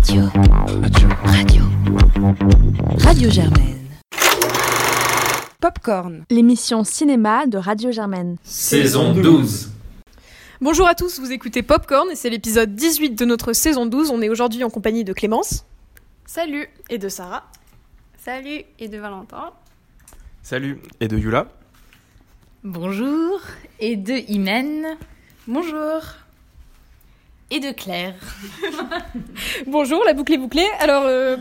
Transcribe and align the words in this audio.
Radio. 0.00 0.22
Radio. 0.80 1.08
Radio. 1.24 1.62
Radio 3.00 3.30
Germaine. 3.30 3.86
Popcorn, 5.60 6.24
l'émission 6.30 6.84
cinéma 6.84 7.46
de 7.46 7.58
Radio 7.58 7.92
Germaine. 7.92 8.38
Saison 8.42 9.12
12. 9.12 9.70
Bonjour 10.62 10.88
à 10.88 10.94
tous, 10.94 11.20
vous 11.20 11.30
écoutez 11.30 11.62
Popcorn 11.62 12.10
et 12.10 12.16
c'est 12.16 12.30
l'épisode 12.30 12.74
18 12.74 13.10
de 13.10 13.26
notre 13.26 13.52
saison 13.52 13.84
12. 13.84 14.08
On 14.10 14.22
est 14.22 14.30
aujourd'hui 14.30 14.64
en 14.64 14.70
compagnie 14.70 15.04
de 15.04 15.12
Clémence. 15.12 15.66
Salut. 16.24 16.70
Et 16.88 16.96
de 16.96 17.10
Sarah. 17.10 17.44
Salut. 18.16 18.62
Et 18.78 18.88
de 18.88 18.96
Valentin. 18.96 19.50
Salut. 20.42 20.80
Et 21.00 21.08
de 21.08 21.18
Yula. 21.18 21.48
Bonjour. 22.64 23.42
Et 23.80 23.96
de 23.96 24.14
Imen. 24.30 24.96
Bonjour. 25.46 26.00
Et 27.52 27.58
de 27.58 27.72
Claire. 27.72 28.14
Bonjour, 29.66 30.04
la 30.04 30.12
boucle 30.12 30.34
est 30.34 30.38
bouclée. 30.38 30.68
Alors, 30.78 31.02
euh, 31.06 31.36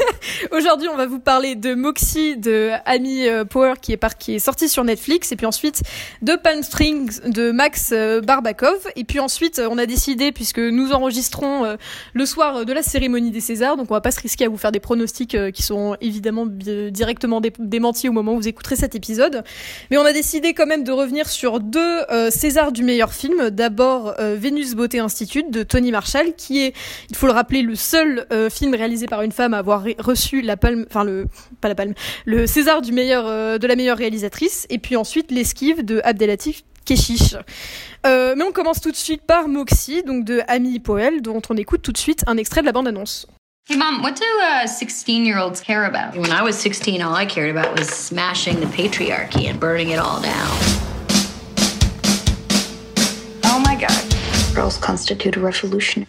aujourd'hui, 0.52 0.86
on 0.86 0.96
va 0.96 1.06
vous 1.06 1.18
parler 1.18 1.56
de 1.56 1.74
Moxie 1.74 2.36
de 2.36 2.70
Amy 2.86 3.26
euh, 3.26 3.44
Power 3.44 3.74
qui 3.82 3.90
est, 3.90 3.96
par... 3.96 4.12
sorti 4.38 4.68
sur 4.68 4.84
Netflix, 4.84 5.32
et 5.32 5.36
puis 5.36 5.46
ensuite 5.46 5.82
de 6.22 6.36
Pan 6.36 6.62
Strings 6.62 7.28
de 7.28 7.50
Max 7.50 7.90
euh, 7.92 8.20
Barbakov. 8.20 8.86
Et 8.94 9.02
puis 9.02 9.18
ensuite, 9.18 9.60
on 9.68 9.78
a 9.78 9.86
décidé, 9.86 10.30
puisque 10.30 10.60
nous 10.60 10.92
enregistrons 10.92 11.76
le 12.12 12.26
soir 12.26 12.64
de 12.64 12.72
la 12.72 12.82
cérémonie 12.82 13.32
des 13.32 13.40
Césars, 13.40 13.76
donc 13.76 13.90
on 13.90 13.94
va 13.94 14.00
pas 14.00 14.12
se 14.12 14.20
risquer 14.20 14.44
à 14.44 14.48
vous 14.48 14.58
faire 14.58 14.70
des 14.70 14.78
pronostics 14.78 15.36
qui 15.52 15.62
sont 15.62 15.96
évidemment 16.00 16.46
directement 16.46 17.40
dé 17.40 17.52
démentis 17.58 18.08
au 18.08 18.12
moment 18.12 18.34
où 18.34 18.36
vous 18.36 18.48
écouterez 18.48 18.76
cet 18.76 18.94
épisode. 18.94 19.42
Mais 19.90 19.98
on 19.98 20.04
a 20.04 20.12
décidé 20.12 20.54
quand 20.54 20.66
même 20.66 20.84
de 20.84 20.92
revenir 20.92 21.28
sur 21.28 21.58
deux 21.58 22.02
Césars 22.30 22.70
du 22.70 22.84
meilleur 22.84 23.12
film. 23.12 23.50
D'abord, 23.50 24.14
Vénus 24.18 24.76
Beauté 24.76 25.00
Institute 25.00 25.47
de 25.50 25.62
Tony 25.62 25.90
Marshall, 25.90 26.34
qui 26.36 26.64
est, 26.64 26.74
il 27.10 27.16
faut 27.16 27.26
le 27.26 27.32
rappeler, 27.32 27.62
le 27.62 27.74
seul 27.74 28.26
euh, 28.32 28.50
film 28.50 28.74
réalisé 28.74 29.06
par 29.06 29.22
une 29.22 29.32
femme 29.32 29.54
à 29.54 29.58
avoir 29.58 29.84
reçu 29.98 30.42
la 30.42 30.56
palme, 30.56 30.86
enfin 30.88 31.04
le, 31.04 31.26
pas 31.60 31.68
la 31.68 31.74
palme, 31.74 31.94
le 32.24 32.46
César 32.46 32.82
du 32.82 32.92
meilleur, 32.92 33.26
euh, 33.26 33.58
de 33.58 33.66
la 33.66 33.76
meilleure 33.76 33.98
réalisatrice, 33.98 34.66
et 34.70 34.78
puis 34.78 34.96
ensuite 34.96 35.30
l'esquive 35.30 35.84
de 35.84 36.00
Abdelatif 36.04 36.62
Keshish. 36.84 37.36
Euh, 38.06 38.34
mais 38.36 38.44
on 38.44 38.52
commence 38.52 38.80
tout 38.80 38.90
de 38.90 38.96
suite 38.96 39.22
par 39.22 39.48
Moxie, 39.48 40.02
donc 40.02 40.24
de 40.24 40.40
Amy 40.48 40.78
Poel, 40.78 41.20
dont 41.20 41.42
on 41.50 41.56
écoute 41.56 41.82
tout 41.82 41.92
de 41.92 41.98
suite 41.98 42.24
un 42.26 42.36
extrait 42.36 42.60
de 42.60 42.66
la 42.66 42.72
bande-annonce. 42.72 43.26
Hey, 43.68 43.76
Mom, 43.76 44.02
what 44.02 44.12
do 44.12 44.24
16-year-olds 44.64 45.60
uh, 45.60 45.64
care 45.64 45.84
about? 45.84 46.18
When 46.18 46.32
I 46.32 46.42
was 46.42 46.52
16, 46.52 47.02
all 47.02 47.14
I 47.14 47.26
cared 47.26 47.54
about 47.54 47.78
was 47.78 47.86
smashing 47.86 48.60
the 48.60 48.66
patriarchy 48.66 49.46
and 49.46 49.60
burning 49.60 49.90
it 49.90 49.98
all 49.98 50.22
down. 50.22 50.87
Girls 54.58 54.76
constitute 54.78 55.36
a 55.36 55.40
revolution. 55.40 56.04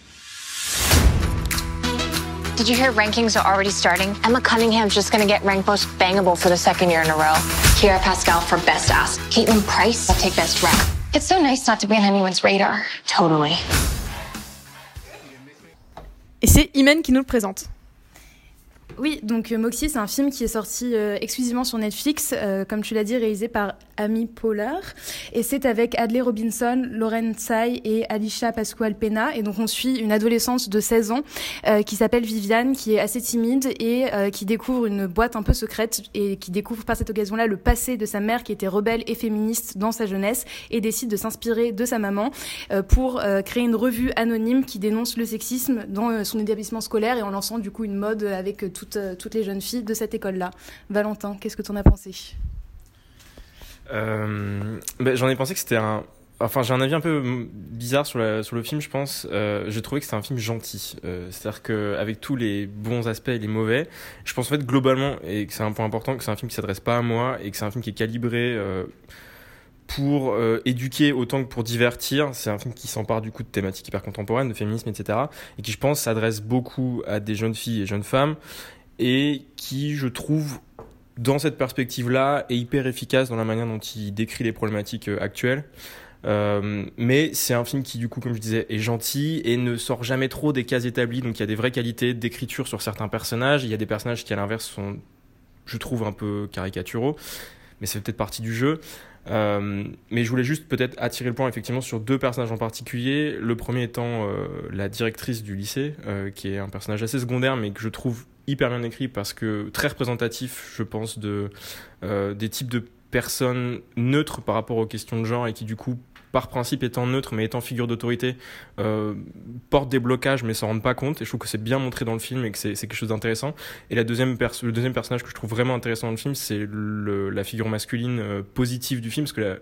Did 2.57 2.67
you 2.67 2.75
hear 2.75 2.91
rankings 2.91 3.39
are 3.39 3.45
already 3.45 3.69
starting? 3.69 4.15
Emma 4.23 4.41
Cunningham's 4.41 4.95
just 4.95 5.11
gonna 5.11 5.27
get 5.27 5.43
ranked 5.43 5.67
most 5.67 5.85
bangable 5.99 6.35
for 6.35 6.49
the 6.49 6.57
second 6.57 6.89
year 6.89 7.01
in 7.03 7.09
a 7.11 7.15
row. 7.15 7.35
Kiera 7.77 7.99
Pascal 7.99 8.41
for 8.41 8.57
best 8.65 8.89
ass. 8.89 9.19
Caitlin 9.33 9.61
Price, 9.67 10.09
I'll 10.09 10.19
take 10.19 10.35
best 10.35 10.63
rap. 10.63 10.81
It's 11.13 11.27
so 11.27 11.39
nice 11.39 11.67
not 11.67 11.79
to 11.81 11.87
be 11.87 11.95
on 11.95 12.03
anyone's 12.03 12.43
radar. 12.43 12.85
Totally. 13.05 13.55
Et 16.41 16.47
c'est 16.47 16.71
Imen 16.73 17.03
qui 17.03 17.11
nous 17.11 17.19
le 17.19 17.25
présente. 17.25 17.69
Oui, 18.99 19.21
donc 19.23 19.53
euh, 19.53 19.57
Moxie, 19.57 19.87
c'est 19.87 19.97
un 19.97 20.07
film 20.07 20.29
qui 20.29 20.43
est 20.43 20.49
sorti 20.49 20.93
euh, 20.93 21.17
exclusivement 21.21 21.63
sur 21.63 21.77
Netflix, 21.77 22.33
euh, 22.35 22.65
comme 22.65 22.81
tu 22.81 22.93
l'as 22.93 23.05
dit, 23.05 23.15
réalisé 23.15 23.47
par 23.47 23.75
Amy 23.95 24.25
Poehler. 24.25 24.79
Et 25.31 25.41
c'est 25.41 25.65
avec 25.65 25.97
Adley 25.97 26.19
Robinson, 26.19 26.85
Lauren 26.91 27.31
Tsai 27.33 27.79
et 27.85 28.05
Alicia 28.09 28.51
Pascual 28.51 28.95
Pena. 28.95 29.33
Et 29.37 29.41
donc 29.41 29.55
on 29.57 29.67
suit 29.67 29.95
une 29.99 30.11
adolescente 30.11 30.67
de 30.67 30.79
16 30.79 31.11
ans 31.11 31.21
qui 31.85 31.95
s'appelle 31.95 32.23
Viviane, 32.23 32.73
qui 32.73 32.93
est 32.93 32.99
assez 32.99 33.19
timide 33.19 33.67
et 33.79 34.05
qui 34.31 34.45
découvre 34.45 34.85
une 34.85 35.05
boîte 35.05 35.35
un 35.35 35.43
peu 35.43 35.53
secrète 35.53 36.03
et 36.13 36.37
qui 36.37 36.49
découvre 36.49 36.85
par 36.85 36.95
cette 36.95 37.09
occasion-là 37.09 37.45
le 37.45 37.57
passé 37.57 37.97
de 37.97 38.05
sa 38.05 38.21
mère 38.21 38.43
qui 38.43 38.53
était 38.53 38.69
rebelle 38.69 39.03
et 39.07 39.15
féministe 39.15 39.77
dans 39.77 39.91
sa 39.91 40.05
jeunesse 40.05 40.45
et 40.71 40.79
décide 40.79 41.09
de 41.09 41.17
s'inspirer 41.17 41.73
de 41.73 41.83
sa 41.83 41.99
maman 41.99 42.31
pour 42.87 43.21
créer 43.43 43.63
une 43.63 43.75
revue 43.75 44.11
anonyme 44.15 44.63
qui 44.63 44.79
dénonce 44.79 45.17
le 45.17 45.25
sexisme 45.25 45.83
dans 45.89 46.23
son 46.23 46.39
établissement 46.39 46.81
scolaire 46.81 47.17
et 47.17 47.21
en 47.21 47.31
lançant 47.31 47.59
du 47.59 47.69
coup 47.69 47.83
une 47.83 47.95
mode 47.95 48.23
avec 48.23 48.71
toute 48.71 48.88
euh, 48.95 49.15
toutes, 49.15 49.35
les 49.35 49.43
jeunes 49.43 49.61
filles 49.61 49.83
de 49.83 49.93
cette 49.93 50.13
école-là. 50.13 50.51
Valentin, 50.89 51.35
qu'est-ce 51.39 51.57
que 51.57 51.61
tu 51.61 51.71
en 51.71 51.75
as 51.75 51.83
pensé? 51.83 52.35
Euh, 53.91 54.79
ben, 54.99 55.15
J'en 55.15 55.29
ai 55.29 55.35
pensé 55.35 55.53
que 55.53 55.59
c'était 55.59 55.77
un... 55.77 56.03
Enfin, 56.41 56.61
j'ai 56.61 56.73
un 56.73 56.79
avis 56.79 56.93
un 56.93 57.01
peu 57.01 57.21
bizarre 57.53 58.05
sur, 58.05 58.17
la, 58.17 58.43
sur 58.43 58.55
le 58.55 58.63
film, 58.63 58.79
je 58.79 58.89
pense. 58.89 59.27
Euh, 59.29 59.65
j'ai 59.67 59.81
trouvé 59.81 59.99
que 59.99 60.05
c'était 60.05 60.15
un 60.15 60.21
film 60.21 60.39
gentil. 60.39 60.95
C'est-à-dire 61.29 61.61
qu'avec 61.61 62.21
tous 62.21 62.37
les 62.37 62.65
bons 62.65 63.09
aspects 63.09 63.27
et 63.27 63.39
les 63.39 63.49
mauvais, 63.49 63.89
je 64.23 64.33
pense 64.33 64.47
en 64.47 64.49
fait 64.51 64.65
globalement, 64.65 65.17
et 65.25 65.47
que 65.47 65.53
c'est 65.53 65.63
un 65.63 65.73
point 65.73 65.83
important, 65.83 66.15
que 66.15 66.23
c'est 66.23 66.31
un 66.31 66.37
film 66.37 66.47
qui 66.47 66.55
s'adresse 66.55 66.79
pas 66.79 66.97
à 66.97 67.01
moi 67.01 67.37
et 67.43 67.51
que 67.51 67.57
c'est 67.57 67.65
un 67.65 67.71
film 67.71 67.83
qui 67.83 67.89
est 67.89 67.93
calibré 67.93 68.57
pour 69.87 70.37
éduquer 70.63 71.11
autant 71.11 71.43
que 71.43 71.49
pour 71.49 71.65
divertir. 71.65 72.29
C'est 72.31 72.49
un 72.49 72.57
film 72.57 72.73
qui 72.73 72.87
s'empare 72.87 73.19
du 73.19 73.31
coup 73.31 73.43
de 73.43 73.49
thématiques 73.49 73.89
hyper 73.89 74.01
contemporaines, 74.01 74.47
de 74.47 74.53
féminisme, 74.53 74.87
etc. 74.87 75.19
Et 75.57 75.61
qui, 75.61 75.73
je 75.73 75.77
pense, 75.77 75.99
s'adresse 75.99 76.39
beaucoup 76.39 77.03
à 77.05 77.19
des 77.19 77.35
jeunes 77.35 77.55
filles 77.55 77.81
et 77.81 77.85
jeunes 77.85 78.03
femmes 78.03 78.37
et 78.99 79.45
qui, 79.55 79.95
je 79.95 80.07
trouve, 80.07 80.59
dans 81.17 81.39
cette 81.39 81.57
perspective-là, 81.57 82.45
est 82.49 82.57
hyper 82.57 82.85
efficace 82.85 83.29
dans 83.29 83.35
la 83.37 83.45
manière 83.45 83.65
dont 83.65 83.79
il 83.79 84.13
décrit 84.13 84.43
les 84.43 84.51
problématiques 84.51 85.07
euh, 85.07 85.17
actuelles. 85.21 85.63
Euh, 86.25 86.85
mais 86.97 87.33
c'est 87.33 87.53
un 87.53 87.63
film 87.63 87.81
qui, 87.81 87.97
du 87.97 88.09
coup, 88.09 88.19
comme 88.19 88.33
je 88.33 88.39
disais, 88.39 88.65
est 88.69 88.79
gentil 88.79 89.41
et 89.45 89.55
ne 89.55 89.77
sort 89.77 90.03
jamais 90.03 90.27
trop 90.27 90.51
des 90.51 90.65
cases 90.65 90.85
établies. 90.85 91.21
Donc 91.21 91.37
il 91.37 91.39
y 91.39 91.43
a 91.43 91.47
des 91.47 91.55
vraies 91.55 91.71
qualités 91.71 92.13
d'écriture 92.13 92.67
sur 92.67 92.81
certains 92.81 93.07
personnages. 93.07 93.63
Il 93.63 93.69
y 93.69 93.73
a 93.73 93.77
des 93.77 93.85
personnages 93.85 94.25
qui, 94.25 94.33
à 94.33 94.35
l'inverse, 94.35 94.65
sont, 94.65 94.97
je 95.65 95.77
trouve, 95.77 96.03
un 96.03 96.11
peu 96.11 96.49
caricaturaux. 96.51 97.15
Mais 97.79 97.87
c'est 97.87 98.01
peut-être 98.01 98.17
partie 98.17 98.41
du 98.41 98.53
jeu. 98.53 98.81
Euh, 99.27 99.85
mais 100.09 100.23
je 100.25 100.29
voulais 100.29 100.43
juste 100.43 100.67
peut-être 100.67 100.95
attirer 100.97 101.29
le 101.29 101.35
point 101.35 101.47
effectivement 101.47 101.81
sur 101.81 102.01
deux 102.01 102.17
personnages 102.17 102.51
en 102.51 102.57
particulier. 102.57 103.37
Le 103.39 103.55
premier 103.55 103.83
étant 103.83 104.27
la 104.71 104.89
directrice 104.89 105.41
du 105.41 105.55
lycée, 105.55 105.95
qui 106.35 106.49
est 106.49 106.57
un 106.57 106.67
personnage 106.67 107.01
assez 107.01 107.19
secondaire, 107.19 107.55
mais 107.55 107.71
que 107.71 107.79
je 107.79 107.89
trouve 107.89 108.25
hyper 108.49 108.69
bien 108.69 108.83
écrit 108.83 109.07
parce 109.07 109.33
que 109.33 109.69
très 109.69 109.87
représentatif, 109.87 110.73
je 110.75 110.83
pense, 110.83 111.19
de, 111.19 111.49
euh, 112.03 112.33
des 112.33 112.49
types 112.49 112.69
de 112.69 112.83
personnes 113.11 113.81
neutres 113.95 114.41
par 114.41 114.55
rapport 114.55 114.77
aux 114.77 114.85
questions 114.85 115.19
de 115.19 115.25
genre 115.25 115.47
et 115.47 115.53
qui 115.53 115.65
du 115.65 115.75
coup 115.75 115.97
par 116.31 116.47
principe 116.47 116.83
étant 116.83 117.07
neutre 117.07 117.33
mais 117.33 117.45
étant 117.45 117.61
figure 117.61 117.87
d'autorité, 117.87 118.35
euh, 118.79 119.13
porte 119.69 119.89
des 119.89 119.99
blocages 119.99 120.43
mais 120.43 120.53
s'en 120.53 120.67
rendent 120.67 120.83
pas 120.83 120.95
compte. 120.95 121.21
Et 121.21 121.25
je 121.25 121.29
trouve 121.29 121.41
que 121.41 121.47
c'est 121.47 121.61
bien 121.61 121.79
montré 121.79 122.05
dans 122.05 122.13
le 122.13 122.19
film 122.19 122.45
et 122.45 122.51
que 122.51 122.57
c'est 122.57 122.75
quelque 122.75 122.95
chose 122.95 123.09
d'intéressant. 123.09 123.53
Et 123.89 123.95
la 123.95 124.03
deuxième 124.03 124.37
le 124.63 124.71
deuxième 124.71 124.93
personnage 124.93 125.23
que 125.23 125.29
je 125.29 125.35
trouve 125.35 125.49
vraiment 125.49 125.75
intéressant 125.75 126.07
dans 126.07 126.11
le 126.11 126.17
film, 126.17 126.35
c'est 126.35 126.67
la 126.69 127.43
figure 127.43 127.69
masculine 127.69 128.19
euh, 128.19 128.41
positive 128.53 129.01
du 129.01 129.11
film, 129.11 129.25
parce 129.25 129.33
que 129.33 129.59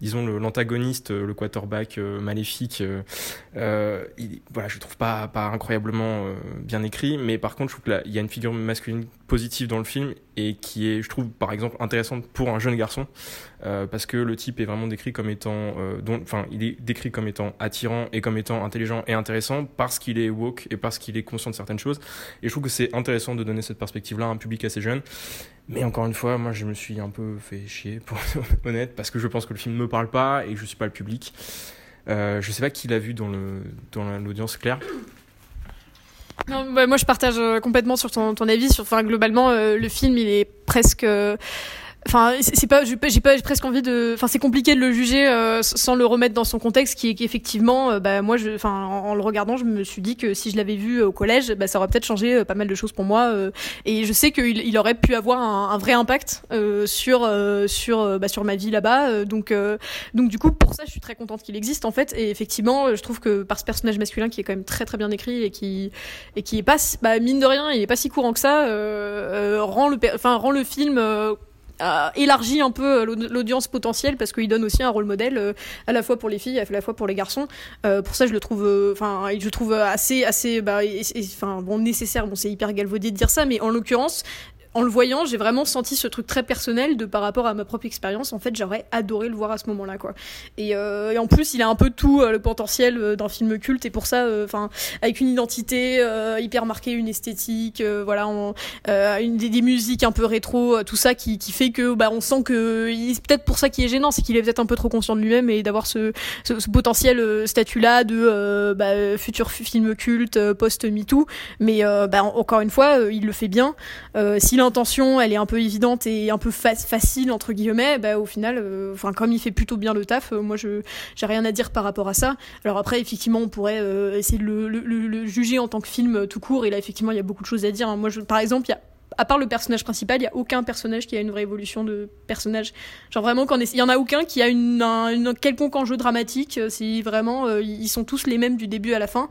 disons 0.00 0.26
l'antagoniste, 0.26 1.10
le, 1.10 1.34
quarterback 1.34 1.98
euh, 1.98 2.20
maléfique, 2.20 2.82
euh, 3.56 4.04
il, 4.18 4.40
voilà, 4.52 4.68
je 4.68 4.78
trouve 4.78 4.96
pas, 4.96 5.28
pas 5.28 5.46
incroyablement 5.46 6.26
bien 6.60 6.82
écrit, 6.82 7.18
mais 7.18 7.38
par 7.38 7.56
contre, 7.56 7.70
je 7.72 7.80
trouve 7.80 8.02
qu'il 8.02 8.12
y 8.12 8.18
a 8.18 8.20
une 8.20 8.28
figure 8.28 8.52
masculine 8.52 9.06
positive 9.26 9.68
dans 9.68 9.78
le 9.78 9.84
film 9.84 10.14
et 10.36 10.54
qui 10.54 10.88
est, 10.88 11.02
je 11.02 11.08
trouve, 11.08 11.28
par 11.28 11.52
exemple, 11.52 11.76
intéressante 11.80 12.26
pour 12.28 12.50
un 12.50 12.58
jeune 12.58 12.76
garçon, 12.76 13.06
parce 13.62 14.06
que 14.06 14.16
le 14.16 14.36
type 14.36 14.60
est 14.60 14.64
vraiment 14.64 14.86
décrit 14.86 15.12
comme 15.12 15.28
étant, 15.36 15.74
euh, 15.78 16.00
enfin, 16.22 16.46
il 16.50 16.62
est 16.62 16.80
décrit 16.80 17.10
comme 17.10 17.28
étant 17.28 17.54
attirant 17.58 18.06
et 18.12 18.20
comme 18.20 18.36
étant 18.38 18.64
intelligent 18.64 19.04
et 19.06 19.12
intéressant 19.12 19.64
parce 19.64 19.98
qu'il 19.98 20.18
est 20.18 20.30
woke 20.30 20.66
et 20.70 20.76
parce 20.76 20.98
qu'il 20.98 21.16
est 21.16 21.22
conscient 21.22 21.50
de 21.50 21.56
certaines 21.56 21.78
choses. 21.78 22.00
Et 22.42 22.48
je 22.48 22.52
trouve 22.52 22.64
que 22.64 22.68
c'est 22.68 22.94
intéressant 22.94 23.34
de 23.34 23.44
donner 23.44 23.62
cette 23.62 23.78
perspective-là 23.78 24.26
à 24.26 24.28
un 24.28 24.36
public 24.36 24.64
assez 24.64 24.80
jeune. 24.80 25.02
Mais 25.68 25.84
encore 25.84 26.06
une 26.06 26.14
fois, 26.14 26.38
moi, 26.38 26.52
je 26.52 26.64
me 26.64 26.74
suis 26.74 27.00
un 27.00 27.10
peu 27.10 27.36
fait 27.38 27.66
chier, 27.66 28.00
pour 28.00 28.18
être 28.52 28.66
honnête, 28.66 28.94
parce 28.96 29.10
que 29.10 29.18
je 29.18 29.28
pense 29.28 29.46
que 29.46 29.52
le 29.52 29.58
film 29.58 29.74
ne 29.74 29.80
me 29.80 29.88
parle 29.88 30.10
pas 30.10 30.44
et 30.46 30.54
que 30.54 30.60
je 30.60 30.64
suis 30.64 30.76
pas 30.76 30.86
le 30.86 30.92
public. 30.92 31.32
Euh, 32.08 32.40
je 32.40 32.52
sais 32.52 32.62
pas 32.62 32.70
qui 32.70 32.88
l'a 32.88 32.98
vu 32.98 33.14
dans 33.14 33.28
l'audience 34.18 34.56
claire. 34.56 34.78
Bah, 36.48 36.86
moi 36.86 36.96
je 36.96 37.04
partage 37.04 37.38
euh, 37.38 37.60
complètement 37.60 37.96
sur 37.96 38.10
ton, 38.10 38.34
avis. 38.34 38.68
Enfin, 38.78 39.02
globalement, 39.02 39.50
euh, 39.50 39.76
le 39.76 39.88
film 39.88 40.16
il 40.16 40.28
est 40.28 40.44
presque 40.66 41.06
Enfin, 42.06 42.34
c'est 42.40 42.68
pas, 42.68 42.84
j'ai 42.84 43.20
pas, 43.20 43.36
presque 43.42 43.64
envie 43.64 43.82
de. 43.82 44.12
Enfin, 44.14 44.28
c'est 44.28 44.38
compliqué 44.38 44.76
de 44.76 44.80
le 44.80 44.92
juger 44.92 45.26
euh, 45.26 45.60
sans 45.62 45.96
le 45.96 46.06
remettre 46.06 46.34
dans 46.34 46.44
son 46.44 46.60
contexte, 46.60 46.96
qui 46.96 47.10
est 47.10 47.14
qu'effectivement, 47.14 47.90
euh, 47.90 48.00
bah 48.00 48.22
moi, 48.22 48.36
je, 48.36 48.54
enfin, 48.54 48.84
en, 48.84 49.14
le 49.14 49.22
regardant, 49.22 49.56
je 49.56 49.64
me 49.64 49.82
suis 49.82 50.02
dit 50.02 50.16
que 50.16 50.32
si 50.32 50.52
je 50.52 50.56
l'avais 50.56 50.76
vu 50.76 51.02
au 51.02 51.10
collège, 51.10 51.52
bah 51.54 51.66
ça 51.66 51.78
aurait 51.78 51.88
peut-être 51.88 52.04
changé 52.04 52.32
euh, 52.32 52.44
pas 52.44 52.54
mal 52.54 52.68
de 52.68 52.74
choses 52.76 52.92
pour 52.92 53.04
moi. 53.04 53.32
et 53.84 54.04
je 54.04 54.12
sais 54.12 54.30
qu'il 54.30 54.58
il 54.58 54.78
aurait 54.78 54.94
pu 54.94 55.16
avoir 55.16 55.40
un, 55.40 55.70
un 55.74 55.78
vrai 55.78 55.92
impact 55.92 56.42
sur 56.86 57.28
sur 57.66 58.18
bah, 58.18 58.28
sur 58.28 58.44
ma 58.44 58.54
vie 58.54 58.70
là-bas. 58.70 59.24
donc 59.24 59.52
donc 60.14 60.28
du 60.28 60.38
coup, 60.38 60.52
pour 60.52 60.74
ça, 60.74 60.84
je 60.86 60.90
suis 60.90 61.00
très 61.00 61.16
contente 61.16 61.42
qu'il 61.42 61.56
existe 61.56 61.84
en 61.84 61.90
fait. 61.90 62.14
Et 62.16 62.30
effectivement, 62.30 62.94
je 62.94 63.02
trouve 63.02 63.18
que 63.18 63.42
par 63.42 63.58
ce 63.58 63.64
personnage 63.64 63.98
masculin 63.98 64.28
qui 64.28 64.40
est 64.40 64.44
quand 64.44 64.52
même 64.52 64.64
très 64.64 64.84
très 64.84 64.96
bien 64.96 65.10
écrit 65.10 65.42
et 65.42 65.50
qui 65.50 65.90
et 66.36 66.42
qui 66.42 66.58
est 66.58 66.62
pas, 66.62 66.76
bah, 67.02 67.18
mine 67.18 67.40
de 67.40 67.46
rien, 67.46 67.72
il 67.72 67.82
est 67.82 67.86
pas 67.86 67.96
si 67.96 68.08
courant 68.08 68.32
que 68.32 68.40
ça, 68.40 68.62
rend 69.60 69.88
le, 69.88 69.98
enfin 70.14 70.36
rend 70.36 70.52
le 70.52 70.62
film 70.62 71.00
élargit 72.14 72.60
un 72.60 72.70
peu 72.70 73.04
l'audience 73.04 73.68
potentielle 73.68 74.16
parce 74.16 74.32
qu'il 74.32 74.48
donne 74.48 74.64
aussi 74.64 74.82
un 74.82 74.90
rôle 74.90 75.04
modèle 75.04 75.54
à 75.86 75.92
la 75.92 76.02
fois 76.02 76.18
pour 76.18 76.28
les 76.28 76.38
filles, 76.38 76.58
à 76.58 76.64
la 76.70 76.80
fois 76.80 76.94
pour 76.94 77.06
les 77.06 77.14
garçons. 77.14 77.46
pour 77.82 78.14
ça, 78.14 78.26
je 78.26 78.32
le 78.32 78.40
trouve, 78.40 78.66
enfin, 78.92 79.28
je 79.38 79.48
trouve 79.48 79.72
assez, 79.72 80.24
assez, 80.24 80.60
bah, 80.62 80.80
bon, 81.62 81.78
nécessaire. 81.78 82.26
Bon, 82.26 82.34
c'est 82.34 82.50
hyper 82.50 82.72
galvaudé 82.72 83.10
de 83.10 83.16
dire 83.16 83.30
ça, 83.30 83.44
mais 83.44 83.60
en 83.60 83.68
l'occurrence, 83.68 84.22
en 84.76 84.82
le 84.82 84.90
voyant, 84.90 85.24
j'ai 85.24 85.38
vraiment 85.38 85.64
senti 85.64 85.96
ce 85.96 86.06
truc 86.06 86.26
très 86.26 86.42
personnel 86.42 86.98
de 86.98 87.06
par 87.06 87.22
rapport 87.22 87.46
à 87.46 87.54
ma 87.54 87.64
propre 87.64 87.86
expérience. 87.86 88.34
En 88.34 88.38
fait, 88.38 88.54
j'aurais 88.54 88.84
adoré 88.92 89.30
le 89.30 89.34
voir 89.34 89.50
à 89.50 89.56
ce 89.56 89.68
moment-là, 89.68 89.96
quoi. 89.96 90.12
Et, 90.58 90.76
euh, 90.76 91.16
en 91.16 91.26
plus, 91.26 91.54
il 91.54 91.62
a 91.62 91.68
un 91.68 91.74
peu 91.74 91.88
tout 91.88 92.20
euh, 92.20 92.30
le 92.30 92.40
potentiel 92.40 92.98
euh, 92.98 93.16
d'un 93.16 93.30
film 93.30 93.58
culte 93.58 93.86
et 93.86 93.90
pour 93.90 94.06
ça, 94.06 94.26
enfin, 94.44 94.68
avec 95.00 95.20
une 95.20 95.28
identité 95.28 96.04
hyper 96.38 96.66
marquée, 96.66 96.90
une 96.90 97.08
esthétique, 97.08 97.82
voilà, 98.04 98.26
une 99.20 99.36
des, 99.38 99.62
musiques 99.62 100.02
un 100.02 100.12
peu 100.12 100.26
rétro, 100.26 100.82
tout 100.82 100.96
ça 100.96 101.14
qui, 101.14 101.38
fait 101.50 101.70
que, 101.70 101.94
bah, 101.94 102.10
on 102.12 102.20
sent 102.20 102.42
que 102.42 102.92
c'est 103.14 103.26
peut-être 103.26 103.44
pour 103.44 103.58
ça 103.58 103.70
qui 103.70 103.82
est 103.82 103.88
gênant, 103.88 104.10
c'est 104.10 104.20
qu'il 104.20 104.36
est 104.36 104.42
peut-être 104.42 104.58
un 104.58 104.66
peu 104.66 104.76
trop 104.76 104.90
conscient 104.90 105.16
de 105.16 105.22
lui-même 105.22 105.48
et 105.48 105.62
d'avoir 105.62 105.86
ce, 105.86 106.12
potentiel 106.70 107.48
statut-là 107.48 108.04
de 108.04 108.74
bah, 108.76 109.16
futur 109.16 109.50
film 109.50 109.96
culte 109.96 110.52
post-MeToo. 110.52 111.26
Mais 111.60 111.82
bah, 111.82 112.24
encore 112.24 112.60
une 112.60 112.70
fois, 112.70 112.98
il 113.10 113.24
le 113.24 113.32
fait 113.32 113.48
bien. 113.48 113.74
L'intention 114.66 115.20
elle 115.20 115.32
est 115.32 115.36
un 115.36 115.46
peu 115.46 115.60
évidente 115.60 116.06
et 116.06 116.30
un 116.30 116.38
peu 116.38 116.50
facile 116.50 117.30
entre 117.30 117.52
guillemets, 117.52 117.98
bah, 117.98 118.18
au 118.18 118.26
final, 118.26 118.58
euh, 118.58 118.92
enfin 118.92 119.12
comme 119.12 119.32
il 119.32 119.38
fait 119.38 119.52
plutôt 119.52 119.76
bien 119.76 119.94
le 119.94 120.04
taf, 120.04 120.32
euh, 120.32 120.42
moi 120.42 120.56
je 120.56 120.82
j'ai 121.14 121.26
rien 121.26 121.44
à 121.44 121.52
dire 121.52 121.70
par 121.70 121.84
rapport 121.84 122.08
à 122.08 122.14
ça. 122.14 122.36
Alors 122.64 122.76
après 122.76 123.00
effectivement 123.00 123.38
on 123.38 123.48
pourrait 123.48 123.78
euh, 123.80 124.18
essayer 124.18 124.38
de 124.38 124.44
le, 124.44 125.26
juger 125.26 125.58
en 125.58 125.68
tant 125.68 125.80
que 125.80 125.88
film 125.88 126.26
tout 126.26 126.40
court 126.40 126.66
et 126.66 126.70
là 126.70 126.78
effectivement 126.78 127.12
il 127.12 127.16
y 127.16 127.20
a 127.20 127.22
beaucoup 127.22 127.42
de 127.42 127.48
choses 127.48 127.64
à 127.64 127.70
dire. 127.70 127.96
Moi 127.96 128.10
je, 128.10 128.20
par 128.20 128.38
exemple 128.38 128.66
il 128.68 128.72
y 128.72 128.74
a 128.74 128.80
à 129.18 129.24
part 129.24 129.38
le 129.38 129.46
personnage 129.46 129.84
principal, 129.84 130.20
il 130.20 130.24
y 130.24 130.26
a 130.26 130.34
aucun 130.34 130.62
personnage 130.62 131.06
qui 131.06 131.16
a 131.16 131.20
une 131.20 131.30
vraie 131.30 131.42
évolution 131.42 131.84
de 131.84 132.08
personnage. 132.26 132.72
Genre 133.10 133.22
vraiment, 133.22 133.46
il 133.50 133.76
y 133.76 133.82
en 133.82 133.88
a 133.88 133.96
aucun 133.96 134.24
qui 134.24 134.42
a 134.42 134.48
une, 134.48 134.82
un, 134.82 135.34
quelconque 135.34 135.76
enjeu 135.76 135.96
dramatique. 135.96 136.58
Euh, 136.58 136.68
c'est 136.68 137.00
vraiment, 137.02 137.46
euh, 137.46 137.62
ils 137.62 137.88
sont 137.88 138.04
tous 138.04 138.26
les 138.26 138.38
mêmes 138.38 138.56
du 138.56 138.66
début 138.66 138.94
à 138.94 138.98
la 138.98 139.06
fin, 139.06 139.28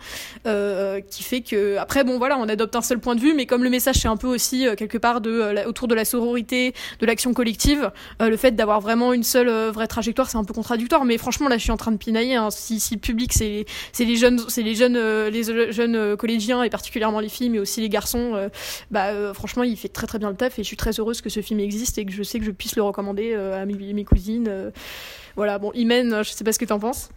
euh, 0.47 1.01
qui 1.01 1.23
fait 1.23 1.41
que 1.41 1.77
après, 1.77 2.03
bon 2.03 2.17
voilà, 2.17 2.37
on 2.37 2.47
adopte 2.47 2.75
un 2.75 2.81
seul 2.81 2.99
point 2.99 3.15
de 3.15 3.21
vue, 3.21 3.33
mais 3.33 3.45
comme 3.45 3.63
le 3.63 3.69
message 3.69 3.95
c'est 3.97 4.07
un 4.07 4.17
peu 4.17 4.27
aussi 4.27 4.65
quelque 4.77 4.97
part 4.97 5.21
de 5.21 5.65
autour 5.67 5.87
de 5.87 5.95
la 5.95 6.05
sororité, 6.05 6.73
de 6.99 7.05
l'action 7.05 7.33
collective, 7.33 7.91
le 8.19 8.37
fait 8.37 8.51
d'avoir 8.51 8.81
vraiment 8.81 9.13
une 9.13 9.23
seule 9.23 9.49
vraie 9.69 9.87
trajectoire, 9.87 10.29
c'est 10.29 10.37
un 10.37 10.43
peu 10.43 10.53
contradictoire. 10.53 11.05
Mais 11.05 11.17
franchement, 11.17 11.47
là, 11.47 11.57
je 11.57 11.63
suis 11.63 11.71
en 11.71 11.77
train 11.77 11.91
de 11.91 11.97
pinailler. 11.97 12.35
Hein. 12.35 12.49
Si, 12.51 12.79
si, 12.79 12.95
le 12.95 12.99
public, 12.99 13.33
c'est 13.33 13.65
c'est 13.91 14.05
les 14.05 14.15
jeunes, 14.15 14.39
c'est 14.47 14.63
les 14.63 14.75
jeunes, 14.75 14.97
les 15.27 15.43
jeunes 15.43 16.17
collégiens 16.17 16.63
et 16.63 16.69
particulièrement 16.69 17.19
les 17.19 17.29
filles, 17.29 17.49
mais 17.49 17.59
aussi 17.59 17.81
les 17.81 17.89
garçons, 17.89 18.49
bah 18.91 19.33
franchement, 19.33 19.63
il 19.67 19.77
fait 19.77 19.89
très 19.89 20.07
très 20.07 20.19
bien 20.19 20.29
le 20.29 20.35
taf 20.35 20.57
et 20.59 20.63
je 20.63 20.67
suis 20.67 20.77
très 20.77 20.99
heureuse 20.99 21.21
que 21.21 21.29
ce 21.29 21.41
film 21.41 21.59
existe 21.59 21.97
et 21.97 22.05
que 22.05 22.11
je 22.11 22.23
sais 22.23 22.39
que 22.39 22.45
je 22.45 22.51
puisse 22.51 22.75
le 22.75 22.83
recommander 22.83 23.33
euh, 23.33 23.61
à 23.61 23.65
mes, 23.65 24.05
cousines. 24.05 24.47
Euh. 24.47 24.71
voilà, 25.35 25.59
bon, 25.59 25.71
Imen, 25.73 26.23
je 26.23 26.31
sais 26.31 26.43
pas 26.43 26.53
ce 26.53 26.59
que 26.59 26.65
t'en 26.65 26.79
penses. 26.79 27.09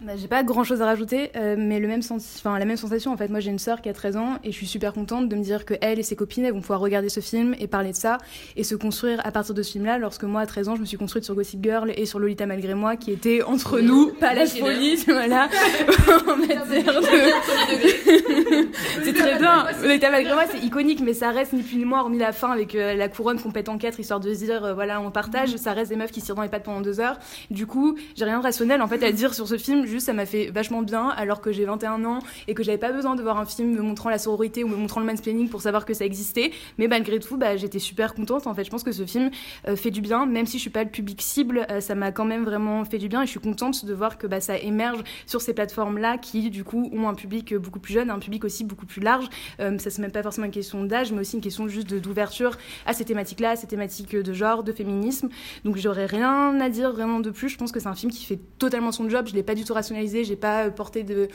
Bah, 0.00 0.12
j'ai 0.16 0.28
pas 0.28 0.42
grand 0.42 0.64
chose 0.64 0.82
à 0.82 0.86
rajouter, 0.86 1.30
euh, 1.36 1.54
mais 1.56 1.78
le 1.78 1.86
même 1.86 2.02
sens... 2.02 2.36
enfin, 2.38 2.58
la 2.58 2.64
même 2.64 2.76
sensation. 2.76 3.12
En 3.12 3.16
fait, 3.16 3.28
moi 3.28 3.40
j'ai 3.40 3.50
une 3.50 3.58
sœur 3.58 3.80
qui 3.80 3.88
a 3.88 3.92
13 3.92 4.16
ans 4.16 4.38
et 4.42 4.50
je 4.50 4.56
suis 4.56 4.66
super 4.66 4.92
contente 4.92 5.28
de 5.28 5.36
me 5.36 5.42
dire 5.42 5.64
que 5.64 5.74
elle 5.80 5.98
et 5.98 6.02
ses 6.02 6.16
copines 6.16 6.44
elles 6.44 6.52
vont 6.52 6.60
pouvoir 6.60 6.80
regarder 6.80 7.08
ce 7.08 7.20
film 7.20 7.54
et 7.60 7.68
parler 7.68 7.92
de 7.92 7.96
ça 7.96 8.18
et 8.56 8.64
se 8.64 8.74
construire 8.74 9.20
à 9.24 9.30
partir 9.30 9.54
de 9.54 9.62
ce 9.62 9.72
film-là. 9.72 9.98
Lorsque 9.98 10.24
moi 10.24 10.40
à 10.40 10.46
13 10.46 10.68
ans 10.68 10.76
je 10.76 10.80
me 10.80 10.86
suis 10.86 10.96
construite 10.96 11.24
sur 11.24 11.34
Gossip 11.34 11.62
Girl 11.62 11.92
et 11.96 12.06
sur 12.06 12.18
Lolita 12.18 12.46
malgré 12.46 12.74
moi 12.74 12.96
qui 12.96 13.12
était 13.12 13.42
entre 13.42 13.80
nous, 13.80 14.12
pas 14.20 14.34
la 14.34 14.46
folie, 14.46 14.96
voilà. 15.06 15.48
c'est 19.04 19.12
très 19.12 19.38
bien. 19.38 19.66
Lolita 19.82 20.10
malgré 20.10 20.34
moi 20.34 20.44
c'est 20.50 20.58
iconique, 20.58 21.00
mais 21.00 21.14
ça 21.14 21.30
reste 21.30 21.52
ni 21.52 21.62
plus 21.62 21.76
ni 21.76 21.84
moins 21.84 22.00
hormis 22.00 22.18
la 22.18 22.32
fin 22.32 22.50
avec 22.50 22.74
euh, 22.74 22.94
la 22.94 23.08
couronne 23.08 23.40
qu'on 23.40 23.52
pète 23.52 23.68
en 23.68 23.78
quatre 23.78 24.00
histoire 24.00 24.20
de 24.20 24.34
se 24.34 24.40
dire 24.40 24.64
euh, 24.64 24.74
voilà 24.74 25.00
on 25.00 25.10
partage. 25.10 25.56
Ça 25.56 25.72
reste 25.72 25.90
des 25.90 25.96
meufs 25.96 26.10
qui 26.10 26.20
se 26.20 26.26
tirent 26.26 26.34
dans 26.34 26.42
les 26.42 26.48
pattes 26.48 26.64
pendant 26.64 26.80
deux 26.80 27.00
heures. 27.00 27.18
Du 27.50 27.66
coup 27.66 27.96
j'ai 28.16 28.24
rien 28.24 28.38
de 28.38 28.42
rationnel 28.42 28.82
en 28.82 28.88
fait 28.88 29.02
à 29.04 29.12
dire 29.12 29.34
sur 29.34 29.46
ce 29.46 29.56
film 29.56 29.86
ça 30.00 30.12
m'a 30.12 30.26
fait 30.26 30.50
vachement 30.50 30.82
bien 30.82 31.08
alors 31.08 31.40
que 31.40 31.52
j'ai 31.52 31.64
21 31.64 32.04
ans 32.04 32.18
et 32.48 32.54
que 32.54 32.62
j'avais 32.62 32.78
pas 32.78 32.92
besoin 32.92 33.14
de 33.16 33.22
voir 33.22 33.38
un 33.38 33.46
film 33.46 33.74
me 33.74 33.82
montrant 33.82 34.10
la 34.10 34.18
sororité 34.18 34.64
ou 34.64 34.68
me 34.68 34.76
montrant 34.76 35.00
le 35.00 35.06
mansplaining 35.06 35.48
pour 35.48 35.62
savoir 35.62 35.84
que 35.84 35.94
ça 35.94 36.04
existait. 36.04 36.52
Mais 36.78 36.88
malgré 36.88 37.18
tout, 37.18 37.36
bah, 37.36 37.56
j'étais 37.56 37.78
super 37.78 38.14
contente. 38.14 38.46
En 38.46 38.54
fait, 38.54 38.64
je 38.64 38.70
pense 38.70 38.82
que 38.82 38.92
ce 38.92 39.04
film 39.04 39.30
euh, 39.68 39.76
fait 39.76 39.90
du 39.90 40.00
bien, 40.00 40.26
même 40.26 40.46
si 40.46 40.58
je 40.58 40.62
suis 40.62 40.70
pas 40.70 40.84
le 40.84 40.90
public 40.90 41.20
cible, 41.22 41.66
euh, 41.70 41.80
ça 41.80 41.94
m'a 41.94 42.12
quand 42.12 42.24
même 42.24 42.44
vraiment 42.44 42.84
fait 42.84 42.98
du 42.98 43.08
bien 43.08 43.22
et 43.22 43.26
je 43.26 43.30
suis 43.30 43.40
contente 43.40 43.84
de 43.84 43.94
voir 43.94 44.18
que 44.18 44.26
bah, 44.26 44.40
ça 44.40 44.58
émerge 44.58 45.02
sur 45.26 45.40
ces 45.40 45.54
plateformes-là 45.54 46.18
qui, 46.18 46.50
du 46.50 46.64
coup, 46.64 46.90
ont 46.92 47.08
un 47.08 47.14
public 47.14 47.54
beaucoup 47.54 47.80
plus 47.80 47.94
jeune, 47.94 48.10
un 48.10 48.18
public 48.18 48.44
aussi 48.44 48.64
beaucoup 48.64 48.86
plus 48.86 49.00
large. 49.00 49.28
Euh, 49.60 49.78
ça, 49.78 49.90
c'est 49.90 50.02
même 50.02 50.12
pas 50.12 50.22
forcément 50.22 50.46
une 50.46 50.52
question 50.52 50.84
d'âge, 50.84 51.12
mais 51.12 51.20
aussi 51.20 51.36
une 51.36 51.42
question 51.42 51.68
juste 51.68 51.94
d'ouverture 51.94 52.56
à 52.86 52.92
ces 52.92 53.04
thématiques-là, 53.04 53.50
à 53.50 53.56
ces 53.56 53.66
thématiques 53.66 54.16
de 54.16 54.32
genre, 54.32 54.64
de 54.64 54.72
féminisme. 54.72 55.28
Donc, 55.64 55.76
j'aurais 55.76 56.06
rien 56.06 56.58
à 56.60 56.68
dire 56.68 56.92
vraiment 56.92 57.20
de 57.20 57.30
plus. 57.30 57.48
Je 57.48 57.58
pense 57.58 57.72
que 57.72 57.80
c'est 57.80 57.88
un 57.88 57.94
film 57.94 58.10
qui 58.10 58.24
fait 58.24 58.38
totalement 58.58 58.92
son 58.92 59.08
job. 59.08 59.26
Je 59.28 59.34
l'ai 59.34 59.42
pas 59.42 59.54
du 59.54 59.64
tout 59.64 59.73
rationalisé 59.74 60.24
j'ai 60.24 60.36
pas 60.36 60.70
porté 60.70 61.02
de, 61.02 61.28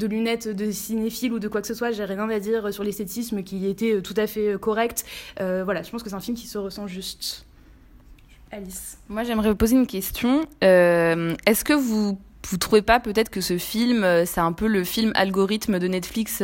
lunettes 0.00 0.48
de 0.48 0.70
cinéphile 0.70 1.32
ou 1.32 1.38
de 1.38 1.48
quoi 1.48 1.60
que 1.60 1.66
ce 1.66 1.74
soit, 1.74 1.92
j'ai 1.92 2.04
rien 2.04 2.28
à 2.28 2.38
dire 2.38 2.72
sur 2.72 2.84
l'esthétisme 2.84 3.42
qui 3.42 3.66
était 3.66 4.00
tout 4.02 4.14
à 4.16 4.26
fait 4.26 4.58
correct. 4.60 5.04
Euh, 5.40 5.62
voilà, 5.64 5.82
je 5.82 5.90
pense 5.90 6.02
que 6.02 6.08
c'est 6.08 6.16
un 6.16 6.20
film 6.20 6.36
qui 6.36 6.46
se 6.46 6.58
ressent 6.58 6.86
juste. 6.86 7.46
Alice. 8.50 8.98
Moi, 9.08 9.24
j'aimerais 9.24 9.48
vous 9.48 9.56
poser 9.56 9.76
une 9.76 9.86
question. 9.86 10.46
Euh, 10.62 11.34
est-ce 11.46 11.64
que 11.64 11.72
vous 11.72 12.18
vous 12.50 12.58
trouvez 12.58 12.82
pas 12.82 13.00
peut-être 13.00 13.30
que 13.30 13.40
ce 13.40 13.56
film, 13.56 14.04
euh, 14.04 14.26
c'est 14.26 14.40
un 14.40 14.52
peu 14.52 14.66
le 14.66 14.84
film 14.84 15.12
algorithme 15.14 15.78
de 15.78 15.88
Netflix 15.88 16.42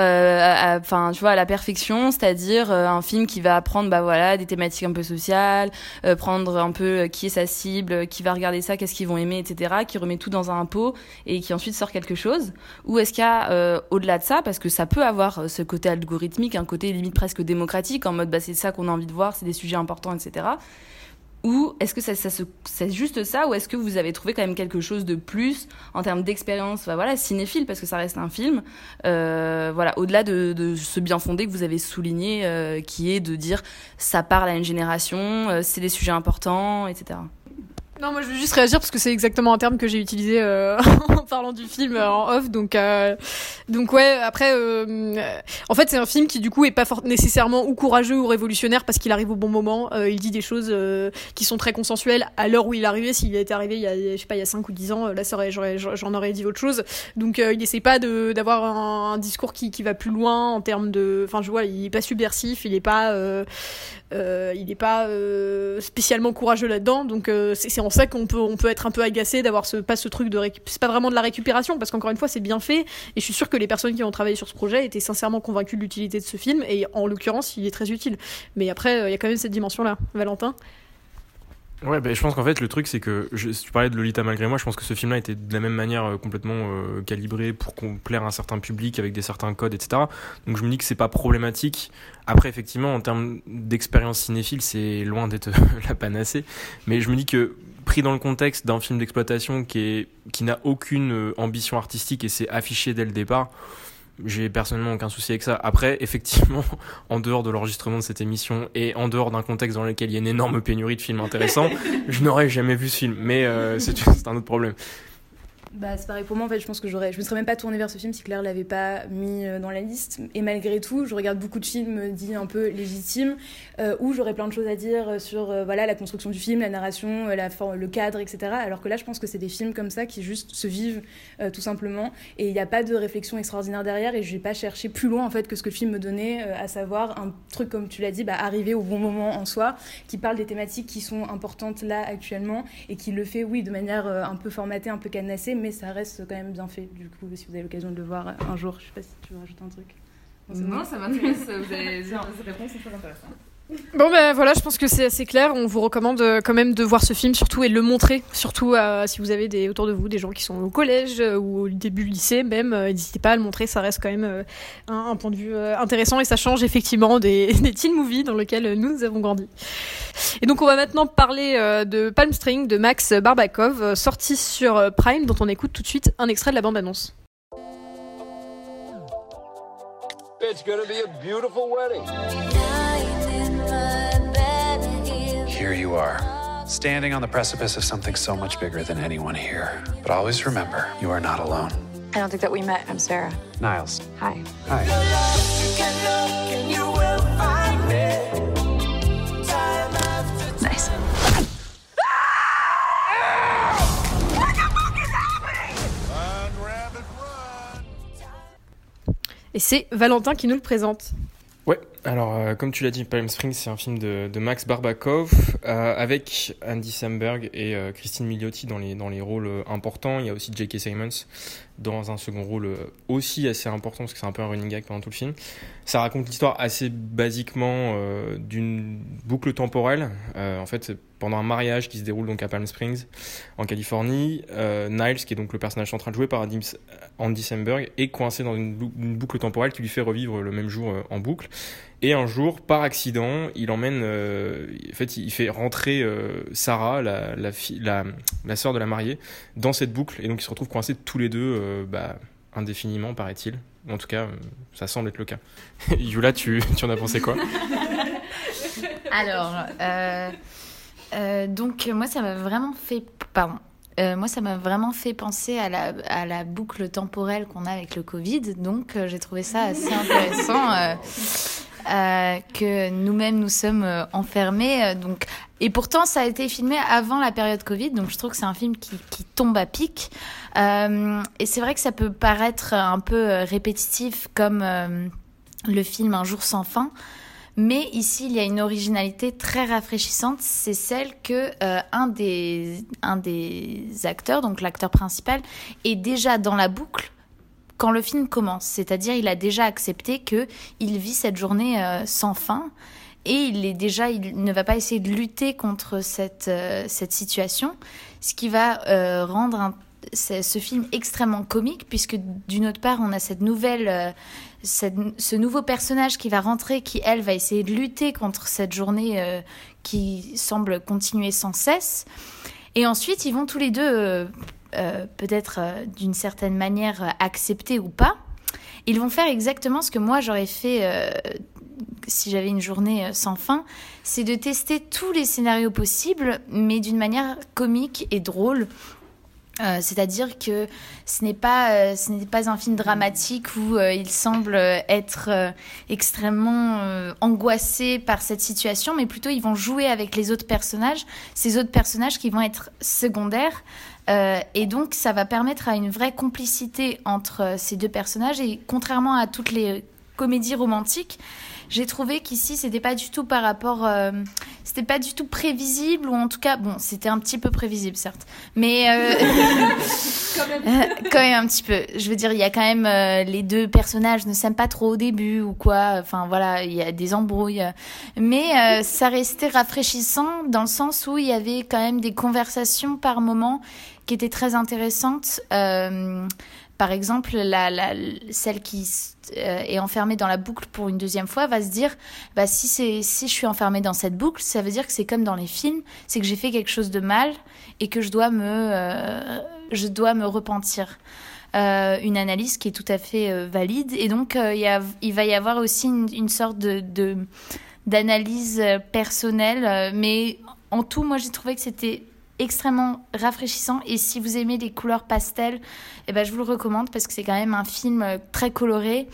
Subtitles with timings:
[0.00, 4.36] enfin tu vois à la perfection c'est-à-dire euh, un film qui va prendre bah voilà
[4.36, 5.70] des thématiques un peu sociales
[6.04, 9.08] euh, prendre un peu euh, qui est sa cible qui va regarder ça qu'est-ce qu'ils
[9.08, 10.94] vont aimer etc qui remet tout dans un pot
[11.26, 12.52] et qui ensuite sort quelque chose.
[12.84, 15.88] Ou est-ce qu'il y a au-delà de ça parce que ça peut avoir ce côté
[15.88, 19.12] algorithmique un côté limite presque démocratique en mode bah c'est ça qu'on a envie de
[19.12, 20.46] voir c'est des sujets importants etc
[21.44, 24.80] ou est-ce que c'est juste ça ou est-ce que vous avez trouvé quand même quelque
[24.80, 28.62] chose de plus en termes d'expérience voilà cinéphile parce que ça reste un film
[29.04, 33.20] euh, voilà au-delà de, de, ce bien fondé que vous avez souligné euh, qui est
[33.20, 33.62] de dire
[33.98, 37.20] ça parle à une génération euh, c'est des sujets importants etc
[38.02, 40.42] non, moi je veux juste réagir parce que c'est exactement un terme que j'ai utilisé
[40.42, 40.76] euh,
[41.08, 42.50] en parlant du film euh, en off.
[42.50, 43.14] Donc, euh,
[43.68, 44.18] donc ouais.
[44.20, 44.52] Après,
[45.68, 48.84] en fait, c'est un film qui du coup est pas nécessairement ou courageux ou révolutionnaire
[48.84, 49.90] parce qu'il arrive au bon moment.
[49.94, 50.74] il dit des choses
[51.34, 53.12] qui sont très consensuelles à l'heure où il arrivé.
[53.12, 54.92] S'il était arrivé il y a, je sais pas, il y a 5 ou 10
[54.92, 55.22] ans, là,
[55.76, 56.82] j'en aurais dit autre chose.
[57.16, 60.90] Donc, il essaie pas d'avoir un, un, discours qui, qui va plus loin en termes
[60.90, 61.24] de.
[61.26, 63.14] Enfin, je vois, il est pas subversif, il est pas,
[64.12, 65.08] il est pas
[65.80, 67.04] spécialement courageux là-dedans.
[67.04, 69.96] Donc, c'est en ça qu'on peut, on peut être un peu agacé d'avoir ce, pas
[69.96, 72.60] ce truc de c'est pas vraiment de la récupération parce qu'encore une fois c'est bien
[72.60, 72.86] fait et
[73.16, 75.76] je suis sûre que les personnes qui ont travaillé sur ce projet étaient sincèrement convaincues
[75.76, 78.16] de l'utilité de ce film et en l'occurrence il est très utile.
[78.56, 80.54] Mais après euh, il y a quand même cette dimension là, Valentin?
[81.84, 84.22] Ouais, bah, je pense qu'en fait, le truc, c'est que je, tu parlais de Lolita
[84.22, 87.02] malgré moi, je pense que ce film-là était de la même manière euh, complètement euh,
[87.02, 90.04] calibré pour plaire à un certain public avec des certains codes, etc.
[90.46, 91.90] Donc je me dis que c'est pas problématique.
[92.26, 95.50] Après, effectivement, en termes d'expérience cinéphile, c'est loin d'être
[95.88, 96.44] la panacée.
[96.86, 100.44] Mais je me dis que pris dans le contexte d'un film d'exploitation qui est qui
[100.44, 103.50] n'a aucune euh, ambition artistique et c'est affiché dès le départ
[104.24, 105.58] j'ai personnellement aucun souci avec ça.
[105.62, 106.64] Après, effectivement,
[107.08, 110.12] en dehors de l'enregistrement de cette émission et en dehors d'un contexte dans lequel il
[110.12, 111.70] y a une énorme pénurie de films intéressants,
[112.08, 113.16] je n'aurais jamais vu ce film.
[113.18, 114.74] Mais euh, c'est un autre problème.
[115.74, 117.46] Bah, c'est pareil pour moi, en fait, je pense que j'aurais, je me serais même
[117.46, 120.20] pas tournée vers ce film si Claire l'avait pas mis euh, dans la liste.
[120.32, 123.36] Et malgré tout, je regarde beaucoup de films dits un peu légitimes,
[123.80, 126.60] euh, où j'aurais plein de choses à dire sur euh, voilà, la construction du film,
[126.60, 128.52] la narration, la forme, le cadre, etc.
[128.52, 131.02] Alors que là, je pense que c'est des films comme ça qui juste se vivent
[131.52, 132.12] tout simplement.
[132.38, 135.08] Et il n'y a pas de réflexion extraordinaire derrière, et je vais pas chercher plus
[135.08, 137.88] loin en fait que ce que le film me donnait, à savoir un truc, comme
[137.88, 139.76] tu l'as dit, bah, arriver au bon moment en soi,
[140.06, 143.70] qui parle des thématiques qui sont importantes là actuellement, et qui le fait, oui, de
[143.70, 146.86] manière un peu formatée, un peu cadenassée, mais ça reste quand même bien fait.
[146.92, 149.14] Du coup, si vous avez l'occasion de le voir un jour, je sais pas si
[149.22, 149.94] tu veux rajouter un truc.
[150.54, 151.46] Non, ça m'intéresse.
[151.46, 152.02] Vous avez
[152.44, 153.38] des réponses très intéressantes.
[153.70, 155.52] Bon ben voilà, je pense que c'est assez clair.
[155.54, 158.22] On vous recommande euh, quand même de voir ce film surtout et de le montrer,
[158.32, 161.18] surtout euh, si vous avez des, autour de vous des gens qui sont au collège
[161.20, 162.70] euh, ou au début lycée même.
[162.70, 164.44] N'hésitez pas à le montrer, ça reste quand même
[164.88, 168.74] un, point de vue intéressant et ça change effectivement des, des teen movies dans lesquels
[168.74, 169.48] nous avons grandi.
[170.42, 171.54] Et donc on va maintenant parler
[171.86, 176.12] de Palm String de Max Barbakov, sorti sur Prime, dont on écoute tout de suite
[176.18, 177.14] un extrait de la bande-annonce.
[180.42, 182.04] It's gonna be a beautiful wedding.
[185.74, 186.18] You are,
[186.66, 189.82] standing on the precipice of something so much bigger than anyone here.
[190.02, 191.70] But always remember, you are not alone.
[192.14, 192.84] I don't think that we met.
[192.88, 193.32] I'm Sarah.
[193.60, 194.00] Niles.
[194.20, 194.42] Hi.
[194.68, 194.84] Hi.
[200.62, 200.90] Nice.
[209.54, 211.12] Et c'est Valentin qui nous le présente.
[211.66, 214.66] Ouais, alors euh, comme tu l'as dit, Palm Springs, c'est un film de, de Max
[214.66, 215.30] Barbakov
[215.64, 220.18] euh, avec Andy Samberg et euh, Christine Milioti dans les, dans les rôles euh, importants.
[220.18, 220.78] Il y a aussi J.K.
[220.78, 221.26] Simons
[221.78, 222.76] dans un second rôle euh,
[223.08, 225.32] aussi assez important parce que c'est un peu un running gag pendant tout le film.
[225.84, 227.94] Ça raconte l'histoire assez basiquement
[228.38, 230.10] d'une boucle temporelle.
[230.34, 233.04] en fait, pendant un mariage qui se déroule donc à Palm Springs,
[233.58, 234.42] en Californie.
[234.88, 236.46] Niles, qui est donc le personnage central joué par
[237.18, 240.90] Andy Samberg, est coincé dans une, boucle temporelle qui lui fait revivre le même jour
[241.10, 241.50] en boucle.
[242.04, 246.04] Et un jour, par accident, il emmène, euh, en fait, il fait rentrer
[246.52, 249.18] Sarah, la, la, sœur de la mariée,
[249.56, 252.16] dans cette boucle, et donc ils se retrouvent coincés tous les deux, bah,
[252.54, 253.58] indéfiniment, paraît-il.
[253.88, 254.28] En tout cas,
[254.74, 255.38] ça semble être le cas.
[255.98, 257.36] Yula, tu, tu en as pensé quoi?
[259.10, 260.30] Alors, euh,
[261.14, 263.58] euh, donc moi ça m'a vraiment fait pardon
[264.00, 267.70] euh, moi ça m'a vraiment fait penser à la, à la boucle temporelle qu'on a
[267.70, 270.96] avec le Covid donc euh, j'ai trouvé ça assez intéressant
[271.84, 275.26] que nous-mêmes nous sommes enfermés donc
[275.60, 278.44] et pourtant ça a été filmé avant la période Covid donc je trouve que c'est
[278.44, 278.98] un film qui,
[279.34, 280.10] tombe à pic.
[280.56, 284.64] Et c'est vrai que ça peut paraître un peu répétitif comme
[285.66, 286.90] le film Un jour sans fin
[287.56, 292.84] mais ici, il y a une originalité très rafraîchissante, c'est celle que euh, un, des,
[293.02, 295.40] un des acteurs, donc l'acteur principal,
[295.84, 297.12] est déjà dans la boucle
[297.76, 298.64] quand le film commence.
[298.64, 300.46] C'est-à-dire, il a déjà accepté que
[300.80, 302.70] il vit cette journée euh, sans fin
[303.24, 307.12] et il est déjà, il ne va pas essayer de lutter contre cette, euh, cette
[307.12, 307.76] situation,
[308.20, 308.78] ce qui va
[309.24, 309.74] rendre un,
[310.12, 312.16] ce film extrêmement comique puisque
[312.48, 314.14] d'une autre part, on a cette nouvelle
[314.64, 319.20] ce nouveau personnage qui va rentrer, qui elle va essayer de lutter contre cette journée
[319.20, 319.40] euh,
[319.82, 322.06] qui semble continuer sans cesse.
[322.74, 324.26] Et ensuite, ils vont tous les deux, euh, euh,
[325.16, 325.60] peut-être
[325.96, 328.16] d'une certaine manière, accepter ou pas.
[328.86, 331.12] Ils vont faire exactement ce que moi j'aurais fait
[332.06, 333.64] si j'avais une journée sans fin,
[334.02, 338.68] c'est de tester tous les scénarios possibles, mais d'une manière comique et drôle.
[339.60, 340.66] Euh, c'est-à-dire que
[341.06, 341.94] ce n'est pas euh,
[342.28, 345.54] pas un film dramatique où euh, il semble être
[345.88, 346.80] extrêmement
[347.20, 351.70] angoissé par cette situation, mais plutôt ils vont jouer avec les autres personnages, ces autres
[351.70, 353.62] personnages qui vont être secondaires,
[354.08, 358.40] et donc ça va permettre à une vraie complicité entre ces deux personnages.
[358.40, 359.84] Et contrairement à toutes les
[360.16, 361.18] comédies romantiques,
[361.68, 364.12] j'ai trouvé qu'ici c'était pas du tout par rapport euh,
[364.64, 367.96] c'était pas du tout prévisible ou en tout cas bon c'était un petit peu prévisible
[367.96, 369.14] certes mais euh,
[370.36, 370.62] quand, même.
[370.66, 371.44] Euh, quand, même.
[371.44, 372.84] un petit peu je veux dire il y a quand même
[373.26, 376.82] les deux personnages ne s'aiment pas trop au début ou quoi enfin voilà il y
[376.82, 377.64] a des embrouilles
[378.16, 382.96] mais ça restait rafraîchissant dans le sens où il y avait quand même des conversations
[382.96, 383.60] par moment
[384.06, 385.40] qui étaient très intéressantes
[386.78, 387.36] par exemple,
[388.30, 388.88] celle qui
[389.36, 391.94] euh, est enfermée dans la boucle pour une deuxième fois va se dire
[392.34, 395.36] bah, si, je suis enfermée dans cette boucle, ça veut dire que c'est comme dans
[395.36, 397.32] les films, c'est que j'ai fait quelque chose de mal
[397.78, 399.38] et que je dois me, euh,
[399.70, 400.98] je dois me repentir.
[401.54, 403.92] Euh, une analyse qui est tout à fait valide.
[403.92, 406.58] Et donc, il, va y avoir aussi une, sorte
[407.86, 409.94] d'analyse personnelle.
[409.94, 410.40] mais
[410.72, 412.02] en tout, moi, j'ai trouvé que c'était
[412.38, 415.60] extrêmement rafraîchissant et si vous aimez les couleurs pastel,
[416.08, 418.50] eh ben, je vous le recommande parce que c'est quand même un film euh, très
[418.50, 419.08] coloré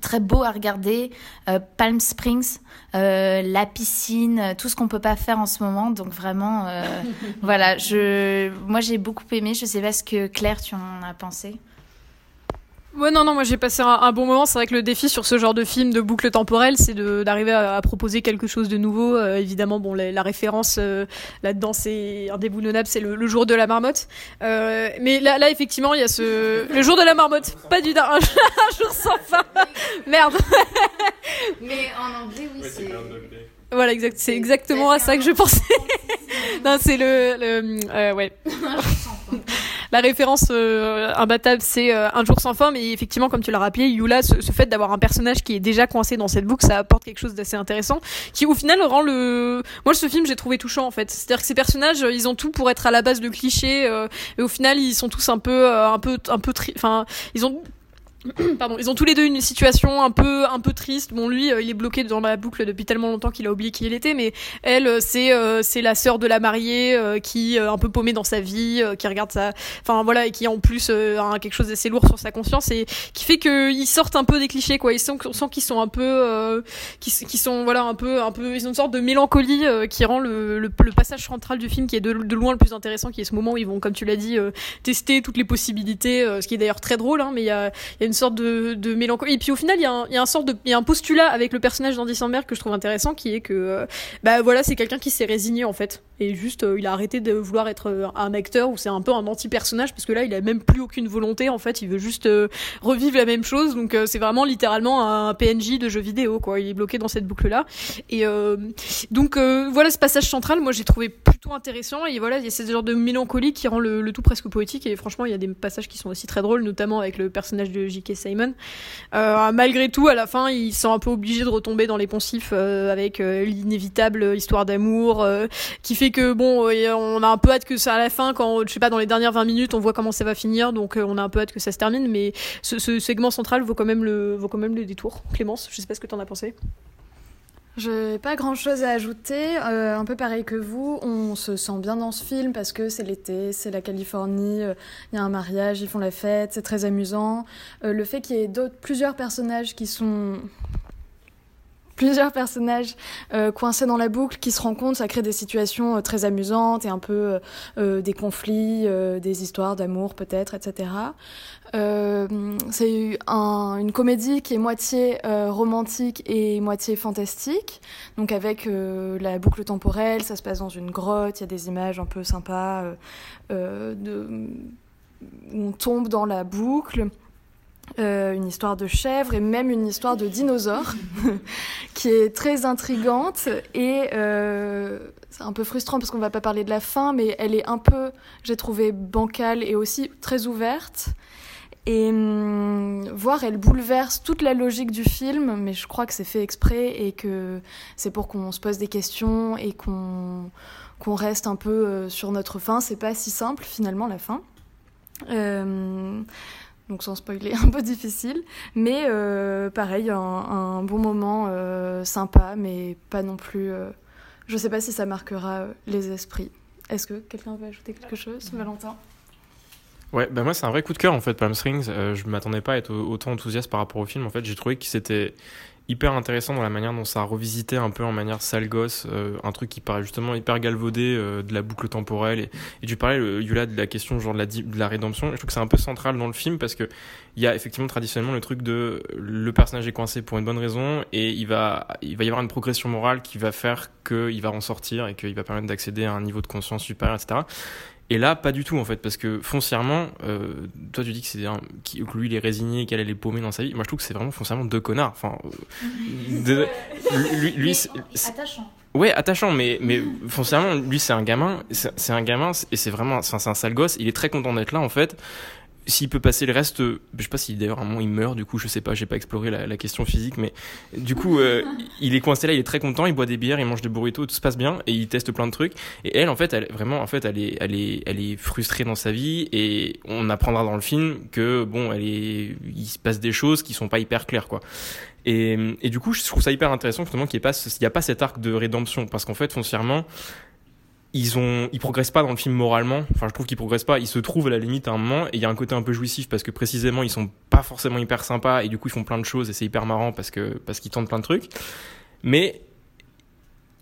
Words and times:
très 0.00 0.20
beau 0.20 0.42
à 0.42 0.50
regarder. 0.50 1.10
Euh, 1.48 1.58
Palm 1.76 2.00
Springs, 2.00 2.58
euh, 2.94 3.42
la 3.42 3.66
piscine, 3.66 4.54
tout 4.56 4.68
ce 4.68 4.76
qu'on 4.76 4.88
peut 4.88 5.00
pas 5.00 5.16
faire 5.16 5.38
en 5.38 5.46
ce 5.46 5.62
moment. 5.62 5.90
Donc 5.90 6.08
vraiment, 6.08 6.66
euh, 6.66 6.84
voilà. 7.42 7.78
Je, 7.78 8.50
moi 8.66 8.80
j'ai 8.80 8.98
beaucoup 8.98 9.24
aimé. 9.32 9.54
Je 9.54 9.66
sais 9.66 9.80
pas 9.80 9.92
ce 9.92 10.02
que 10.02 10.26
Claire 10.26 10.60
tu 10.60 10.74
en 10.74 11.02
as 11.02 11.14
pensé. 11.14 11.58
Ouais, 12.96 13.10
non, 13.12 13.22
non, 13.22 13.34
moi 13.34 13.44
j'ai 13.44 13.58
passé 13.58 13.82
un, 13.82 13.86
un 13.86 14.12
bon 14.12 14.26
moment. 14.26 14.46
C'est 14.46 14.58
vrai 14.58 14.66
que 14.66 14.74
le 14.74 14.82
défi 14.82 15.08
sur 15.08 15.24
ce 15.26 15.38
genre 15.38 15.54
de 15.54 15.62
film 15.62 15.92
de 15.92 16.00
boucle 16.00 16.30
temporelle, 16.30 16.76
c'est 16.78 16.94
d'arriver 16.94 17.52
à, 17.52 17.76
à 17.76 17.82
proposer 17.82 18.22
quelque 18.22 18.46
chose 18.46 18.68
de 18.68 18.76
nouveau. 18.76 19.14
Euh, 19.14 19.36
évidemment, 19.36 19.78
bon, 19.78 19.94
la, 19.94 20.10
la 20.10 20.22
référence 20.22 20.76
euh, 20.78 21.04
là-dedans, 21.42 21.72
c'est 21.72 22.28
indéboulonnable, 22.30 22.88
c'est 22.88 23.00
le, 23.00 23.14
le 23.14 23.26
jour 23.26 23.46
de 23.46 23.54
la 23.54 23.66
marmotte. 23.66 24.08
Euh, 24.42 24.88
mais 25.00 25.20
là, 25.20 25.38
là, 25.38 25.50
effectivement, 25.50 25.94
il 25.94 26.00
y 26.00 26.02
a 26.02 26.08
ce 26.08 26.66
le 26.72 26.82
jour 26.82 26.96
de 26.96 27.02
la 27.02 27.14
marmotte, 27.14 27.56
pas 27.68 27.80
du 27.80 27.90
un, 27.90 27.94
un 28.16 28.76
jour 28.76 28.90
sans 28.90 29.18
fin. 29.26 29.42
Merde. 30.06 30.34
Mais 31.60 31.90
en 32.00 32.24
anglais, 32.24 32.48
oui, 32.54 32.62
c'est. 32.64 32.88
Voilà, 33.70 33.92
exact. 33.92 34.16
C'est 34.18 34.34
exactement 34.34 34.90
à 34.90 34.98
ça 34.98 35.16
que 35.16 35.22
je 35.22 35.30
pensais. 35.30 35.60
non, 36.64 36.78
c'est 36.80 36.96
le, 36.96 37.36
le 37.38 37.80
euh, 37.94 38.12
ouais. 38.14 38.32
La 39.90 40.00
référence 40.00 40.46
euh, 40.50 41.12
imbattable, 41.16 41.62
c'est 41.62 41.94
euh, 41.94 42.08
Un 42.12 42.24
jour 42.24 42.40
sans 42.40 42.52
fin, 42.52 42.70
mais 42.70 42.92
effectivement, 42.92 43.28
comme 43.28 43.42
tu 43.42 43.50
l'as 43.50 43.58
rappelé, 43.58 43.86
Yula, 43.88 44.22
ce, 44.22 44.40
ce 44.40 44.52
fait 44.52 44.66
d'avoir 44.66 44.92
un 44.92 44.98
personnage 44.98 45.42
qui 45.42 45.54
est 45.54 45.60
déjà 45.60 45.86
coincé 45.86 46.16
dans 46.16 46.28
cette 46.28 46.44
boucle, 46.44 46.66
ça 46.66 46.78
apporte 46.78 47.04
quelque 47.04 47.18
chose 47.18 47.34
d'assez 47.34 47.56
intéressant, 47.56 48.00
qui 48.34 48.44
au 48.44 48.54
final 48.54 48.82
rend 48.82 49.00
le. 49.00 49.62
Moi, 49.86 49.94
ce 49.94 50.08
film, 50.08 50.26
j'ai 50.26 50.36
trouvé 50.36 50.58
touchant 50.58 50.86
en 50.86 50.90
fait. 50.90 51.10
C'est-à-dire 51.10 51.40
que 51.40 51.46
ces 51.46 51.54
personnages, 51.54 52.02
euh, 52.02 52.12
ils 52.12 52.28
ont 52.28 52.34
tout 52.34 52.50
pour 52.50 52.70
être 52.70 52.86
à 52.86 52.90
la 52.90 53.00
base 53.00 53.20
de 53.20 53.28
clichés, 53.28 53.88
et 54.38 54.42
au 54.42 54.48
final, 54.48 54.78
ils 54.78 54.94
sont 54.94 55.08
tous 55.08 55.28
un 55.28 55.38
peu, 55.38 55.72
un 55.74 55.98
peu, 55.98 56.18
un 56.28 56.38
peu, 56.38 56.52
enfin, 56.76 57.06
ils 57.34 57.46
ont 57.46 57.62
Pardon, 58.58 58.76
ils 58.78 58.90
ont 58.90 58.96
tous 58.96 59.04
les 59.04 59.14
deux 59.14 59.24
une 59.24 59.40
situation 59.40 60.02
un 60.02 60.10
peu 60.10 60.44
un 60.46 60.58
peu 60.58 60.72
triste. 60.72 61.14
Bon, 61.14 61.28
lui, 61.28 61.52
euh, 61.52 61.62
il 61.62 61.70
est 61.70 61.74
bloqué 61.74 62.02
dans 62.02 62.18
la 62.18 62.36
boucle 62.36 62.64
depuis 62.64 62.84
tellement 62.84 63.10
longtemps 63.10 63.30
qu'il 63.30 63.46
a 63.46 63.52
oublié 63.52 63.70
qui 63.70 63.86
il 63.86 63.92
était, 63.92 64.14
mais 64.14 64.32
elle, 64.64 64.88
euh, 64.88 64.98
c'est 65.00 65.32
euh, 65.32 65.62
c'est 65.62 65.82
la 65.82 65.94
sœur 65.94 66.18
de 66.18 66.26
la 66.26 66.40
mariée 66.40 66.96
euh, 66.96 67.20
qui 67.20 67.58
euh, 67.58 67.70
un 67.70 67.78
peu 67.78 67.88
paumée 67.88 68.12
dans 68.12 68.24
sa 68.24 68.40
vie, 68.40 68.82
qui 68.98 69.06
regarde 69.06 69.30
sa, 69.30 69.52
enfin 69.82 70.02
voilà, 70.02 70.26
et 70.26 70.32
qui 70.32 70.48
en 70.48 70.58
plus 70.58 70.90
a 70.90 71.38
quelque 71.38 71.52
chose 71.52 71.68
d'assez 71.68 71.88
lourd 71.88 72.06
sur 72.06 72.18
sa 72.18 72.32
conscience 72.32 72.70
et 72.72 72.86
qui 73.12 73.24
fait 73.24 73.38
que 73.38 73.70
ils 73.70 73.86
sortent 73.86 74.16
un 74.16 74.24
peu 74.24 74.40
des 74.40 74.48
clichés 74.48 74.78
quoi. 74.78 74.92
Ils 74.92 74.98
sont, 74.98 75.16
on 75.24 75.32
sent 75.32 75.46
qu'ils 75.52 75.62
sont 75.62 75.80
un 75.80 75.88
peu, 75.88 76.64
qui, 76.98 77.12
qui 77.12 77.38
sont 77.38 77.62
voilà 77.64 77.84
un 77.84 77.94
peu 77.94 78.20
un 78.20 78.32
peu, 78.32 78.56
ils 78.56 78.66
ont 78.66 78.70
une 78.70 78.74
sorte 78.74 78.92
de 78.92 79.00
mélancolie 79.00 79.64
qui 79.90 80.04
rend 80.04 80.18
le, 80.18 80.58
le, 80.58 80.70
le 80.78 80.92
passage 80.92 81.24
central 81.24 81.58
du 81.58 81.68
film 81.68 81.86
qui 81.86 81.94
est 81.94 82.00
de, 82.00 82.10
loin 82.10 82.52
le 82.52 82.58
plus 82.58 82.72
intéressant, 82.72 83.10
qui 83.10 83.20
est 83.20 83.24
ce 83.24 83.34
moment 83.34 83.52
où 83.52 83.56
ils 83.56 83.66
vont, 83.66 83.78
comme 83.78 83.92
tu 83.92 84.04
l'as 84.04 84.16
dit, 84.16 84.36
tester 84.82 85.22
toutes 85.22 85.36
les 85.36 85.44
possibilités, 85.44 86.24
ce 86.40 86.46
qui 86.48 86.54
est 86.54 86.58
d'ailleurs 86.58 86.80
très 86.80 86.96
drôle, 86.96 87.20
hein, 87.20 87.30
mais 87.32 87.42
il 87.42 87.46
y 87.46 87.50
a 87.50 87.72
y 88.00 88.04
a 88.04 88.06
une 88.06 88.12
sorte 88.18 88.34
de, 88.34 88.74
de 88.74 88.94
mélancolie. 88.94 89.34
Et 89.34 89.38
puis 89.38 89.52
au 89.52 89.56
final, 89.56 89.76
il 89.78 89.82
y 89.82 89.86
a 89.86 89.92
un, 89.92 90.06
y 90.08 90.16
a 90.16 90.22
un 90.22 90.26
sorte 90.26 90.46
de, 90.46 90.56
y 90.64 90.72
a 90.72 90.78
un 90.78 90.82
postulat 90.82 91.28
avec 91.28 91.52
le 91.52 91.60
personnage 91.60 91.96
d'Andy 91.96 92.14
Samberg 92.14 92.44
que 92.44 92.54
je 92.54 92.60
trouve 92.60 92.72
intéressant, 92.72 93.14
qui 93.14 93.34
est 93.34 93.40
que, 93.40 93.54
euh, 93.54 93.86
bah 94.22 94.42
voilà, 94.42 94.62
c'est 94.62 94.76
quelqu'un 94.76 94.98
qui 94.98 95.10
s'est 95.10 95.24
résigné 95.24 95.64
en 95.64 95.72
fait, 95.72 96.02
et 96.20 96.34
juste, 96.34 96.64
euh, 96.64 96.78
il 96.78 96.86
a 96.86 96.92
arrêté 96.92 97.20
de 97.20 97.32
vouloir 97.32 97.68
être 97.68 97.88
euh, 97.88 98.08
un 98.14 98.34
acteur 98.34 98.70
ou 98.70 98.76
c'est 98.76 98.88
un 98.88 99.00
peu 99.00 99.12
un 99.12 99.26
anti-personnage 99.26 99.92
parce 99.92 100.04
que 100.04 100.12
là, 100.12 100.24
il 100.24 100.34
a 100.34 100.40
même 100.40 100.60
plus 100.60 100.80
aucune 100.80 101.06
volonté 101.06 101.48
en 101.48 101.58
fait, 101.58 101.80
il 101.82 101.88
veut 101.88 101.98
juste 101.98 102.26
euh, 102.26 102.48
revivre 102.82 103.16
la 103.16 103.24
même 103.24 103.44
chose. 103.44 103.74
Donc 103.74 103.96
c'est 104.06 104.18
vraiment 104.18 104.44
littéralement 104.44 105.28
un 105.28 105.34
PNJ 105.34 105.78
de 105.78 105.88
jeu 105.88 106.00
vidéo 106.00 106.40
quoi. 106.40 106.60
Il 106.60 106.68
est 106.68 106.74
bloqué 106.74 106.98
dans 106.98 107.08
cette 107.08 107.26
boucle 107.26 107.48
là. 107.48 107.66
Et 108.10 108.24
donc 109.10 109.36
voilà 109.36 109.90
ce 109.90 109.98
passage 109.98 110.28
central, 110.28 110.60
moi 110.60 110.72
j'ai 110.72 110.84
trouvé 110.84 111.08
plutôt 111.08 111.52
intéressant 111.52 112.06
et 112.06 112.18
voilà, 112.18 112.38
il 112.38 112.44
y 112.44 112.48
a 112.48 112.50
ce 112.50 112.64
genre 112.64 112.82
de 112.82 112.94
mélancolie 112.94 113.52
qui 113.52 113.68
rend 113.68 113.78
le, 113.78 114.00
le 114.00 114.12
tout 114.12 114.22
presque 114.22 114.48
poétique 114.48 114.86
et 114.86 114.96
franchement, 114.96 115.24
il 115.24 115.30
y 115.30 115.34
a 115.34 115.38
des 115.38 115.48
passages 115.48 115.88
qui 115.88 115.98
sont 115.98 116.10
aussi 116.10 116.26
très 116.26 116.42
drôles, 116.42 116.62
notamment 116.62 117.00
avec 117.00 117.18
le 117.18 117.30
personnage 117.30 117.70
de 117.70 117.86
J.K. 117.86 118.14
Simon. 118.14 118.54
Euh, 119.14 119.52
malgré 119.52 119.88
tout, 119.88 120.08
à 120.08 120.14
la 120.14 120.26
fin, 120.26 120.50
ils 120.50 120.74
sont 120.74 120.92
un 120.92 120.98
peu 120.98 121.10
obligés 121.10 121.44
de 121.44 121.48
retomber 121.48 121.86
dans 121.86 121.96
les 121.96 122.06
poncifs 122.06 122.52
avec 122.52 123.18
l'inévitable 123.18 124.36
histoire 124.36 124.66
d'amour 124.66 125.26
qui 125.82 125.94
fait 125.94 126.07
que 126.10 126.32
bon, 126.32 126.68
euh, 126.68 126.92
on 126.94 127.22
a 127.22 127.28
un 127.28 127.38
peu 127.38 127.50
hâte 127.50 127.64
que 127.64 127.76
ça 127.76 127.94
à 127.94 127.98
la 127.98 128.10
fin, 128.10 128.34
quand 128.34 128.66
je 128.66 128.72
sais 128.72 128.80
pas 128.80 128.90
dans 128.90 128.98
les 128.98 129.06
dernières 129.06 129.32
20 129.32 129.44
minutes, 129.44 129.74
on 129.74 129.80
voit 129.80 129.92
comment 129.92 130.12
ça 130.12 130.24
va 130.24 130.34
finir, 130.34 130.72
donc 130.72 130.96
euh, 130.96 131.04
on 131.06 131.18
a 131.18 131.22
un 131.22 131.28
peu 131.28 131.40
hâte 131.40 131.52
que 131.52 131.60
ça 131.60 131.72
se 131.72 131.78
termine, 131.78 132.08
mais 132.08 132.32
ce, 132.62 132.98
segment 132.98 133.30
central 133.30 133.62
vaut 133.62 133.74
quand 133.74 133.84
même 133.84 134.04
le 134.04 134.36
vaut 134.36 134.48
quand 134.48 134.58
même 134.58 134.74
le 134.74 134.84
détour. 134.84 135.22
Clémence, 135.32 135.68
je 135.70 135.80
sais 135.80 135.86
pas 135.86 135.94
ce 135.94 136.00
que 136.00 136.06
t'en 136.06 136.20
as 136.20 136.26
pensé. 136.26 136.54
Je 137.76 138.12
n'ai 138.12 138.18
pas 138.18 138.34
grand 138.34 138.56
chose 138.56 138.82
à 138.82 138.90
ajouter. 138.90 139.56
Euh, 139.58 139.96
un 139.96 140.04
peu 140.04 140.16
pareil 140.16 140.44
que 140.44 140.56
vous, 140.56 140.98
on 141.02 141.36
se 141.36 141.54
sent 141.54 141.78
bien 141.78 141.94
dans 141.94 142.10
ce 142.10 142.24
film 142.24 142.52
parce 142.52 142.72
que 142.72 142.88
c'est 142.88 143.04
l'été, 143.04 143.52
c'est 143.52 143.70
la 143.70 143.80
Californie, 143.80 144.62
il 145.12 145.16
y 145.16 145.18
a 145.18 145.22
un 145.22 145.28
mariage, 145.28 145.80
ils 145.80 145.88
font 145.88 146.00
la 146.00 146.10
fête, 146.10 146.54
c'est 146.54 146.62
très 146.62 146.84
amusant. 146.84 147.44
Le 147.82 148.04
fait 148.04 148.20
qu'il 148.20 148.36
y 148.36 148.40
ait 148.40 148.50
plusieurs 148.80 149.14
personnages 149.14 149.76
qui 149.76 149.86
sont. 149.86 150.38
Plusieurs 151.98 152.30
personnages 152.30 152.94
euh, 153.34 153.50
coincés 153.50 153.84
dans 153.84 153.96
la 153.96 154.08
boucle 154.08 154.38
qui 154.38 154.52
se 154.52 154.62
rencontrent, 154.62 154.98
ça 154.98 155.08
crée 155.08 155.20
des 155.20 155.32
situations 155.32 155.96
euh, 155.96 156.00
très 156.00 156.24
amusantes 156.24 156.84
et 156.84 156.88
un 156.88 157.00
peu 157.00 157.12
euh, 157.12 157.38
euh, 157.76 158.00
des 158.02 158.12
conflits, 158.12 158.84
euh, 158.86 159.18
des 159.18 159.42
histoires 159.42 159.74
d'amour 159.74 160.14
peut-être, 160.14 160.54
etc. 160.54 160.88
C'est 162.70 163.18
un- 163.26 163.76
une 163.80 163.90
comédie 163.90 164.42
qui 164.42 164.54
est 164.54 164.58
moitié 164.58 165.18
romantique 165.24 166.22
et 166.26 166.60
moitié 166.60 166.94
fantastique. 166.94 167.80
Donc 168.16 168.30
avec 168.30 168.66
la 168.66 169.38
boucle 169.40 169.64
temporelle, 169.64 170.22
ça 170.22 170.36
se 170.36 170.42
passe 170.42 170.60
dans 170.60 170.68
une 170.68 170.90
grotte, 170.92 171.40
il 171.40 171.42
y 171.42 171.44
a 171.44 171.46
des 171.48 171.66
images 171.66 171.98
un 171.98 172.06
peu 172.06 172.22
sympas 172.22 172.84
de, 173.50 174.46
on 175.52 175.72
tombe 175.72 176.08
dans 176.08 176.24
la 176.24 176.44
boucle. 176.44 177.08
Euh, 177.98 178.32
une 178.32 178.46
histoire 178.46 178.76
de 178.76 178.86
chèvre 178.86 179.34
et 179.34 179.40
même 179.40 179.70
une 179.70 179.86
histoire 179.86 180.16
de 180.16 180.28
dinosaure 180.28 180.94
qui 181.94 182.08
est 182.08 182.34
très 182.34 182.64
intrigante 182.64 183.48
et 183.74 184.10
euh, 184.12 184.98
c'est 185.30 185.42
un 185.42 185.52
peu 185.52 185.64
frustrant 185.64 185.98
parce 185.98 186.10
qu'on 186.10 186.18
va 186.18 186.30
pas 186.30 186.40
parler 186.40 186.62
de 186.62 186.70
la 186.70 186.80
fin 186.80 187.12
mais 187.12 187.34
elle 187.38 187.54
est 187.54 187.68
un 187.68 187.78
peu 187.78 188.12
j'ai 188.44 188.56
trouvé 188.56 188.92
bancale 188.92 189.64
et 189.64 189.74
aussi 189.74 190.10
très 190.20 190.46
ouverte. 190.46 191.08
Et 191.86 192.10
hum, 192.10 193.08
voir 193.14 193.42
elle 193.42 193.56
bouleverse 193.56 194.22
toute 194.22 194.42
la 194.42 194.54
logique 194.54 194.90
du 194.92 195.02
film 195.02 195.56
mais 195.56 195.72
je 195.72 195.88
crois 195.88 196.06
que 196.06 196.12
c'est 196.12 196.24
fait 196.24 196.42
exprès 196.42 197.02
et 197.02 197.12
que 197.12 197.60
c'est 197.96 198.10
pour 198.10 198.28
qu'on 198.28 198.52
se 198.52 198.60
pose 198.60 198.78
des 198.78 198.88
questions 198.88 199.56
et 199.56 199.72
qu'on 199.72 200.50
qu'on 201.00 201.14
reste 201.14 201.46
un 201.46 201.56
peu 201.56 201.70
euh, 201.70 202.08
sur 202.08 202.32
notre 202.32 202.58
fin. 202.58 202.80
C'est 202.80 202.96
pas 202.96 203.14
si 203.14 203.30
simple 203.30 203.64
finalement 203.64 204.06
la 204.06 204.18
fin 204.18 204.42
donc 206.88 207.02
sans 207.02 207.14
spoiler, 207.14 207.52
un 207.62 207.68
peu 207.68 207.82
difficile. 207.82 208.42
Mais 208.74 209.04
euh, 209.08 209.70
pareil, 209.70 210.10
un, 210.10 210.18
un 210.18 210.82
bon 210.82 210.98
moment 210.98 211.46
euh, 211.48 212.04
sympa, 212.04 212.54
mais 212.56 212.96
pas 213.10 213.22
non 213.22 213.36
plus... 213.36 213.70
euh, 213.70 213.90
je 214.46 214.56
sais 214.56 214.70
pas 214.70 214.80
si 214.80 214.92
ça 214.92 215.04
marquera 215.06 215.60
euh, 215.60 215.72
les 215.86 216.10
esprits. 216.10 216.50
Est-ce 216.88 217.06
que 217.06 217.14
quelqu'un 217.18 217.56
veut 217.56 217.66
ajouter 217.66 217.92
quelque 217.92 218.16
chose, 218.16 218.50
Valentin? 218.52 218.96
Ouais, 220.14 220.26
bah 220.32 220.42
moi 220.42 220.54
c'est 220.54 220.64
un 220.64 220.70
vrai 220.70 220.82
coup 220.82 220.94
de 220.94 220.98
cœur 220.98 221.12
en 221.12 221.20
fait, 221.20 221.34
Palm 221.34 221.54
Springs. 221.54 221.86
Euh, 221.90 222.14
je 222.14 222.26
m'attendais 222.26 222.62
pas 222.62 222.72
à 222.72 222.76
être 222.78 222.90
au- 222.90 223.10
autant 223.10 223.30
enthousiaste 223.32 223.68
par 223.68 223.78
rapport 223.80 224.00
au 224.00 224.06
film. 224.06 224.24
En 224.26 224.30
fait, 224.30 224.42
j'ai 224.42 224.54
trouvé 224.54 224.76
que 224.76 224.86
c'était 224.86 225.34
hyper 225.88 226.12
intéressant 226.12 226.54
dans 226.54 226.62
la 226.62 226.70
manière 226.70 226.92
dont 226.92 227.04
ça 227.04 227.20
a 227.20 227.24
revisité 227.24 227.76
un 227.76 227.90
peu 227.90 228.04
en 228.04 228.12
manière 228.12 228.42
sale 228.42 228.68
gosse, 228.68 229.06
euh, 229.10 229.38
un 229.42 229.52
truc 229.52 229.70
qui 229.70 229.80
paraît 229.80 230.02
justement 230.02 230.34
hyper 230.34 230.58
galvaudé 230.60 231.14
euh, 231.16 231.42
de 231.42 231.54
la 231.54 231.62
boucle 231.62 231.88
temporelle. 231.88 232.40
Et, 232.40 232.50
et 232.82 232.86
tu 232.86 232.96
parlais, 232.96 233.18
Yula, 233.18 233.66
de 233.66 233.76
la 233.76 233.86
question 233.86 234.18
genre 234.20 234.34
de 234.34 234.38
la, 234.38 234.46
de 234.46 234.78
la 234.78 234.88
rédemption. 234.88 235.30
Je 235.30 235.36
trouve 235.36 235.46
que 235.46 235.52
c'est 235.52 235.60
un 235.60 235.66
peu 235.66 235.78
central 235.78 236.18
dans 236.18 236.26
le 236.26 236.32
film 236.32 236.58
parce 236.58 236.74
que 236.74 236.88
il 237.36 237.42
y 237.42 237.46
a 237.46 237.54
effectivement 237.54 237.86
traditionnellement 237.86 238.34
le 238.34 238.40
truc 238.40 238.62
de 238.62 239.02
le 239.16 239.52
personnage 239.52 239.86
est 239.86 239.92
coincé 239.92 240.22
pour 240.22 240.38
une 240.38 240.44
bonne 240.44 240.58
raison 240.58 241.04
et 241.12 241.30
il 241.30 241.46
va, 241.46 241.86
il 242.02 242.16
va 242.16 242.24
y 242.24 242.26
avoir 242.26 242.42
une 242.42 242.48
progression 242.48 242.88
morale 242.88 243.22
qui 243.22 243.38
va 243.38 243.52
faire 243.52 243.90
qu'il 244.04 244.40
va 244.42 244.50
en 244.50 244.60
sortir 244.60 245.06
et 245.06 245.14
qu'il 245.14 245.34
va 245.34 245.44
permettre 245.44 245.68
d'accéder 245.68 246.04
à 246.04 246.12
un 246.12 246.20
niveau 246.20 246.42
de 246.42 246.46
conscience 246.48 246.82
supérieur, 246.82 247.16
etc. 247.16 247.40
Et 248.10 248.16
là, 248.16 248.34
pas 248.36 248.52
du 248.52 248.64
tout 248.64 248.78
en 248.78 248.84
fait, 248.86 248.96
parce 248.96 249.16
que 249.18 249.38
foncièrement, 249.42 250.06
euh, 250.24 250.66
toi 250.92 251.04
tu 251.04 251.12
dis 251.12 251.20
que 251.20 251.26
c'est 251.26 251.44
un, 251.44 251.60
qui- 251.84 252.02
que 252.02 252.16
lui 252.16 252.28
il 252.28 252.34
est 252.34 252.38
résigné, 252.38 252.86
qu'elle 252.86 253.00
elle 253.00 253.10
est 253.10 253.14
paumée 253.14 253.42
dans 253.42 253.52
sa 253.52 253.62
vie. 253.62 253.74
Moi 253.74 253.82
je 253.84 253.88
trouve 253.88 253.98
que 253.98 254.04
c'est 254.04 254.14
vraiment 254.14 254.30
foncièrement 254.30 254.64
deux 254.64 254.80
connards. 254.80 255.10
Enfin, 255.14 255.36
euh, 255.44 256.42
de- 256.44 256.66
lui, 257.40 257.52
lui, 257.52 257.74
c'est- 257.74 257.90
attachant. 258.28 258.70
ouais, 258.94 259.12
attachant, 259.12 259.50
mais 259.52 259.78
mais 259.82 260.00
foncièrement, 260.26 260.74
lui 260.74 260.98
c'est 260.98 261.12
un 261.12 261.22
gamin, 261.22 261.62
c'est 261.70 261.92
c'est 262.00 262.12
un 262.14 262.22
gamin 262.22 262.52
et 262.72 262.76
c'est 262.76 262.90
vraiment, 262.90 263.16
enfin, 263.18 263.38
c'est 263.38 263.50
un 263.50 263.54
sale 263.54 263.74
gosse. 263.74 263.96
Il 264.00 264.08
est 264.08 264.16
très 264.16 264.30
content 264.30 264.54
d'être 264.54 264.72
là 264.72 264.80
en 264.80 264.88
fait. 264.88 265.14
S'il 265.90 266.10
peut 266.10 266.20
passer 266.20 266.44
le 266.44 266.52
reste, 266.52 266.80
euh, 266.80 267.00
je 267.16 267.22
sais 267.22 267.28
pas 267.30 267.38
si 267.38 267.54
d'ailleurs 267.54 267.78
à 267.78 267.82
un 267.82 267.84
moment 267.86 268.00
il 268.00 268.08
meurt, 268.10 268.36
du 268.36 268.44
coup 268.44 268.58
je 268.58 268.68
sais 268.68 268.82
pas, 268.82 268.92
j'ai 268.92 269.06
pas 269.06 269.16
exploré 269.16 269.50
la, 269.50 269.66
la 269.66 269.76
question 269.78 270.04
physique, 270.04 270.36
mais 270.36 270.52
du 270.96 271.14
coup 271.14 271.38
euh, 271.38 271.64
il 272.02 272.14
est 272.14 272.20
coincé 272.20 272.46
là, 272.46 272.52
il 272.52 272.58
est 272.58 272.62
très 272.64 272.78
content, 272.78 273.06
il 273.06 273.14
boit 273.14 273.24
des 273.24 273.38
bières, 273.38 273.58
il 273.58 273.64
mange 273.66 273.80
des 273.80 273.88
burritos, 273.88 274.26
tout 274.26 274.34
se 274.34 274.40
passe 274.42 274.58
bien 274.58 274.80
et 274.86 274.92
il 274.92 275.08
teste 275.08 275.32
plein 275.32 275.46
de 275.46 275.52
trucs. 275.52 275.72
Et 276.04 276.16
elle 276.18 276.28
en 276.28 276.36
fait, 276.36 276.52
elle 276.52 276.68
vraiment 276.70 277.00
en 277.00 277.06
fait 277.06 277.24
elle 277.24 277.38
est 277.38 277.56
elle 277.60 277.74
est 277.74 278.02
elle 278.04 278.20
est 278.20 278.36
frustrée 278.36 278.84
dans 278.84 278.94
sa 278.94 279.12
vie 279.12 279.48
et 279.50 279.98
on 280.04 280.28
apprendra 280.28 280.62
dans 280.62 280.74
le 280.74 280.82
film 280.82 281.20
que 281.32 281.64
bon 281.64 281.90
elle 281.90 282.02
est 282.04 282.56
il 282.76 282.86
se 282.86 282.98
passe 282.98 283.18
des 283.18 283.32
choses 283.32 283.62
qui 283.62 283.72
sont 283.72 283.88
pas 283.88 283.98
hyper 283.98 284.26
claires 284.26 284.46
quoi. 284.46 284.60
Et, 285.24 285.58
et 285.82 285.90
du 285.90 285.98
coup 286.00 286.12
je 286.12 286.22
trouve 286.24 286.42
ça 286.42 286.52
hyper 286.52 286.70
intéressant 286.70 287.04
justement 287.04 287.26
qu'il 287.26 287.36
n'y 287.36 287.40
ait 287.40 287.48
pas 287.48 287.52
ce- 287.52 287.68
il 287.78 287.82
y 287.82 287.86
a 287.86 287.90
pas 287.90 288.02
cet 288.02 288.22
arc 288.22 288.40
de 288.40 288.52
rédemption 288.52 289.06
parce 289.06 289.24
qu'en 289.24 289.34
fait 289.34 289.52
foncièrement 289.52 290.04
ils 291.12 291.38
ont 291.38 291.68
ils 291.72 291.78
progressent 291.78 292.10
pas 292.10 292.22
dans 292.22 292.30
le 292.30 292.36
film 292.36 292.54
moralement. 292.54 293.04
Enfin 293.14 293.28
je 293.28 293.34
trouve 293.34 293.46
qu'ils 293.46 293.56
progressent 293.56 293.84
pas. 293.84 293.98
Ils 293.98 294.06
se 294.06 294.18
trouvent 294.18 294.46
à 294.48 294.50
la 294.50 294.58
limite 294.58 294.88
à 294.88 294.92
un 294.92 294.98
moment 294.98 295.26
et 295.26 295.30
il 295.34 295.40
y 295.40 295.44
a 295.44 295.48
un 295.48 295.54
côté 295.54 295.74
un 295.74 295.82
peu 295.82 295.92
jouissif 295.92 296.28
parce 296.28 296.42
que 296.42 296.50
précisément 296.50 297.02
ils 297.02 297.10
sont 297.10 297.30
pas 297.50 297.62
forcément 297.62 297.98
hyper 297.98 298.24
sympas 298.24 298.62
et 298.62 298.68
du 298.68 298.78
coup 298.78 298.88
ils 298.88 298.92
font 298.92 299.04
plein 299.04 299.18
de 299.18 299.24
choses 299.24 299.48
et 299.50 299.52
c'est 299.52 299.64
hyper 299.64 299.86
marrant 299.86 300.12
parce 300.12 300.30
que 300.30 300.58
parce 300.58 300.80
qu'ils 300.80 300.90
tentent 300.90 301.08
plein 301.08 301.18
de 301.18 301.24
trucs. 301.24 301.48
Mais 302.22 302.60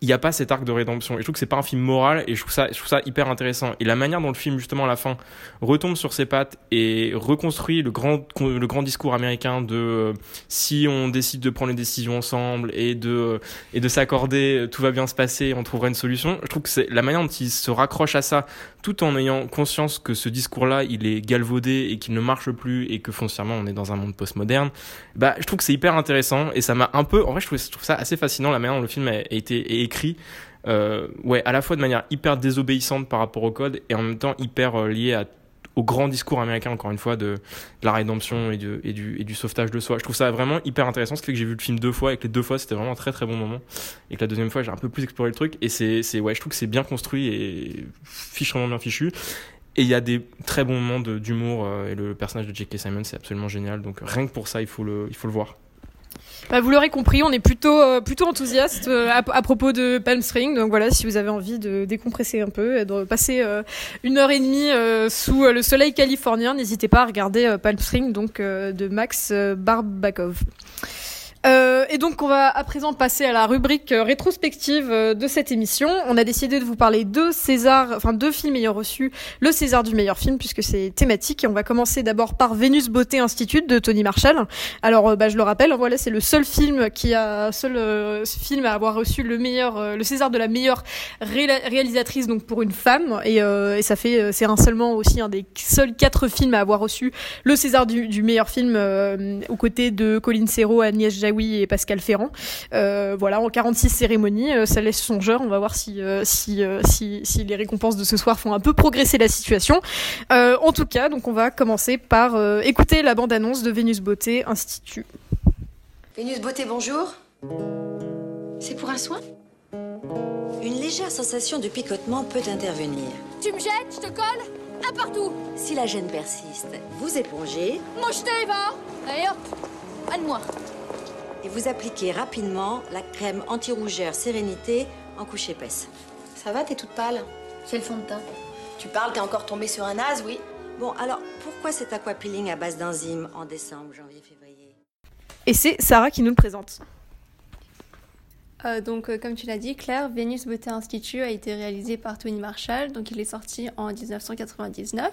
il 0.03 0.07
n'y 0.07 0.13
a 0.13 0.19
pas 0.19 0.33
cet 0.33 0.53
arc 0.53 0.65
de 0.65 0.73
rédemption. 0.73 1.15
Et 1.15 1.19
je 1.19 1.23
trouve 1.23 1.33
que 1.33 1.39
c'est 1.39 1.47
pas 1.47 1.57
un 1.57 1.63
film 1.63 1.81
moral 1.81 2.25
et 2.27 2.35
je 2.35 2.41
trouve 2.41 2.53
ça, 2.53 2.69
je 2.71 2.77
trouve 2.77 2.89
ça 2.89 3.01
hyper 3.07 3.31
intéressant. 3.31 3.73
Et 3.81 3.85
la 3.85 3.97
manière 3.97 4.21
dont 4.21 4.29
le 4.29 4.35
film, 4.35 4.59
justement, 4.59 4.85
à 4.85 4.87
la 4.87 4.97
fin, 4.97 5.17
retombe 5.63 5.97
sur 5.97 6.13
ses 6.13 6.27
pattes 6.27 6.59
et 6.71 7.13
reconstruit 7.15 7.83
le 7.83 7.91
grand, 7.91 8.27
le 8.41 8.67
grand 8.67 8.83
discours 8.83 9.15
américain 9.15 9.63
de 9.63 9.75
euh, 9.75 10.13
si 10.49 10.87
on 10.89 11.09
décide 11.09 11.41
de 11.41 11.51
prendre 11.51 11.71
les 11.71 11.77
décisions 11.77 12.19
ensemble 12.19 12.71
et 12.75 12.95
de, 12.95 13.11
euh, 13.11 13.39
et 13.73 13.81
de 13.81 13.89
s'accorder, 13.89 14.67
tout 14.71 14.83
va 14.83 14.91
bien 14.91 15.07
se 15.07 15.15
passer, 15.15 15.55
on 15.57 15.63
trouvera 15.63 15.89
une 15.89 15.95
solution. 15.95 16.39
Je 16.43 16.49
trouve 16.49 16.63
que 16.63 16.69
c'est 16.69 16.89
la 16.91 17.03
manière 17.03 17.23
dont 17.23 17.29
il 17.29 17.51
se 17.51 17.71
raccroche 17.71 18.15
à 18.15 18.23
ça, 18.23 18.47
tout 18.87 19.03
en 19.03 19.17
ayant 19.17 19.49
conscience 19.49 19.99
que 19.99 20.15
ce 20.15 20.29
discours-là, 20.29 20.85
il 20.85 21.09
est 21.09 21.21
galvaudé 21.21 21.89
et 21.91 21.99
qu'il 21.99 22.15
ne 22.15 22.21
marche 22.21 22.53
plus 22.53 22.85
et 22.85 23.01
que 23.01 23.11
foncièrement 23.11 23.57
on 23.57 23.67
est 23.67 23.73
dans 23.73 23.93
un 23.93 23.97
monde 23.97 24.15
postmoderne. 24.15 24.71
Bah, 25.17 25.35
je 25.41 25.43
trouve 25.43 25.57
que 25.57 25.65
c'est 25.65 25.73
hyper 25.73 25.97
intéressant 25.97 26.53
et 26.55 26.61
ça 26.61 26.77
m'a 26.77 26.91
un 26.93 27.03
peu, 27.03 27.25
en 27.25 27.33
vrai, 27.33 27.41
je 27.41 27.49
trouve, 27.49 27.83
ça 27.83 27.97
assez 27.97 28.17
fascinant 28.17 28.53
la 28.53 28.61
manière 28.61 28.77
dont 28.77 28.83
le 28.83 28.87
film 28.87 29.09
a 29.09 29.23
été 29.29 29.83
écrit, 29.83 30.17
euh, 30.69 31.09
ouais, 31.25 31.43
à 31.45 31.51
la 31.51 31.63
fois 31.63 31.75
de 31.75 31.81
manière 31.81 32.05
hyper 32.11 32.37
désobéissante 32.37 33.09
par 33.09 33.19
rapport 33.19 33.43
au 33.43 33.51
code 33.51 33.83
et 33.89 33.97
en 33.97 34.03
même 34.03 34.19
temps 34.19 34.37
hyper 34.39 34.77
euh, 34.77 34.89
lié 34.89 35.15
à, 35.15 35.25
au 35.77 35.85
grand 35.85 36.09
discours 36.09 36.41
américain, 36.41 36.71
encore 36.71 36.91
une 36.91 36.99
fois, 36.99 37.17
de, 37.17 37.37
la 37.83 37.93
rédemption 37.93 38.51
et, 38.51 38.59
et, 38.83 38.93
du, 38.93 39.21
et 39.21 39.25
du 39.25 39.35
sauvetage 39.35 39.71
de 39.71 39.79
soi. 39.79 39.99
Je 39.99 40.03
trouve 40.03 40.17
ça 40.17 40.31
vraiment 40.31 40.61
hyper 40.65 40.89
intéressant, 40.89 41.17
ce 41.17 41.21
qui 41.21 41.27
fait 41.27 41.33
que 41.33 41.39
j'ai 41.39 41.45
vu 41.45 41.55
le 41.55 41.63
film 41.63 41.79
deux 41.79 41.93
fois 41.93 42.15
et 42.15 42.17
que 42.17 42.25
les 42.25 42.29
deux 42.31 42.43
fois 42.43 42.59
c'était 42.59 42.75
vraiment 42.75 42.93
un 42.93 42.97
très 42.97 43.13
très 43.13 43.27
bon 43.27 43.37
moment. 43.37 43.61
Et 44.11 44.17
que 44.17 44.23
la 44.23 44.27
deuxième 44.27 44.51
fois 44.51 44.63
j'ai 44.63 44.71
un 44.71 44.77
peu 44.77 44.89
plus 44.89 45.05
exploré 45.05 45.31
le 45.31 45.35
truc 45.35 45.57
et 45.61 45.69
c'est, 45.69 46.03
c'est 46.03 46.19
ouais, 46.19 46.35
je 46.35 46.41
trouve 46.41 46.51
que 46.51 46.57
c'est 46.57 46.67
bien 46.67 46.83
construit 46.83 47.29
et 47.29 47.87
fichement 48.05 48.67
bien 48.67 48.79
fichu. 48.79 49.13
Et 49.77 49.83
il 49.83 49.89
y 49.89 49.95
a 49.95 50.01
des 50.01 50.27
très 50.47 50.65
bons 50.65 50.81
moments 50.81 51.01
d'humour 51.01 51.67
euh, 51.67 51.93
et 51.93 51.95
le 51.95 52.15
personnage 52.15 52.47
de 52.47 52.55
J.K. 52.55 52.79
Simon 52.79 53.05
c'est 53.05 53.17
absolument 53.17 53.49
génial. 53.49 53.83
Donc 53.83 53.99
rien 54.03 54.27
que 54.27 54.33
pour 54.33 54.49
ça, 54.49 54.63
il 54.63 54.67
faut 54.67 54.85
le, 54.85 55.07
il 55.11 55.15
faut 55.15 55.29
le 55.29 55.35
voir. 55.35 55.59
Bah, 56.51 56.61
vous 56.61 56.71
l'aurez 56.71 56.91
compris, 56.91 57.23
on 57.23 57.33
est 57.33 57.41
plutôt 57.41 57.81
euh, 57.81 58.01
plutôt 58.01 58.27
enthousiaste 58.27 58.87
euh, 58.87 59.11
à, 59.11 59.43
propos 59.43 59.73
de 59.73 59.99
Palm 59.99 60.23
Spring. 60.23 60.55
Donc 60.55 60.71
voilà, 60.71 60.91
si 60.91 61.05
vous 61.05 61.17
avez 61.17 61.29
envie 61.29 61.59
de 61.59 61.85
décompresser 61.85 62.41
un 62.41 62.49
peu 62.49 62.79
et 62.79 62.85
de 62.85 63.05
passer 63.05 63.43
euh, 63.43 63.63
une 64.05 64.19
heure 64.19 64.31
et 64.31 64.39
demie 64.39 64.71
sous 65.11 65.45
le 65.45 65.63
soleil 65.63 65.93
californien, 65.93 66.55
n'hésitez 66.55 66.89
pas 66.89 67.03
à 67.03 67.07
regarder 67.07 67.57
Palm 67.63 67.79
Spring 67.79 68.13
donc 68.13 68.41
de 68.41 68.89
Max 68.89 69.33
Barbakov. 69.57 70.41
Euh, 71.47 71.85
et 71.91 71.99
donc 71.99 72.23
on 72.23 72.29
va 72.29 72.49
à 72.49 72.65
présent 72.65 72.93
passer 72.93 73.25
à 73.25 73.33
la 73.33 73.47
rubrique 73.47 73.93
euh, 73.93 74.03
rétrospective 74.03 74.91
euh, 74.91 75.15
de 75.15 75.29
cette 75.29 75.53
émission. 75.53 75.89
On 76.09 76.17
a 76.17 76.25
décidé 76.25 76.59
de 76.59 76.65
vous 76.65 76.75
parler 76.75 77.05
de 77.05 77.31
César, 77.31 77.93
enfin 77.95 78.13
deux 78.13 78.33
films 78.33 78.57
ayant 78.57 78.73
reçu 78.73 79.13
le 79.39 79.53
César 79.53 79.85
du 79.85 79.95
meilleur 79.95 80.19
film 80.19 80.39
puisque 80.39 80.63
c'est 80.63 80.93
thématique. 80.95 81.47
On 81.49 81.53
va 81.53 81.63
commencer 81.63 82.03
d'abord 82.03 82.35
par 82.35 82.55
Vénus 82.55 82.89
Beauté 82.89 83.21
Institute 83.21 83.69
de 83.69 83.79
Tony 83.79 84.03
Marshall. 84.03 84.47
Alors 84.83 85.17
bah, 85.17 85.29
je 85.29 85.37
le 85.37 85.43
rappelle, 85.45 85.73
voilà 85.75 85.97
c'est 85.97 86.11
le 86.11 86.21
seul 86.21 86.45
film 86.45 86.91
qui 86.91 87.15
a 87.15 87.53
seul 87.53 88.25
film 88.27 88.67
à 88.67 88.73
avoir 88.73 88.95
reçu 88.95 89.23
le 89.23 89.39
meilleur, 89.39 89.97
le 89.97 90.03
César 90.03 90.31
de 90.31 90.39
la 90.39 90.49
meilleure 90.49 90.83
réalisatrice 91.21 92.27
donc 92.27 92.45
pour 92.45 92.63
une 92.63 92.73
femme. 92.73 93.21
Et, 93.25 93.37
et 93.37 93.83
ça 93.83 93.95
fait 93.95 94.33
c'est 94.33 94.47
un 94.47 94.57
seulement 94.57 94.95
aussi 94.95 95.21
un 95.21 95.29
des 95.29 95.45
seuls 95.57 95.95
quatre 95.95 96.27
films 96.29 96.55
à 96.55 96.61
avoir 96.61 96.81
reçu 96.81 97.13
le 97.45 97.55
César 97.55 97.87
du, 97.87 98.09
du 98.09 98.23
meilleur 98.23 98.49
film 98.49 98.77
aux 99.49 99.57
côtés 99.57 99.93
de 99.93 100.19
Colin 100.19 100.47
Serrault, 100.47 100.81
Agnès 100.81 101.15
Jaoui 101.15 101.36
et 101.41 101.67
Pascal 101.67 102.01
Ferrand. 102.01 102.31
Euh, 102.73 103.17
voilà, 103.19 103.41
en 103.41 103.49
46 103.49 103.89
cérémonies, 103.89 104.53
euh, 104.53 104.67
ça 104.67 104.81
laisse 104.81 105.01
songeur. 105.01 105.41
On 105.41 105.49
va 105.49 105.59
voir 105.59 105.75
si, 105.75 106.01
euh, 106.01 106.23
si, 106.25 106.63
si, 106.85 107.21
si, 107.25 107.45
les 107.45 107.57
récompenses 107.57 107.97
de 107.97 108.05
ce 108.05 108.17
soir 108.17 108.39
font 108.39 108.53
un 108.53 108.61
peu 108.61 108.73
progresser 108.73 109.19
la 109.19 109.29
situation. 109.29 109.81
en 110.31 110.73
tout 110.73 110.87
cas, 110.87 111.09
donc 111.09 111.29
on 111.29 111.33
va 111.33 111.51
commencer 111.51 111.99
par 111.99 112.61
écouter 112.63 113.03
la 113.03 113.15
bande-annonce 113.15 113.63
de 113.63 113.71
Vénus 113.71 114.01
Beauté 114.01 114.45
Institut. 114.45 115.07
Vénus 116.17 116.41
Beauté, 116.41 116.65
bonjour. 116.65 117.15
C'est 118.61 118.75
pour 118.75 118.91
un 118.91 118.99
soin? 118.99 119.21
Une 120.63 120.81
légère 120.81 121.11
sensation 121.11 121.59
de 121.59 121.69
picotement 121.69 122.25
peut 122.25 122.43
intervenir. 122.51 123.09
Tu 123.41 123.53
me 123.53 123.59
jettes, 123.59 123.91
je 123.91 124.01
te 124.01 124.07
colle 124.07 124.43
N'importe 124.83 125.17
où 125.17 125.33
Si 125.57 125.75
la 125.75 125.87
gêne 125.87 126.07
persiste, 126.07 126.67
vous 126.99 127.17
épongez. 127.17 127.81
Moi 127.99 128.11
je 128.13 128.47
va 128.47 128.75
Allez 129.11 129.29
hop, 129.29 129.59
à 130.13 130.19
moi 130.19 130.41
et 131.47 131.49
vous 131.49 131.69
appliquez 131.69 132.11
rapidement 132.11 132.83
la 132.93 133.03
crème 133.03 133.45
anti-rougeur 133.47 134.17
Sérénité 134.17 134.85
en 135.17 135.25
couche 135.25 135.49
épaisse. 135.49 135.87
Ça 136.35 136.51
va, 136.51 136.65
t'es 136.65 136.75
toute 136.75 136.91
pâle? 136.91 137.21
C'est 137.65 137.77
le 137.77 137.85
fond 137.85 137.97
de 137.97 138.03
teint. 138.03 138.21
Tu 138.81 138.89
parles, 138.89 139.13
t'es 139.13 139.21
encore 139.21 139.47
tombée 139.47 139.69
sur 139.69 139.85
un 139.85 139.97
as, 139.97 140.25
oui 140.25 140.41
Bon, 140.81 140.91
alors 140.93 141.21
pourquoi 141.45 141.71
cet 141.71 141.93
aquapeeling 141.93 142.51
à 142.51 142.57
base 142.57 142.79
d'enzymes 142.79 143.29
en 143.33 143.45
décembre, 143.45 143.95
janvier, 143.95 144.21
février? 144.29 144.75
Et 145.47 145.55
c'est 145.55 145.81
Sarah 145.81 146.11
qui 146.11 146.23
nous 146.23 146.31
le 146.31 146.35
présente. 146.35 146.81
Euh, 148.65 148.81
donc, 148.81 149.09
euh, 149.09 149.17
comme 149.17 149.37
tu 149.37 149.47
l'as 149.47 149.59
dit, 149.59 149.77
Claire, 149.77 150.09
Venus 150.09 150.47
Beauté 150.47 150.71
Institute 150.71 151.21
a 151.21 151.31
été 151.31 151.55
réalisé 151.55 151.97
par 151.97 152.19
Tony 152.19 152.41
Marshall. 152.41 152.91
Donc, 152.91 153.13
il 153.13 153.21
est 153.21 153.25
sorti 153.25 153.71
en 153.77 153.93
1999. 153.93 155.13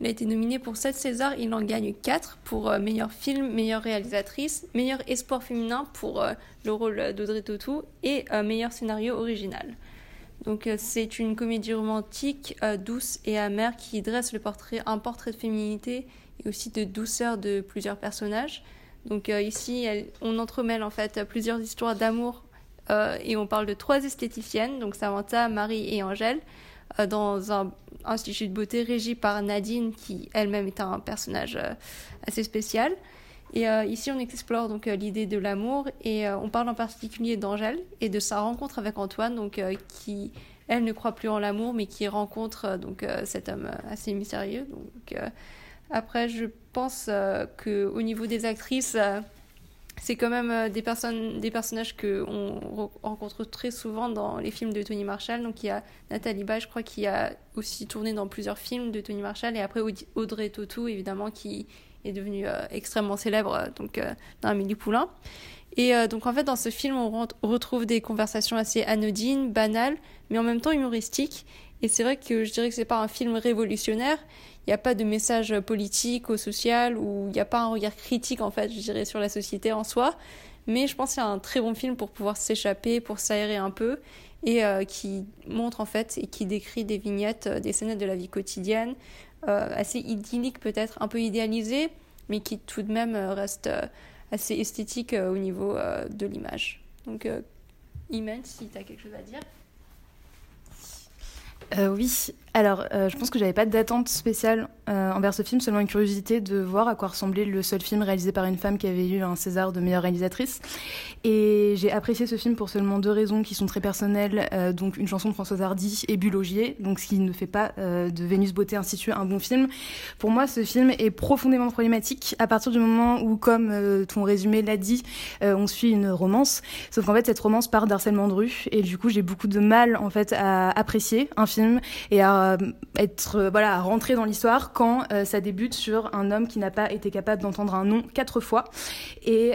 Il 0.00 0.06
a 0.06 0.10
été 0.10 0.24
nominé 0.24 0.58
pour 0.58 0.78
7 0.78 0.94
Césars, 0.94 1.34
il 1.38 1.52
en 1.52 1.60
gagne 1.60 1.92
4 1.92 2.38
pour 2.44 2.70
euh, 2.70 2.78
meilleur 2.78 3.12
film, 3.12 3.52
meilleure 3.52 3.82
réalisatrice, 3.82 4.66
meilleur 4.74 4.98
espoir 5.06 5.42
féminin 5.42 5.84
pour 5.92 6.22
euh, 6.22 6.32
le 6.64 6.72
rôle 6.72 7.12
d'Audrey 7.12 7.42
Tautou 7.42 7.82
et 8.02 8.24
euh, 8.32 8.42
meilleur 8.42 8.72
scénario 8.72 9.16
original. 9.16 9.74
Donc 10.46 10.66
c'est 10.78 11.18
une 11.18 11.36
comédie 11.36 11.74
romantique 11.74 12.56
douce 12.78 13.20
et 13.26 13.38
amère 13.38 13.76
qui 13.76 14.00
dresse 14.00 14.32
le 14.32 14.38
portrait, 14.38 14.80
un 14.86 14.96
portrait 14.96 15.32
de 15.32 15.36
féminité 15.36 16.06
et 16.42 16.48
aussi 16.48 16.70
de 16.70 16.84
douceur 16.84 17.36
de 17.36 17.60
plusieurs 17.60 17.98
personnages. 17.98 18.64
Donc 19.04 19.28
ici 19.28 19.86
on 20.22 20.38
entremêle 20.38 20.82
en 20.82 20.88
fait 20.88 21.22
plusieurs 21.28 21.60
histoires 21.60 21.94
d'amour 21.94 22.42
et 23.22 23.36
on 23.36 23.46
parle 23.46 23.66
de 23.66 23.74
trois 23.74 24.02
esthéticiennes, 24.02 24.78
donc 24.78 24.94
Samantha, 24.94 25.50
Marie 25.50 25.94
et 25.94 26.02
Angèle, 26.02 26.40
dans 27.08 27.52
un 27.52 27.72
institut 28.04 28.48
de 28.48 28.54
beauté 28.54 28.82
régi 28.82 29.14
par 29.14 29.42
Nadine, 29.42 29.92
qui 29.92 30.28
elle-même 30.32 30.66
est 30.66 30.80
un 30.80 31.00
personnage 31.00 31.56
euh, 31.56 31.74
assez 32.26 32.42
spécial. 32.42 32.92
Et 33.52 33.68
euh, 33.68 33.84
ici, 33.84 34.10
on 34.10 34.18
explore 34.18 34.68
donc 34.68 34.86
euh, 34.86 34.94
l'idée 34.94 35.26
de 35.26 35.38
l'amour 35.38 35.88
et 36.04 36.28
on 36.28 36.48
parle 36.48 36.68
en 36.68 36.74
particulier 36.74 37.36
d'Angèle 37.36 37.80
et 38.00 38.08
de 38.08 38.20
sa 38.20 38.40
rencontre 38.40 38.78
avec 38.78 38.98
Antoine, 38.98 39.34
donc 39.34 39.60
qui 39.88 40.32
elle 40.68 40.84
ne 40.84 40.92
croit 40.92 41.16
plus 41.16 41.28
en 41.28 41.40
l'amour, 41.40 41.74
mais 41.74 41.86
qui 41.86 42.06
rencontre 42.06 42.78
donc 42.78 43.04
cet 43.24 43.48
homme 43.48 43.68
assez 43.90 44.14
mystérieux. 44.14 44.66
Donc 44.70 45.20
après, 45.90 46.28
je 46.28 46.44
pense 46.72 47.06
que 47.56 47.86
au 47.92 48.02
niveau 48.02 48.26
des 48.26 48.44
actrices, 48.44 48.96
c'est 50.00 50.16
quand 50.16 50.30
même 50.30 50.50
euh, 50.50 50.68
des 50.70 50.80
personnes, 50.80 51.40
des 51.40 51.50
personnages 51.50 51.94
que 51.94 52.24
on 52.26 52.90
rencontre 53.02 53.44
très 53.44 53.70
souvent 53.70 54.08
dans 54.08 54.38
les 54.38 54.50
films 54.50 54.72
de 54.72 54.82
Tony 54.82 55.04
Marshall. 55.04 55.42
Donc 55.42 55.62
il 55.62 55.66
y 55.66 55.70
a 55.70 55.84
Nathalie 56.10 56.42
Baye, 56.42 56.60
je 56.60 56.68
crois, 56.68 56.82
qui 56.82 57.06
a 57.06 57.34
aussi 57.54 57.86
tourné 57.86 58.14
dans 58.14 58.26
plusieurs 58.26 58.58
films 58.58 58.92
de 58.92 59.00
Tony 59.00 59.20
Marshall, 59.20 59.56
et 59.56 59.60
après 59.60 59.80
Audrey 60.14 60.48
Tautou, 60.48 60.88
évidemment, 60.88 61.30
qui 61.30 61.66
est 62.04 62.12
devenue 62.12 62.46
euh, 62.46 62.62
extrêmement 62.70 63.18
célèbre 63.18 63.54
euh, 63.54 63.66
donc 63.76 64.00
dans 64.40 64.48
Amélie 64.48 64.74
Poulain. 64.74 65.10
Et 65.76 65.92
donc 66.08 66.26
en 66.26 66.32
fait 66.32 66.42
dans 66.42 66.56
ce 66.56 66.68
film 66.68 66.96
on 66.96 67.28
retrouve 67.44 67.86
des 67.86 68.00
conversations 68.00 68.56
assez 68.56 68.82
anodines, 68.82 69.52
banales, 69.52 69.96
mais 70.28 70.36
en 70.36 70.42
même 70.42 70.60
temps 70.60 70.72
humoristiques. 70.72 71.46
Et 71.80 71.86
c'est 71.86 72.02
vrai 72.02 72.16
que 72.16 72.44
je 72.44 72.52
dirais 72.52 72.68
que 72.68 72.74
c'est 72.74 72.84
pas 72.84 73.00
un 73.00 73.06
film 73.06 73.36
révolutionnaire, 73.36 74.18
il 74.66 74.70
n'y 74.70 74.74
a 74.74 74.78
pas 74.78 74.94
de 74.94 75.04
message 75.04 75.58
politique 75.60 76.28
ou 76.28 76.36
social, 76.36 76.96
ou 76.96 77.26
il 77.28 77.32
n'y 77.32 77.40
a 77.40 77.44
pas 77.44 77.62
un 77.62 77.68
regard 77.68 77.96
critique, 77.96 78.40
en 78.40 78.50
fait, 78.50 78.70
je 78.70 78.78
dirais, 78.78 79.04
sur 79.04 79.18
la 79.18 79.28
société 79.28 79.72
en 79.72 79.84
soi. 79.84 80.14
Mais 80.66 80.86
je 80.86 80.94
pense 80.94 81.10
que 81.10 81.14
c'est 81.16 81.20
un 81.20 81.38
très 81.38 81.60
bon 81.60 81.74
film 81.74 81.96
pour 81.96 82.10
pouvoir 82.10 82.36
s'échapper, 82.36 83.00
pour 83.00 83.18
s'aérer 83.18 83.56
un 83.56 83.70
peu, 83.70 83.98
et 84.44 84.64
euh, 84.64 84.84
qui 84.84 85.26
montre, 85.48 85.80
en 85.80 85.86
fait, 85.86 86.18
et 86.18 86.26
qui 86.26 86.46
décrit 86.46 86.84
des 86.84 86.98
vignettes, 86.98 87.46
euh, 87.46 87.60
des 87.60 87.72
scènes 87.72 87.96
de 87.96 88.06
la 88.06 88.14
vie 88.14 88.28
quotidienne, 88.28 88.94
euh, 89.48 89.68
assez 89.74 89.98
idylliques 89.98 90.60
peut-être, 90.60 91.00
un 91.00 91.08
peu 91.08 91.20
idéalisées, 91.20 91.88
mais 92.28 92.40
qui 92.40 92.58
tout 92.58 92.82
de 92.82 92.92
même 92.92 93.16
restent 93.16 93.70
assez 94.30 94.54
esthétiques 94.54 95.14
au 95.14 95.36
niveau 95.36 95.76
de 96.08 96.26
l'image. 96.26 96.80
Donc, 97.06 97.28
Imen, 98.10 98.40
si 98.44 98.68
tu 98.68 98.78
as 98.78 98.84
quelque 98.84 99.02
chose 99.02 99.14
à 99.18 99.22
dire 99.22 99.40
oui, 101.90 102.32
alors 102.52 102.84
euh, 102.92 103.08
je 103.08 103.16
pense 103.16 103.30
que 103.30 103.38
j'avais 103.38 103.52
pas 103.52 103.66
d'attente 103.66 104.08
spéciale 104.08 104.68
euh, 104.88 105.12
envers 105.12 105.32
ce 105.32 105.42
film, 105.42 105.60
seulement 105.60 105.78
une 105.78 105.86
curiosité 105.86 106.40
de 106.40 106.58
voir 106.58 106.88
à 106.88 106.96
quoi 106.96 107.08
ressemblait 107.08 107.44
le 107.44 107.62
seul 107.62 107.80
film 107.80 108.02
réalisé 108.02 108.32
par 108.32 108.44
une 108.44 108.56
femme 108.56 108.76
qui 108.76 108.88
avait 108.88 109.08
eu 109.08 109.22
un 109.22 109.36
César 109.36 109.72
de 109.72 109.78
meilleure 109.78 110.02
réalisatrice. 110.02 110.60
Et 111.22 111.74
j'ai 111.76 111.92
apprécié 111.92 112.26
ce 112.26 112.36
film 112.36 112.56
pour 112.56 112.68
seulement 112.68 112.98
deux 112.98 113.10
raisons 113.10 113.42
qui 113.42 113.54
sont 113.54 113.66
très 113.66 113.80
personnelles, 113.80 114.48
euh, 114.52 114.72
donc 114.72 114.96
une 114.96 115.06
chanson 115.06 115.28
de 115.28 115.34
Françoise 115.34 115.62
Hardy 115.62 116.02
et 116.08 116.16
Bulogier, 116.16 116.76
donc 116.80 116.98
ce 116.98 117.06
qui 117.06 117.18
ne 117.20 117.32
fait 117.32 117.46
pas 117.46 117.72
de 117.76 118.24
Vénus 118.24 118.52
Beauté 118.52 118.76
Institut 118.76 119.12
un 119.12 119.24
bon 119.24 119.38
film. 119.38 119.68
Pour 120.18 120.30
moi, 120.30 120.46
ce 120.46 120.64
film 120.64 120.90
est 120.90 121.10
profondément 121.10 121.70
problématique 121.70 122.34
à 122.38 122.46
partir 122.46 122.72
du 122.72 122.78
moment 122.78 123.20
où, 123.22 123.36
comme 123.36 124.04
ton 124.06 124.22
résumé 124.22 124.62
l'a 124.62 124.76
dit, 124.76 125.02
on 125.40 125.66
suit 125.66 125.90
une 125.90 126.10
romance. 126.10 126.62
Sauf 126.90 127.06
qu'en 127.06 127.14
fait, 127.14 127.26
cette 127.26 127.38
romance 127.38 127.68
part 127.68 127.86
d'harcèlement 127.86 128.28
de 128.28 128.40
et 128.70 128.82
du 128.82 128.96
coup, 128.96 129.08
j'ai 129.10 129.22
beaucoup 129.22 129.48
de 129.48 129.60
mal 129.60 129.96
en 129.96 130.08
fait 130.08 130.32
à 130.32 130.70
apprécier 130.70 131.28
un 131.36 131.46
film 131.46 131.80
et 132.10 132.22
à 132.22 132.39
euh, 132.40 132.56
être 132.98 133.36
euh, 133.36 133.50
voilà 133.50 133.74
à 133.74 133.80
rentrer 133.80 134.14
dans 134.14 134.24
l'histoire 134.24 134.72
quand 134.72 135.04
euh, 135.12 135.24
ça 135.24 135.40
débute 135.40 135.74
sur 135.74 136.14
un 136.14 136.30
homme 136.30 136.48
qui 136.48 136.58
n'a 136.58 136.70
pas 136.70 136.90
été 136.90 137.10
capable 137.10 137.42
d'entendre 137.42 137.74
un 137.74 137.84
nom 137.84 138.02
quatre 138.02 138.40
fois. 138.40 138.64
Et, 139.22 139.52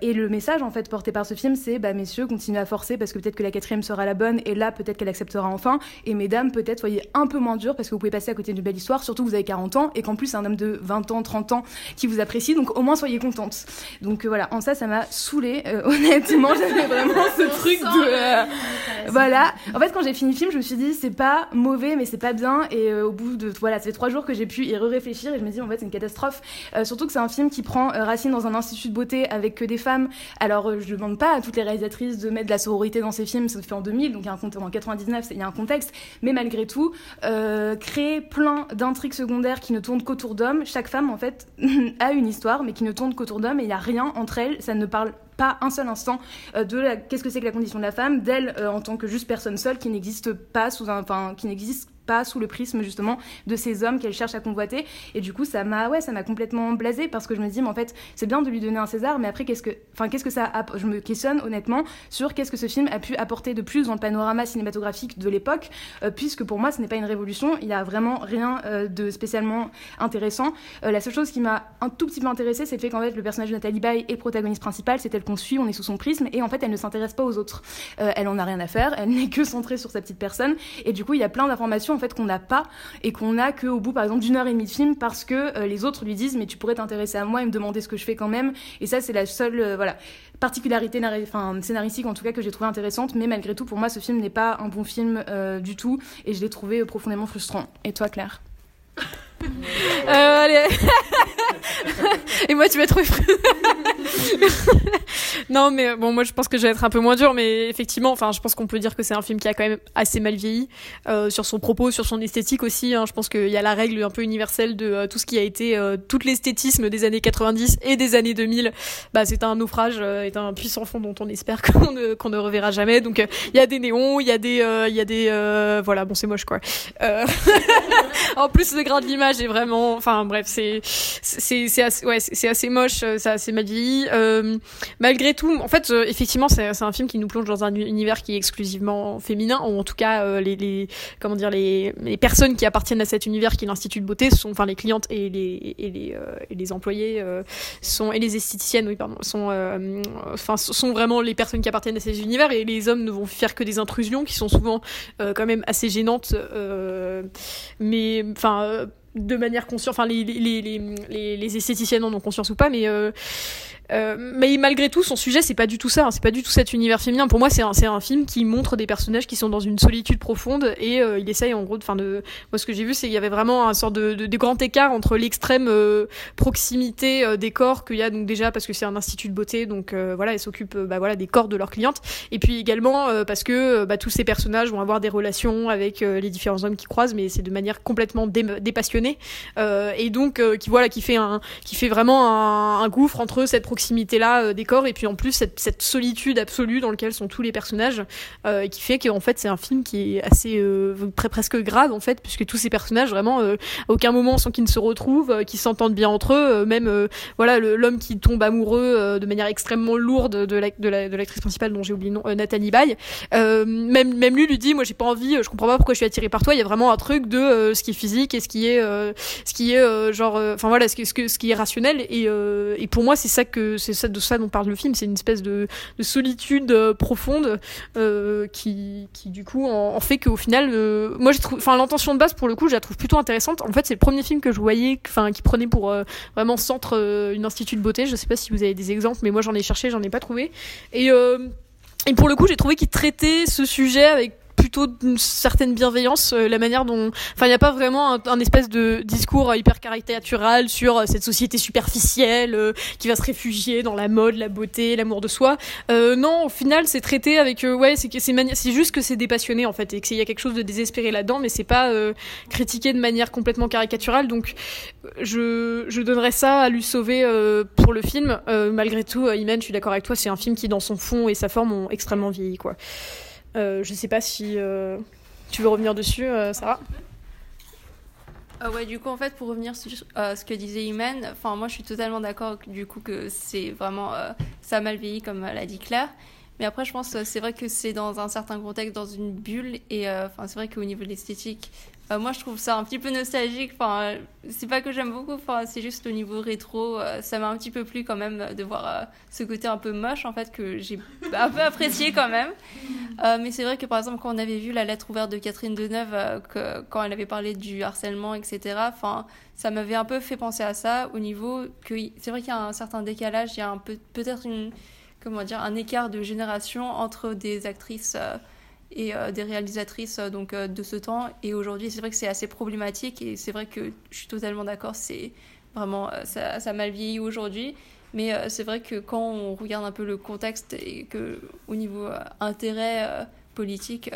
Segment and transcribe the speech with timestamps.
[0.00, 2.96] et le message en fait porté par ce film c'est bah messieurs continuez à forcer
[2.96, 5.80] parce que peut-être que la quatrième sera la bonne et là peut-être qu'elle acceptera enfin.
[6.06, 8.52] Et mesdames peut-être soyez un peu moins dur parce que vous pouvez passer à côté
[8.52, 10.56] d'une belle histoire surtout que vous avez 40 ans et qu'en plus c'est un homme
[10.56, 11.62] de 20 ans 30 ans
[11.96, 13.66] qui vous apprécie donc au moins soyez contente.
[14.02, 19.52] Donc voilà en ça ça m'a saoulé honnêtement j'avais vraiment ce truc de voilà.
[19.74, 22.04] en fait quand j'ai fini le film je me suis dit c'est pas mauvais mais
[22.12, 24.44] c'est pas bien et euh, au bout de voilà ça fait trois jours que j'ai
[24.44, 26.42] pu y réfléchir et je me dis en fait c'est une catastrophe.
[26.76, 29.26] Euh, surtout que c'est un film qui prend euh, racine dans un institut de beauté
[29.30, 30.10] avec que des femmes.
[30.38, 33.24] Alors je demande pas à toutes les réalisatrices de mettre de la sororité dans ces
[33.24, 35.34] films ça se fait en 2000 donc il y a un contexte en 99 c'est-
[35.34, 35.90] il y a un contexte.
[36.20, 36.92] Mais malgré tout
[37.80, 41.46] créer plein d'intrigues secondaires qui ne tournent qu'autour d'hommes chaque femme en fait
[42.00, 44.36] a une histoire mais qui ne tourne qu'autour d'hommes et il y a rien entre
[44.36, 44.60] elles.
[44.60, 46.18] Ça ne parle pas un seul instant
[46.54, 49.26] de qu'est-ce que c'est que la condition de la femme, d'elle en tant que juste
[49.26, 53.18] personne seule qui n'existe pas sous un, enfin qui n'existe pas sous le prisme justement
[53.46, 54.86] de ces hommes qu'elle cherche à convoiter.
[55.14, 57.62] Et du coup ça m'a ouais ça m'a complètement blasé parce que je me dis
[57.62, 60.08] mais en fait c'est bien de lui donner un César mais après qu'est-ce que enfin
[60.08, 63.16] qu'est-ce que ça a, je me questionne honnêtement sur qu'est-ce que ce film a pu
[63.16, 65.70] apporter de plus dans le panorama cinématographique de l'époque
[66.02, 67.56] euh, puisque pour moi ce n'est pas une révolution.
[67.62, 70.52] Il a vraiment rien euh, de spécialement intéressant.
[70.84, 73.00] Euh, la seule chose qui m'a un tout petit peu intéressée c'est le fait qu'en
[73.00, 74.98] fait le personnage de Nathalie Baye est protagoniste principal.
[75.00, 77.14] C'est elle qu'on suit on est sous son prisme et en fait elle ne s'intéresse
[77.14, 77.62] pas aux autres.
[77.98, 78.94] Elle en a rien à faire.
[78.98, 80.56] Elle n'est que centrée sur sa petite personne.
[80.84, 82.64] Et du coup il y a plein d'informations qu'on n'a pas
[83.02, 85.56] et qu'on a qu'au bout par exemple d'une heure et demie de film parce que
[85.56, 87.88] euh, les autres lui disent mais tu pourrais t'intéresser à moi et me demander ce
[87.88, 88.52] que je fais quand même.
[88.80, 89.96] Et ça c'est la seule euh, voilà
[90.40, 91.00] particularité
[91.62, 93.14] scénaristique en tout cas que j'ai trouvé intéressante.
[93.14, 95.98] Mais malgré tout pour moi ce film n'est pas un bon film euh, du tout.
[96.24, 97.66] Et je l'ai trouvé profondément frustrant.
[97.84, 98.40] Et toi Claire?
[100.08, 100.66] Euh, allez.
[102.48, 103.06] Et moi, tu vas trouver.
[105.50, 107.68] non, mais bon, moi, je pense que je vais être un peu moins dur, mais
[107.68, 109.78] effectivement, enfin, je pense qu'on peut dire que c'est un film qui a quand même
[109.94, 110.68] assez mal vieilli
[111.08, 112.94] euh, sur son propos, sur son esthétique aussi.
[112.94, 113.04] hein.
[113.06, 115.38] Je pense qu'il y a la règle un peu universelle de euh, tout ce qui
[115.38, 118.72] a été euh, tout l'esthétisme des années 90 et des années 2000.
[119.12, 122.30] Bah, c'est un naufrage, euh, est un puissant fond dont on espère qu'on ne, qu'on
[122.30, 123.00] reverra jamais.
[123.00, 125.04] Donc, euh, il y a des néons, il y a des, euh, il y a
[125.04, 126.60] des, euh, voilà, bon, c'est moche quoi.
[127.02, 127.24] Euh,
[128.36, 132.18] en plus, le grain de l'image est vraiment, enfin, bref, c'est, c'est, c'est assez, ouais,
[132.20, 134.06] c'est assez moche, euh, c'est assez mal vieilli.
[134.12, 134.58] Euh,
[135.00, 137.74] malgré tout, en fait, euh, effectivement, c'est c'est un film qui nous plonge dans un
[137.74, 140.88] univers qui est exclusivement féminin, ou en tout cas, euh, les, les,
[141.20, 144.30] comment dire, les, les personnes qui appartiennent à cet univers qui est l'Institut de beauté
[144.30, 147.42] sont, enfin, les clientes et les, et les, euh, et les employés euh,
[147.80, 149.50] sont, et les esthéticiennes, oui, pardon, sont,
[150.32, 153.26] enfin, sont vraiment les personnes qui appartiennent à ces univers, et les hommes ne vont
[153.26, 154.80] faire que des intrusions qui sont souvent
[155.18, 156.34] quand même assez gênantes,
[157.78, 162.54] mais, enfin, de manière consciente, enfin les, les, les, les, esthéticiennes en ont conscience ou
[162.54, 162.86] pas, mais
[163.92, 166.06] euh, mais malgré tout, son sujet, c'est pas du tout ça.
[166.06, 167.28] hein, c'est pas du tout cet univers féminin.
[167.28, 170.18] Pour moi, c'est un, un film qui montre des personnages qui sont dans une solitude
[170.18, 173.06] profonde et euh, il essaye en gros, enfin de, moi ce que j'ai vu, c'est
[173.06, 177.24] qu'il y avait vraiment un sort de, de, de grand écart entre l'extrême euh, proximité
[177.24, 179.66] euh, des corps qu'il y a donc déjà parce que c'est un institut de beauté,
[179.66, 182.00] donc euh, voilà, elle s'occupe bah, voilà des corps de leurs clientes
[182.30, 186.30] et puis également parce que bah, tous ces personnages vont avoir des relations avec les
[186.30, 189.18] différents hommes qui croisent, mais c'est de manière complètement dé- dépassionnée
[189.58, 193.62] et donc qui voilà qui fait un qui fait vraiment un, un gouffre entre cette
[193.64, 193.81] proximité
[194.18, 197.52] là des corps et puis en plus cette, solitude absolue dans laquelle sont tous les
[197.52, 198.02] personnages
[198.46, 201.92] euh, qui fait qu'en fait c'est un film qui est assez euh, pre- presque grave
[201.92, 203.54] en fait puisque tous ces personnages vraiment euh,
[203.88, 206.66] à aucun moment sans qu'ils ne se retrouvent euh, qu'ils s'entendent bien entre eux euh,
[206.66, 210.88] même euh, voilà l'homme qui tombe amoureux euh, de manière extrêmement lourde de la de
[210.88, 212.96] la- de l'actrice principale dont j'ai oublié le nom euh, Nathalie Baye
[213.34, 215.94] euh, même même lui lui dit moi j'ai pas envie euh, je comprends pas pourquoi
[215.94, 217.90] je suis attirée par toi il y a vraiment un truc de euh, ce qui
[217.90, 219.12] est physique et ce qui est euh,
[219.44, 222.00] ce qui est euh, genre euh, enfin voilà ce qui, que, ce qui est rationnel
[222.08, 224.76] et, euh, et pour moi c'est ça que c'est ça de ça dont parle le
[224.76, 227.60] film c'est une espèce de, de solitude euh, profonde
[227.96, 231.76] euh, qui, qui du coup en, en fait qu'au final euh, moi j'ai trouvé enfin
[231.76, 233.62] l'intention de base pour le coup je la trouve plutôt intéressante.
[233.62, 235.94] En fait c'est le premier film que je voyais enfin qui prenait pour
[236.36, 238.06] vraiment centre une institut de beauté.
[238.06, 240.10] Je sais pas si vous avez des exemples mais moi j'en ai cherché j'en ai
[240.10, 240.50] pas trouvé.
[240.92, 241.10] Et
[242.06, 246.32] et pour le coup j'ai trouvé qu'il traitait ce sujet avec plutôt d'une certaine bienveillance,
[246.32, 250.68] la manière dont, enfin, il n'y a pas vraiment un, espèce de discours hyper caricatural
[250.68, 255.28] sur cette société superficielle qui va se réfugier dans la mode, la beauté, l'amour de
[255.28, 255.56] soi.
[255.90, 259.94] non, au final, c'est traité avec, ouais, c'est c'est juste que c'est dépassionné en fait
[259.94, 261.90] et qu'il y a quelque chose de désespéré là-dedans, mais c'est pas
[262.50, 264.28] critiqué de manière complètement caricaturale.
[264.28, 264.54] Donc,
[265.20, 267.24] je, je donnerais ça à lui sauver
[267.76, 268.40] pour le film.
[268.72, 271.28] malgré tout, Imen, je suis d'accord avec toi, c'est un film qui, dans son fond
[271.28, 272.76] et sa forme, ont extrêmement vieilli, quoi.
[273.56, 274.98] Euh, je sais pas si euh,
[275.50, 276.80] tu veux revenir dessus, euh, Sarah.
[278.72, 281.74] ouais, du coup, en fait, pour revenir sur ce que disait Imen, enfin, moi, je
[281.74, 284.12] suis totalement d'accord, du coup, que c'est vraiment
[284.60, 286.08] ça a mal vieilli, comme l'a dit Claire.
[286.58, 289.80] Mais après, je pense c'est vrai que c'est dans un certain contexte, dans une bulle,
[289.90, 291.70] et enfin, c'est vrai qu'au niveau de l'esthétique,
[292.10, 293.72] euh, moi, je trouve ça un petit peu nostalgique.
[293.74, 294.16] Enfin,
[294.50, 295.32] c'est pas que j'aime beaucoup.
[295.32, 298.54] Enfin, c'est juste au niveau rétro, euh, ça m'a un petit peu plu quand même
[298.54, 300.98] de voir euh, ce côté un peu moche en fait que j'ai
[301.32, 302.50] un peu apprécié quand même.
[303.40, 305.74] mais c'est vrai que par exemple quand on avait vu la lettre ouverte de Catherine
[305.74, 306.42] Deneuve,
[306.90, 308.76] quand elle avait parlé du harcèlement, etc.
[308.88, 312.48] Enfin, ça m'avait un peu fait penser à ça au niveau que c'est vrai qu'il
[312.48, 313.56] y a un certain décalage.
[313.56, 314.72] Il y a un peu peut-être une
[315.22, 318.16] comment dire un écart de génération entre des actrices
[318.94, 321.30] et euh, des réalisatrices euh, donc euh, de ce temps.
[321.42, 324.64] Et aujourd'hui, c'est vrai que c'est assez problématique et c'est vrai que je suis totalement
[324.64, 324.94] d'accord.
[324.94, 325.32] C'est
[325.74, 327.74] vraiment ça, ça mal vieilli aujourd'hui.
[328.14, 332.08] Mais c'est vrai que quand on regarde un peu le contexte et que au niveau
[332.40, 334.10] intérêt politique,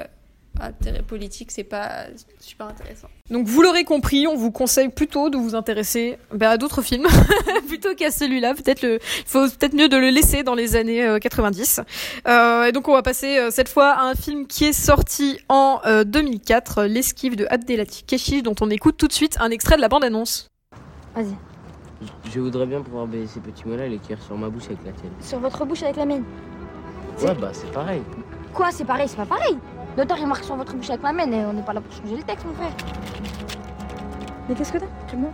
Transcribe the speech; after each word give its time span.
intérêt 0.61 1.03
politique, 1.03 1.51
c'est 1.51 1.65
pas 1.65 2.07
super 2.41 2.69
intéressant. 2.69 3.09
Donc 3.31 3.47
vous 3.47 3.63
l'aurez 3.63 3.85
compris, 3.85 4.27
on 4.27 4.37
vous 4.37 4.51
conseille 4.51 4.89
plutôt 4.89 5.31
de 5.31 5.37
vous 5.37 5.55
intéresser 5.55 6.19
ben, 6.33 6.51
à 6.51 6.57
d'autres 6.57 6.83
films 6.83 7.07
plutôt 7.69 7.95
qu'à 7.95 8.11
celui-là. 8.11 8.55
Peut-être 8.55 8.83
le, 8.83 8.95
il 8.95 9.27
faut 9.27 9.47
peut-être 9.49 9.75
mieux 9.75 9.89
de 9.89 9.97
le 9.97 10.11
laisser 10.11 10.43
dans 10.43 10.55
les 10.55 10.77
années 10.77 11.19
90. 11.21 11.81
Euh, 11.81 12.31
euh, 12.31 12.65
et 12.65 12.73
donc 12.73 12.89
on 12.89 12.93
va 12.93 13.03
passer 13.03 13.39
euh, 13.39 13.51
cette 13.51 13.69
fois 13.69 13.91
à 13.91 14.03
un 14.03 14.15
film 14.15 14.47
qui 14.47 14.65
est 14.65 14.73
sorti 14.73 15.39
en 15.49 15.81
2004, 16.05 16.85
L'esquive 16.85 17.37
de 17.37 17.47
Abdelati 17.51 18.05
Keshi, 18.05 18.43
dont 18.43 18.55
on 18.61 18.71
écoute 18.71 18.97
tout 18.97 19.09
de 19.09 19.13
suite 19.13 19.37
un 19.41 19.51
extrait 19.51 19.77
de 19.77 19.81
la 19.81 19.89
bande-annonce. 19.89 20.51
Vas-y. 21.15 21.35
Je 22.33 22.41
voudrais 22.41 22.67
bien 22.67 22.83
pouvoir 22.83 23.07
baiser 23.07 23.27
ces 23.27 23.41
petits 23.41 23.67
mots-là 23.67 23.87
et 23.87 23.89
l'écrire 23.89 24.21
sur 24.23 24.37
ma 24.37 24.49
bouche 24.49 24.67
avec 24.67 24.79
la 24.85 24.93
tienne. 24.93 25.13
Sur 25.21 25.39
votre 25.41 25.65
bouche 25.65 25.83
avec 25.83 25.97
la 25.97 26.05
mienne 26.05 26.25
Ouais, 27.23 27.35
bah 27.35 27.51
c'est 27.53 27.71
pareil. 27.73 28.03
Quoi, 28.53 28.71
c'est 28.71 28.85
pareil, 28.85 29.09
c'est 29.09 29.17
pas 29.17 29.25
pareil 29.27 29.57
L'auteur 29.97 30.19
il 30.19 30.27
marque 30.27 30.45
sur 30.45 30.57
votre 30.57 30.75
bouche 30.75 30.91
avec 30.91 31.03
ma 31.03 31.13
main 31.13 31.31
et 31.33 31.45
on 31.45 31.53
n'est 31.53 31.63
pas 31.63 31.73
là 31.73 31.81
pour 31.81 31.93
changer 31.95 32.17
le 32.17 32.23
texte, 32.23 32.45
mon 32.45 32.53
frère. 32.55 32.73
Mais 34.49 34.55
qu'est-ce 34.55 34.73
que 34.73 34.79
t'as? 34.79 34.87
Tu 35.09 35.17
me 35.17 35.29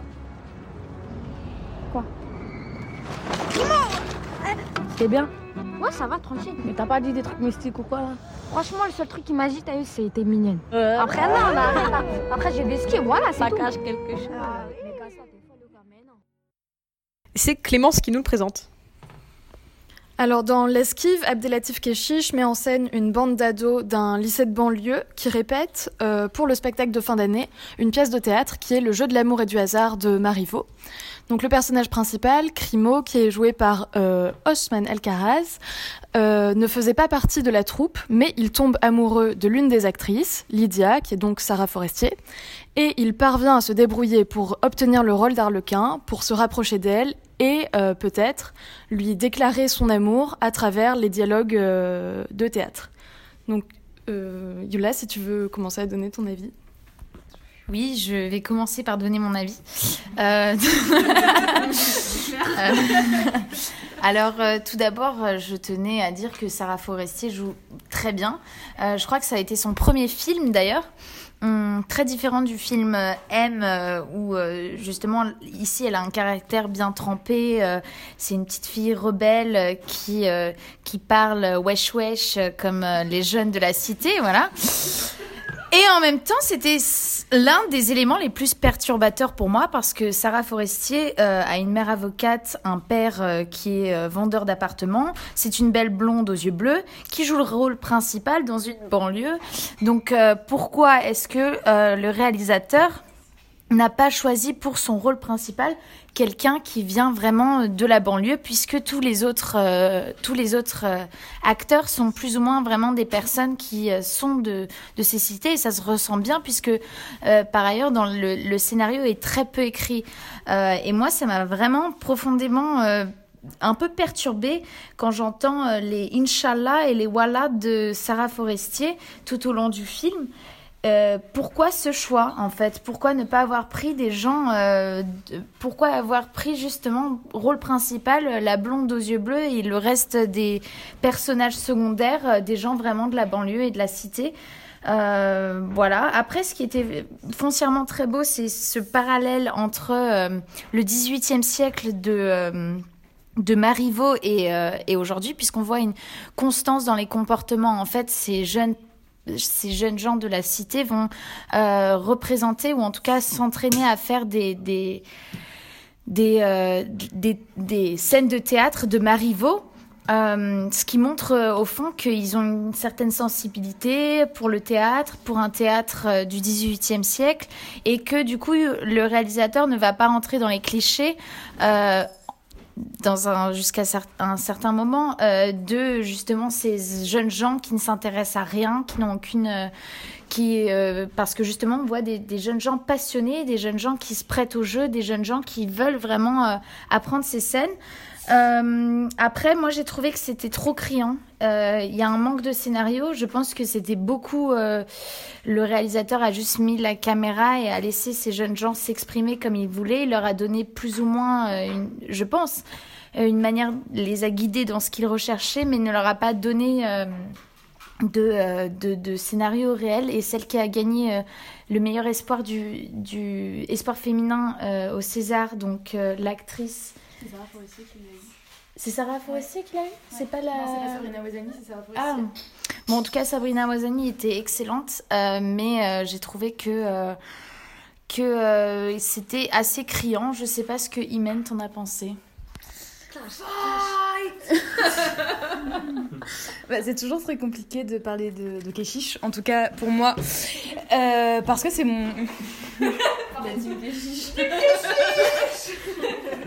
Quoi? 1.93 2.05
C'est 4.97 5.09
bien 5.09 5.29
Ouais, 5.81 5.91
ça 5.91 6.07
va, 6.07 6.19
tranquille. 6.19 6.55
Mais 6.65 6.75
t'as 6.75 6.87
pas 6.87 7.01
dit 7.01 7.13
des 7.13 7.23
trucs 7.23 7.41
mystiques 7.41 7.79
ou 7.79 7.83
quoi 7.83 8.01
là? 8.01 8.09
Franchement, 8.51 8.85
le 8.87 8.93
seul 8.93 9.07
truc 9.09 9.25
qui 9.25 9.33
m'a 9.33 9.49
dit, 9.49 9.63
t'as 9.63 9.77
eu, 9.81 9.85
c'était 9.85 10.25
mignonne. 10.25 10.59
Après, 10.73 11.27
non, 11.27 11.55
non, 11.55 12.33
Après, 12.33 12.53
j'ai 12.53 12.65
des 12.65 12.77
skis, 12.77 12.99
voilà, 12.99 13.33
c'est 13.33 13.49
tout. 13.49 13.57
Ça 13.57 13.65
cache 13.65 13.83
quelque 13.83 14.17
chose. 14.17 14.29
Ah, 14.41 14.65
c'est 17.35 17.57
Clémence 17.57 18.01
qui 18.01 18.11
nous 18.11 18.19
le 18.19 18.23
présente. 18.23 18.71
Alors 20.23 20.45
dans 20.45 20.67
L'esquive, 20.67 21.19
Abdelatif 21.27 21.81
Keshish 21.81 22.33
met 22.33 22.45
en 22.45 22.55
scène 22.55 22.89
une 22.93 23.11
bande 23.11 23.35
d'ados 23.35 23.83
d'un 23.83 24.19
lycée 24.19 24.47
de 24.47 24.53
banlieue 24.53 25.03
qui 25.17 25.29
répète 25.29 25.93
euh, 26.01 26.29
pour 26.29 26.47
le 26.47 26.55
spectacle 26.55 26.93
de 26.93 27.01
fin 27.01 27.17
d'année 27.17 27.49
une 27.77 27.91
pièce 27.91 28.09
de 28.09 28.21
théâtre 28.21 28.61
qui 28.61 28.75
est 28.75 28.81
Le 28.81 28.93
jeu 28.93 29.09
de 29.09 29.15
l'amour 29.15 29.43
et 29.43 29.47
du 29.47 29.59
hasard 29.59 29.97
de 29.97 30.19
Marivaux. 30.19 30.67
Donc 31.29 31.43
le 31.43 31.49
personnage 31.49 31.91
principal, 31.91 32.53
Crimo, 32.53 33.03
qui 33.03 33.19
est 33.19 33.33
joué 33.33 33.53
par 33.53 33.89
euh, 33.97 34.31
Osman 34.45 34.87
El 34.87 35.01
Karaz, 35.01 35.59
euh, 36.17 36.55
ne 36.55 36.69
faisait 36.69 36.95
pas 36.95 37.09
partie 37.09 37.43
de 37.43 37.51
la 37.51 37.65
troupe, 37.65 37.99
mais 38.09 38.33
il 38.37 38.53
tombe 38.53 38.77
amoureux 38.81 39.35
de 39.35 39.49
l'une 39.49 39.67
des 39.67 39.87
actrices, 39.87 40.45
Lydia, 40.51 41.01
qui 41.01 41.15
est 41.15 41.17
donc 41.17 41.41
Sarah 41.41 41.67
Forestier, 41.67 42.17
et 42.77 42.95
il 42.97 43.15
parvient 43.15 43.57
à 43.57 43.61
se 43.61 43.73
débrouiller 43.73 44.25
pour 44.25 44.59
obtenir 44.63 45.03
le 45.03 45.15
rôle 45.15 45.35
d'Arlequin, 45.35 46.01
pour 46.07 46.23
se 46.23 46.33
rapprocher 46.33 46.79
d'elle 46.79 47.15
et 47.43 47.67
euh, 47.75 47.93
peut-être 47.93 48.55
lui 48.91 49.17
déclarer 49.17 49.67
son 49.67 49.89
amour 49.89 50.39
à 50.41 50.53
travers 50.53 50.95
les 50.95 51.09
dialogues 51.09 51.57
euh, 51.57 52.25
de 52.31 52.47
théâtre. 52.47 52.93
Donc, 53.49 53.65
euh, 54.09 54.65
Yula, 54.71 54.93
si 54.93 55.09
tu 55.09 55.19
veux 55.19 55.49
commencer 55.49 55.81
à 55.81 55.87
donner 55.87 56.11
ton 56.11 56.29
avis. 56.29 56.53
Oui, 57.69 57.97
je 57.97 58.29
vais 58.29 58.43
commencer 58.43 58.85
par 58.85 58.97
donner 58.97 59.19
mon 59.19 59.35
avis. 59.35 59.59
alors, 64.03 64.35
tout 64.65 64.77
d'abord, 64.77 65.39
je 65.39 65.57
tenais 65.57 66.01
à 66.01 66.13
dire 66.13 66.39
que 66.39 66.49
Sarah 66.49 66.79
Forestier 66.79 67.31
joue 67.31 67.55
très 67.91 68.13
bien. 68.13 68.39
je 68.79 69.05
crois 69.05 69.19
que 69.19 69.27
ça 69.27 69.35
a 69.35 69.41
été 69.41 69.57
son 69.57 69.75
premier 69.75 70.07
film 70.07 70.53
d'ailleurs. 70.53 70.85
Hum, 71.43 71.83
très 71.89 72.05
différent 72.05 72.43
du 72.43 72.57
film 72.57 72.95
euh, 72.95 73.15
M, 73.29 73.65
euh, 73.65 74.01
où 74.15 74.37
euh, 74.37 74.77
justement, 74.77 75.25
ici, 75.43 75.85
elle 75.85 75.97
a 75.97 76.01
un 76.01 76.11
caractère 76.11 76.69
bien 76.69 76.93
trempé. 76.93 77.61
c'est 78.17 78.35
une 78.35 78.45
petite 78.45 78.67
fille 78.67 78.95
rebelle 78.95 79.79
qui, 79.87 80.27
qui 80.85 80.99
parle 80.99 81.57
wesh 81.57 81.95
wesh 81.95 82.39
comme 82.59 82.87
les 83.07 83.23
jeunes 83.23 83.51
de 83.51 83.59
la 83.59 83.73
cité, 83.73 84.21
voilà. 84.21 84.51
Et 85.75 85.89
en 85.97 86.01
même 86.01 86.21
temps, 86.21 86.35
c'était 86.43 86.77
l'un 87.33 87.67
des 87.71 87.93
éléments 87.93 88.19
les 88.19 88.29
plus 88.29 88.53
perturbateurs 88.53 89.33
pour 89.33 89.49
moi 89.49 89.69
parce 89.73 89.95
que 89.95 90.13
Sarah 90.13 90.43
Forestier 90.43 91.15
euh, 91.19 91.43
a 91.47 91.57
une 91.57 91.71
mère 91.71 91.89
avocate, 91.89 92.59
un 92.63 92.79
père 92.79 93.23
euh, 93.23 93.45
qui 93.45 93.87
est 93.87 93.95
euh, 93.95 94.07
vendeur 94.07 94.45
d'appartements. 94.45 95.15
C'est 95.35 95.61
une 95.61 95.71
belle 95.71 95.89
blonde 95.89 96.29
aux 96.29 96.35
yeux 96.35 96.51
bleus 96.51 96.83
qui 97.11 97.25
joue 97.25 97.39
le 97.39 97.43
rôle 97.43 97.79
principal 97.79 98.45
dans 98.45 98.59
une 98.59 98.77
banlieue. 98.91 99.39
Donc 99.81 100.15
pourquoi 100.47 101.05
est-ce 101.05 101.27
que 101.27 101.57
le 101.67 102.11
réalisateur 102.11 103.03
n'a 103.75 103.91
pas 103.91 104.11
choisi 104.11 104.53
pour 104.53 104.79
son 104.79 104.99
rôle 104.99 105.19
principal 105.19 105.75
quelqu'un 106.15 106.61
qui 106.61 106.83
vient 106.83 107.13
vraiment 107.13 107.67
de 107.67 107.87
la 107.87 108.01
banlieue 108.01 108.37
puisque 108.37 108.83
tous 108.83 109.01
les 109.01 109.25
autres 109.25 109.57
euh, 109.57 110.13
tous 110.23 110.35
les 110.35 110.55
autres 110.55 110.85
euh, 110.85 111.05
acteurs 111.43 111.89
sont 111.89 112.11
plus 112.11 112.37
ou 112.37 112.41
moins 112.41 112.63
vraiment 112.63 112.93
des 112.93 113.07
personnes 113.07 113.57
qui 113.57 113.91
euh, 113.91 114.03
sont 114.03 114.35
de 114.35 114.69
de 114.97 115.03
ces 115.03 115.19
cités 115.19 115.53
et 115.53 115.57
ça 115.57 115.71
se 115.71 115.81
ressent 115.81 116.19
bien 116.19 116.41
puisque 116.41 116.71
par 117.53 117.65
ailleurs 117.65 117.93
dans 117.93 118.05
le, 118.05 118.37
le, 118.37 118.59
scénario 118.59 119.03
est 119.03 119.21
très 119.21 119.45
peu 119.45 119.63
écrit 119.63 120.05
et 120.49 120.93
moi 120.93 121.11
ça 121.11 121.27
m'a 121.27 121.45
vraiment 121.45 121.93
profondément 121.93 122.81
un 123.61 123.75
peu 123.75 123.89
perturbée 123.89 124.63
quand 124.97 125.11
j'entends 125.11 125.79
les 125.79 126.11
Inch'Allah 126.15 126.89
et 126.89 126.95
les 126.95 127.07
Wallah 127.07 127.49
de 127.49 127.93
Sarah 127.95 128.29
Forestier 128.29 128.97
tout 129.25 129.47
au 129.47 129.53
long 129.53 129.69
du 129.69 129.85
film. 129.85 130.29
Euh, 130.85 131.19
pourquoi 131.33 131.71
ce 131.71 131.93
choix 131.93 132.35
en 132.39 132.51
fait? 132.51 132.81
Pourquoi 132.83 133.15
ne 133.15 133.23
pas 133.23 133.41
avoir 133.41 133.69
pris 133.69 133.95
des 133.95 134.11
gens 134.11 134.51
euh, 134.51 135.05
Pourquoi 135.61 135.91
avoir 135.91 136.31
pris 136.31 136.57
justement 136.57 137.21
rôle 137.33 137.61
principal 137.61 138.43
la 138.43 138.57
blonde 138.57 138.91
aux 138.91 138.99
yeux 138.99 139.19
bleus 139.19 139.45
et 139.45 139.63
le 139.63 139.77
reste 139.77 140.17
des 140.17 140.61
personnages 141.01 141.55
secondaires, 141.55 142.27
euh, 142.27 142.41
des 142.41 142.57
gens 142.57 142.75
vraiment 142.75 143.07
de 143.07 143.15
la 143.15 143.27
banlieue 143.27 143.63
et 143.63 143.71
de 143.71 143.79
la 143.79 143.87
cité? 143.87 144.35
Voilà. 144.85 146.11
Après, 146.13 146.43
ce 146.43 146.57
qui 146.57 146.65
était 146.65 147.07
foncièrement 147.33 147.85
très 147.85 148.09
beau, 148.09 148.25
c'est 148.25 148.49
ce 148.49 148.81
parallèle 148.81 149.53
entre 149.55 149.93
le 150.73 150.83
XVIIIe 150.83 151.45
siècle 151.45 152.01
de 152.01 152.81
de 153.37 153.55
Marivaux 153.55 154.17
et, 154.25 154.51
et 154.89 154.97
aujourd'hui, 154.97 155.35
puisqu'on 155.35 155.63
voit 155.63 155.79
une 155.79 155.95
constance 156.35 156.85
dans 156.85 156.97
les 156.97 157.07
comportements. 157.07 157.81
En 157.81 157.85
fait, 157.85 158.11
ces 158.11 158.45
jeunes 158.45 158.75
ces 159.37 159.71
jeunes 159.71 159.99
gens 159.99 160.17
de 160.17 160.27
la 160.29 160.43
cité 160.43 160.85
vont 160.85 161.09
euh, 161.55 161.97
représenter 161.97 162.73
ou 162.73 162.81
en 162.81 162.91
tout 162.91 163.03
cas 163.03 163.21
s'entraîner 163.21 163.85
à 163.85 163.97
faire 163.97 164.27
des 164.27 164.55
des 164.55 165.03
des, 166.09 166.41
euh, 166.41 166.85
des, 167.57 167.97
scènes 167.97 168.27
de 168.27 168.39
théâtre 168.39 168.87
de 168.87 168.99
Marivaux 168.99 169.65
Euh, 170.11 170.69
ce 170.73 170.85
qui 170.85 170.99
montre 170.99 171.55
au 171.57 171.65
fond 171.65 171.93
qu'ils 171.93 172.37
ont 172.37 172.43
une 172.43 172.75
certaine 172.75 173.13
sensibilité 173.13 174.27
pour 174.35 174.49
le 174.49 174.61
théâtre, 174.61 175.17
pour 175.25 175.39
un 175.39 175.49
théâtre 175.49 176.25
du 176.27 176.41
XVIIIe 176.41 177.05
siècle, 177.05 177.47
et 177.85 177.99
que 177.99 178.25
du 178.25 178.37
coup 178.37 178.53
le 178.53 179.07
réalisateur 179.07 179.69
ne 179.69 179.77
va 179.77 179.93
pas 179.93 180.09
rentrer 180.09 180.41
dans 180.41 180.49
les 180.49 180.59
clichés. 180.59 181.17
Dans 183.03 183.29
un 183.29 183.53
jusqu'à 183.53 183.83
un 184.19 184.37
certain 184.39 184.73
moment 184.73 185.17
euh, 185.21 185.53
de 185.53 186.01
justement 186.01 186.49
ces 186.49 187.05
jeunes 187.05 187.31
gens 187.31 187.59
qui 187.59 187.75
ne 187.75 187.79
s'intéressent 187.79 188.43
à 188.43 188.45
rien, 188.45 188.85
qui 188.87 189.01
n'ont 189.01 189.13
aucune 189.13 189.47
euh, 189.47 189.69
qui 190.31 190.71
euh, 190.71 191.07
parce 191.15 191.35
que 191.35 191.45
justement 191.45 191.81
on 191.83 191.85
voit 191.85 192.01
des, 192.01 192.39
jeunes 192.39 192.61
gens 192.61 192.79
passionnés, 192.79 193.45
des 193.45 193.59
jeunes 193.59 193.79
gens 193.79 193.97
qui 193.97 194.15
se 194.15 194.25
prêtent 194.25 194.57
au 194.57 194.63
jeu, 194.63 194.89
des 194.89 195.03
jeunes 195.03 195.25
gens 195.25 195.43
qui 195.43 195.67
veulent 195.67 195.97
vraiment 195.97 196.61
apprendre 196.89 197.25
ces 197.25 197.41
scènes. 197.41 197.71
Euh, 198.31 199.09
après, 199.19 199.55
moi, 199.55 199.71
j'ai 199.71 199.85
trouvé 199.85 200.13
que 200.13 200.19
c'était 200.19 200.49
trop 200.49 200.75
criant. 200.75 201.17
Euh, 201.43 201.81
Il 201.85 201.95
y 201.95 202.03
a 202.03 202.09
un 202.09 202.19
manque 202.19 202.43
de 202.43 202.53
scénario. 202.53 203.13
Je 203.15 203.27
pense 203.27 203.55
que 203.55 203.65
c'était 203.65 203.97
beaucoup. 203.97 204.53
Euh, 204.53 204.85
le 205.45 205.65
réalisateur 205.65 206.23
a 206.23 206.31
juste 206.31 206.59
mis 206.59 206.77
la 206.77 206.95
caméra 206.95 207.59
et 207.61 207.69
a 207.69 207.81
laissé 207.81 208.13
ces 208.13 208.31
jeunes 208.33 208.57
gens 208.57 208.75
s'exprimer 208.75 209.39
comme 209.39 209.57
ils 209.57 209.69
voulaient. 209.69 210.05
Il 210.05 210.11
leur 210.11 210.25
a 210.25 210.35
donné 210.35 210.65
plus 210.65 211.01
ou 211.01 211.05
moins, 211.05 211.51
euh, 211.51 211.67
une, 211.67 211.91
je 212.09 212.25
pense, 212.25 212.63
une 213.15 213.41
manière, 213.41 213.73
les 213.93 214.25
a 214.25 214.31
guidés 214.31 214.65
dans 214.65 214.81
ce 214.81 214.91
qu'ils 214.91 215.07
recherchaient, 215.07 215.65
mais 215.65 215.79
ne 215.79 215.91
leur 215.93 216.07
a 216.07 216.15
pas 216.15 216.33
donné 216.33 216.87
euh, 216.87 217.05
de, 218.03 218.69
de, 218.69 218.95
de, 218.95 219.17
scénario 219.17 219.75
réel. 219.75 220.09
Et 220.11 220.23
celle 220.23 220.47
qui 220.47 220.59
a 220.59 220.69
gagné 220.69 221.23
le 221.69 221.81
meilleur 221.81 222.07
espoir 222.07 222.43
du, 222.43 222.87
du 222.93 223.65
espoir 223.69 223.99
féminin 223.99 224.57
au 224.95 225.01
César, 225.01 225.57
donc 225.57 225.95
l'actrice. 226.19 226.95
C'est 227.23 227.31
Sarah 227.31 227.47
Forestier 227.53 227.85
qui 227.85 227.99
l'a 227.99 228.05
eu. 228.05 228.21
C'est 228.75 228.91
Sarah 228.91 229.21
Forestier 229.21 229.63
qui 229.63 229.77
l'a 229.77 229.83
eu 229.83 229.85
ouais. 229.85 229.93
C'est 230.11 230.31
pas 230.31 230.41
la. 230.41 230.53
Non, 230.53 230.67
c'est 230.67 230.81
pas 230.81 230.89
Sabrina 230.95 231.23
Wazani, 231.23 231.51
c'est 231.59 231.67
Sarah 231.69 231.83
Forestier. 231.83 232.05
Ah. 232.05 232.17
Bon, 232.89 232.97
en 232.97 233.03
tout 233.03 233.13
cas, 233.13 233.25
Sabrina 233.25 233.69
Wazani 233.69 234.09
était 234.09 234.39
excellente, 234.39 235.03
euh, 235.13 235.39
mais 235.43 235.85
euh, 235.85 236.05
j'ai 236.05 236.19
trouvé 236.19 236.53
que. 236.53 236.71
Euh, 236.71 237.15
que 238.09 238.97
c'était 238.99 239.49
assez 239.53 239.85
criant. 239.87 240.33
Je 240.35 240.45
sais 240.45 240.65
pas 240.65 240.77
ce 240.77 240.91
que 240.91 241.01
Imen 241.01 241.45
t'en 241.45 241.59
a 241.61 241.71
pensé. 241.71 242.15
bah, 246.69 246.77
c'est 246.83 246.95
toujours 246.95 247.23
très 247.23 247.37
compliqué 247.37 247.85
de 247.85 247.99
parler 247.99 248.31
de, 248.31 248.65
de 248.65 248.71
Keshish, 248.71 249.19
en 249.23 249.31
tout 249.31 249.43
cas 249.43 249.69
pour 249.71 249.91
moi, 249.91 250.15
euh, 250.93 251.43
parce 251.43 251.63
que 251.63 251.71
c'est 251.71 251.85
mon. 251.85 252.09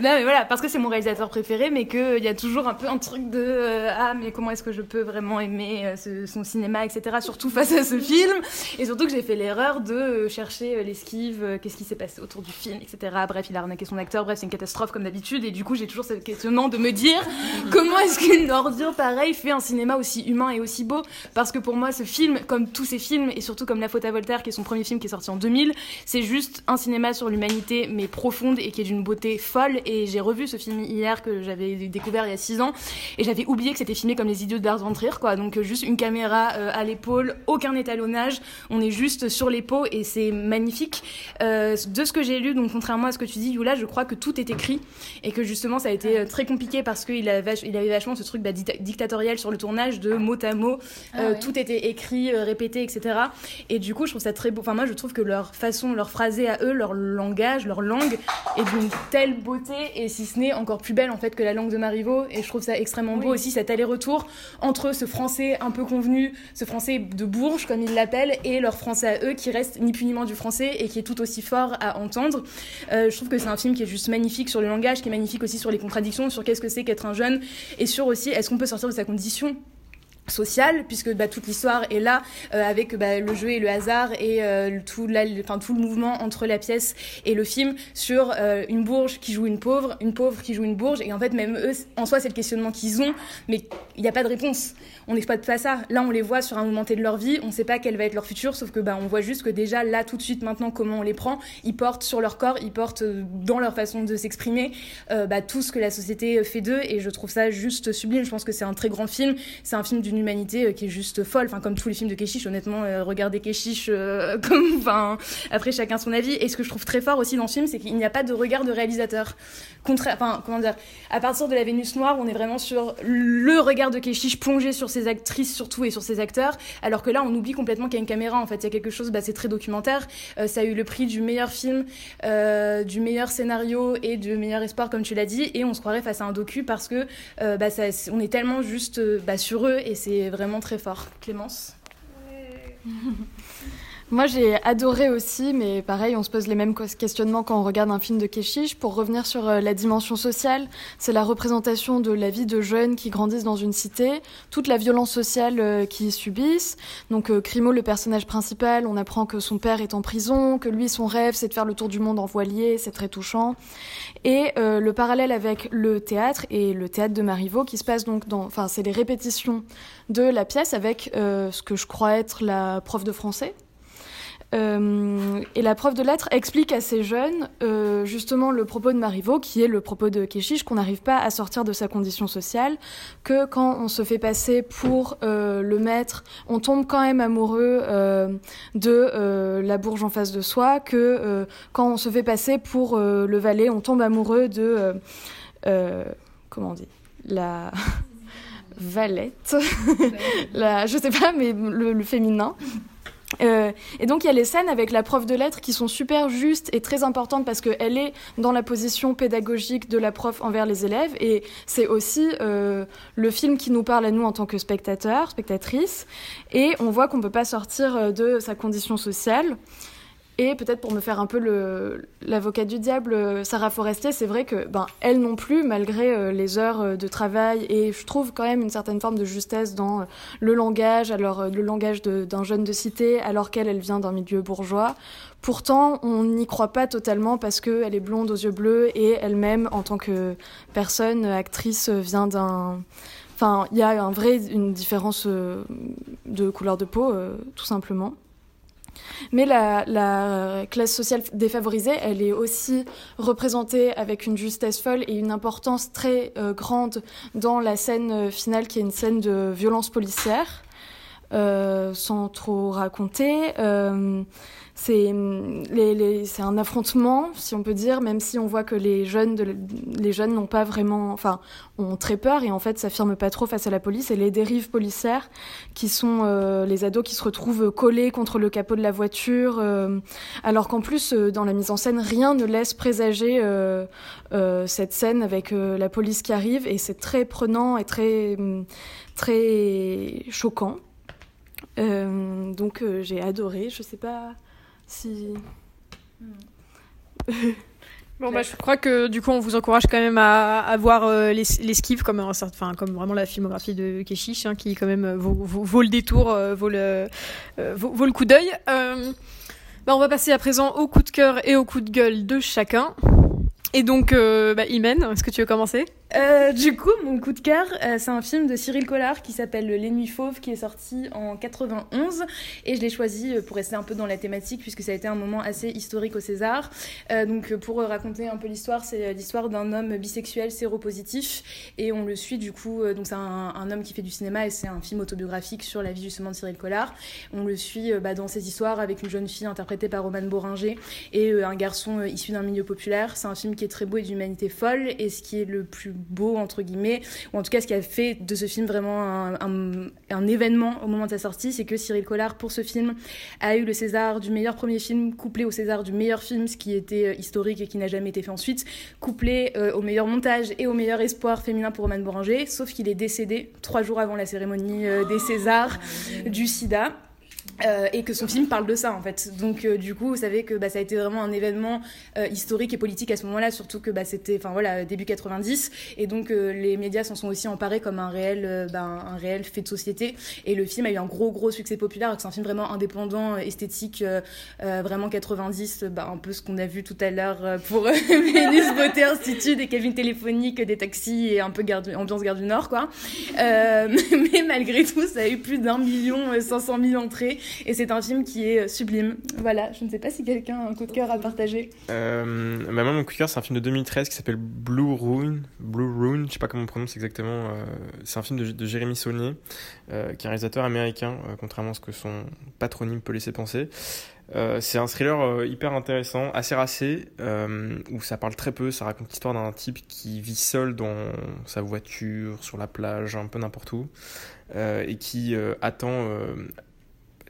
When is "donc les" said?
376.06-376.76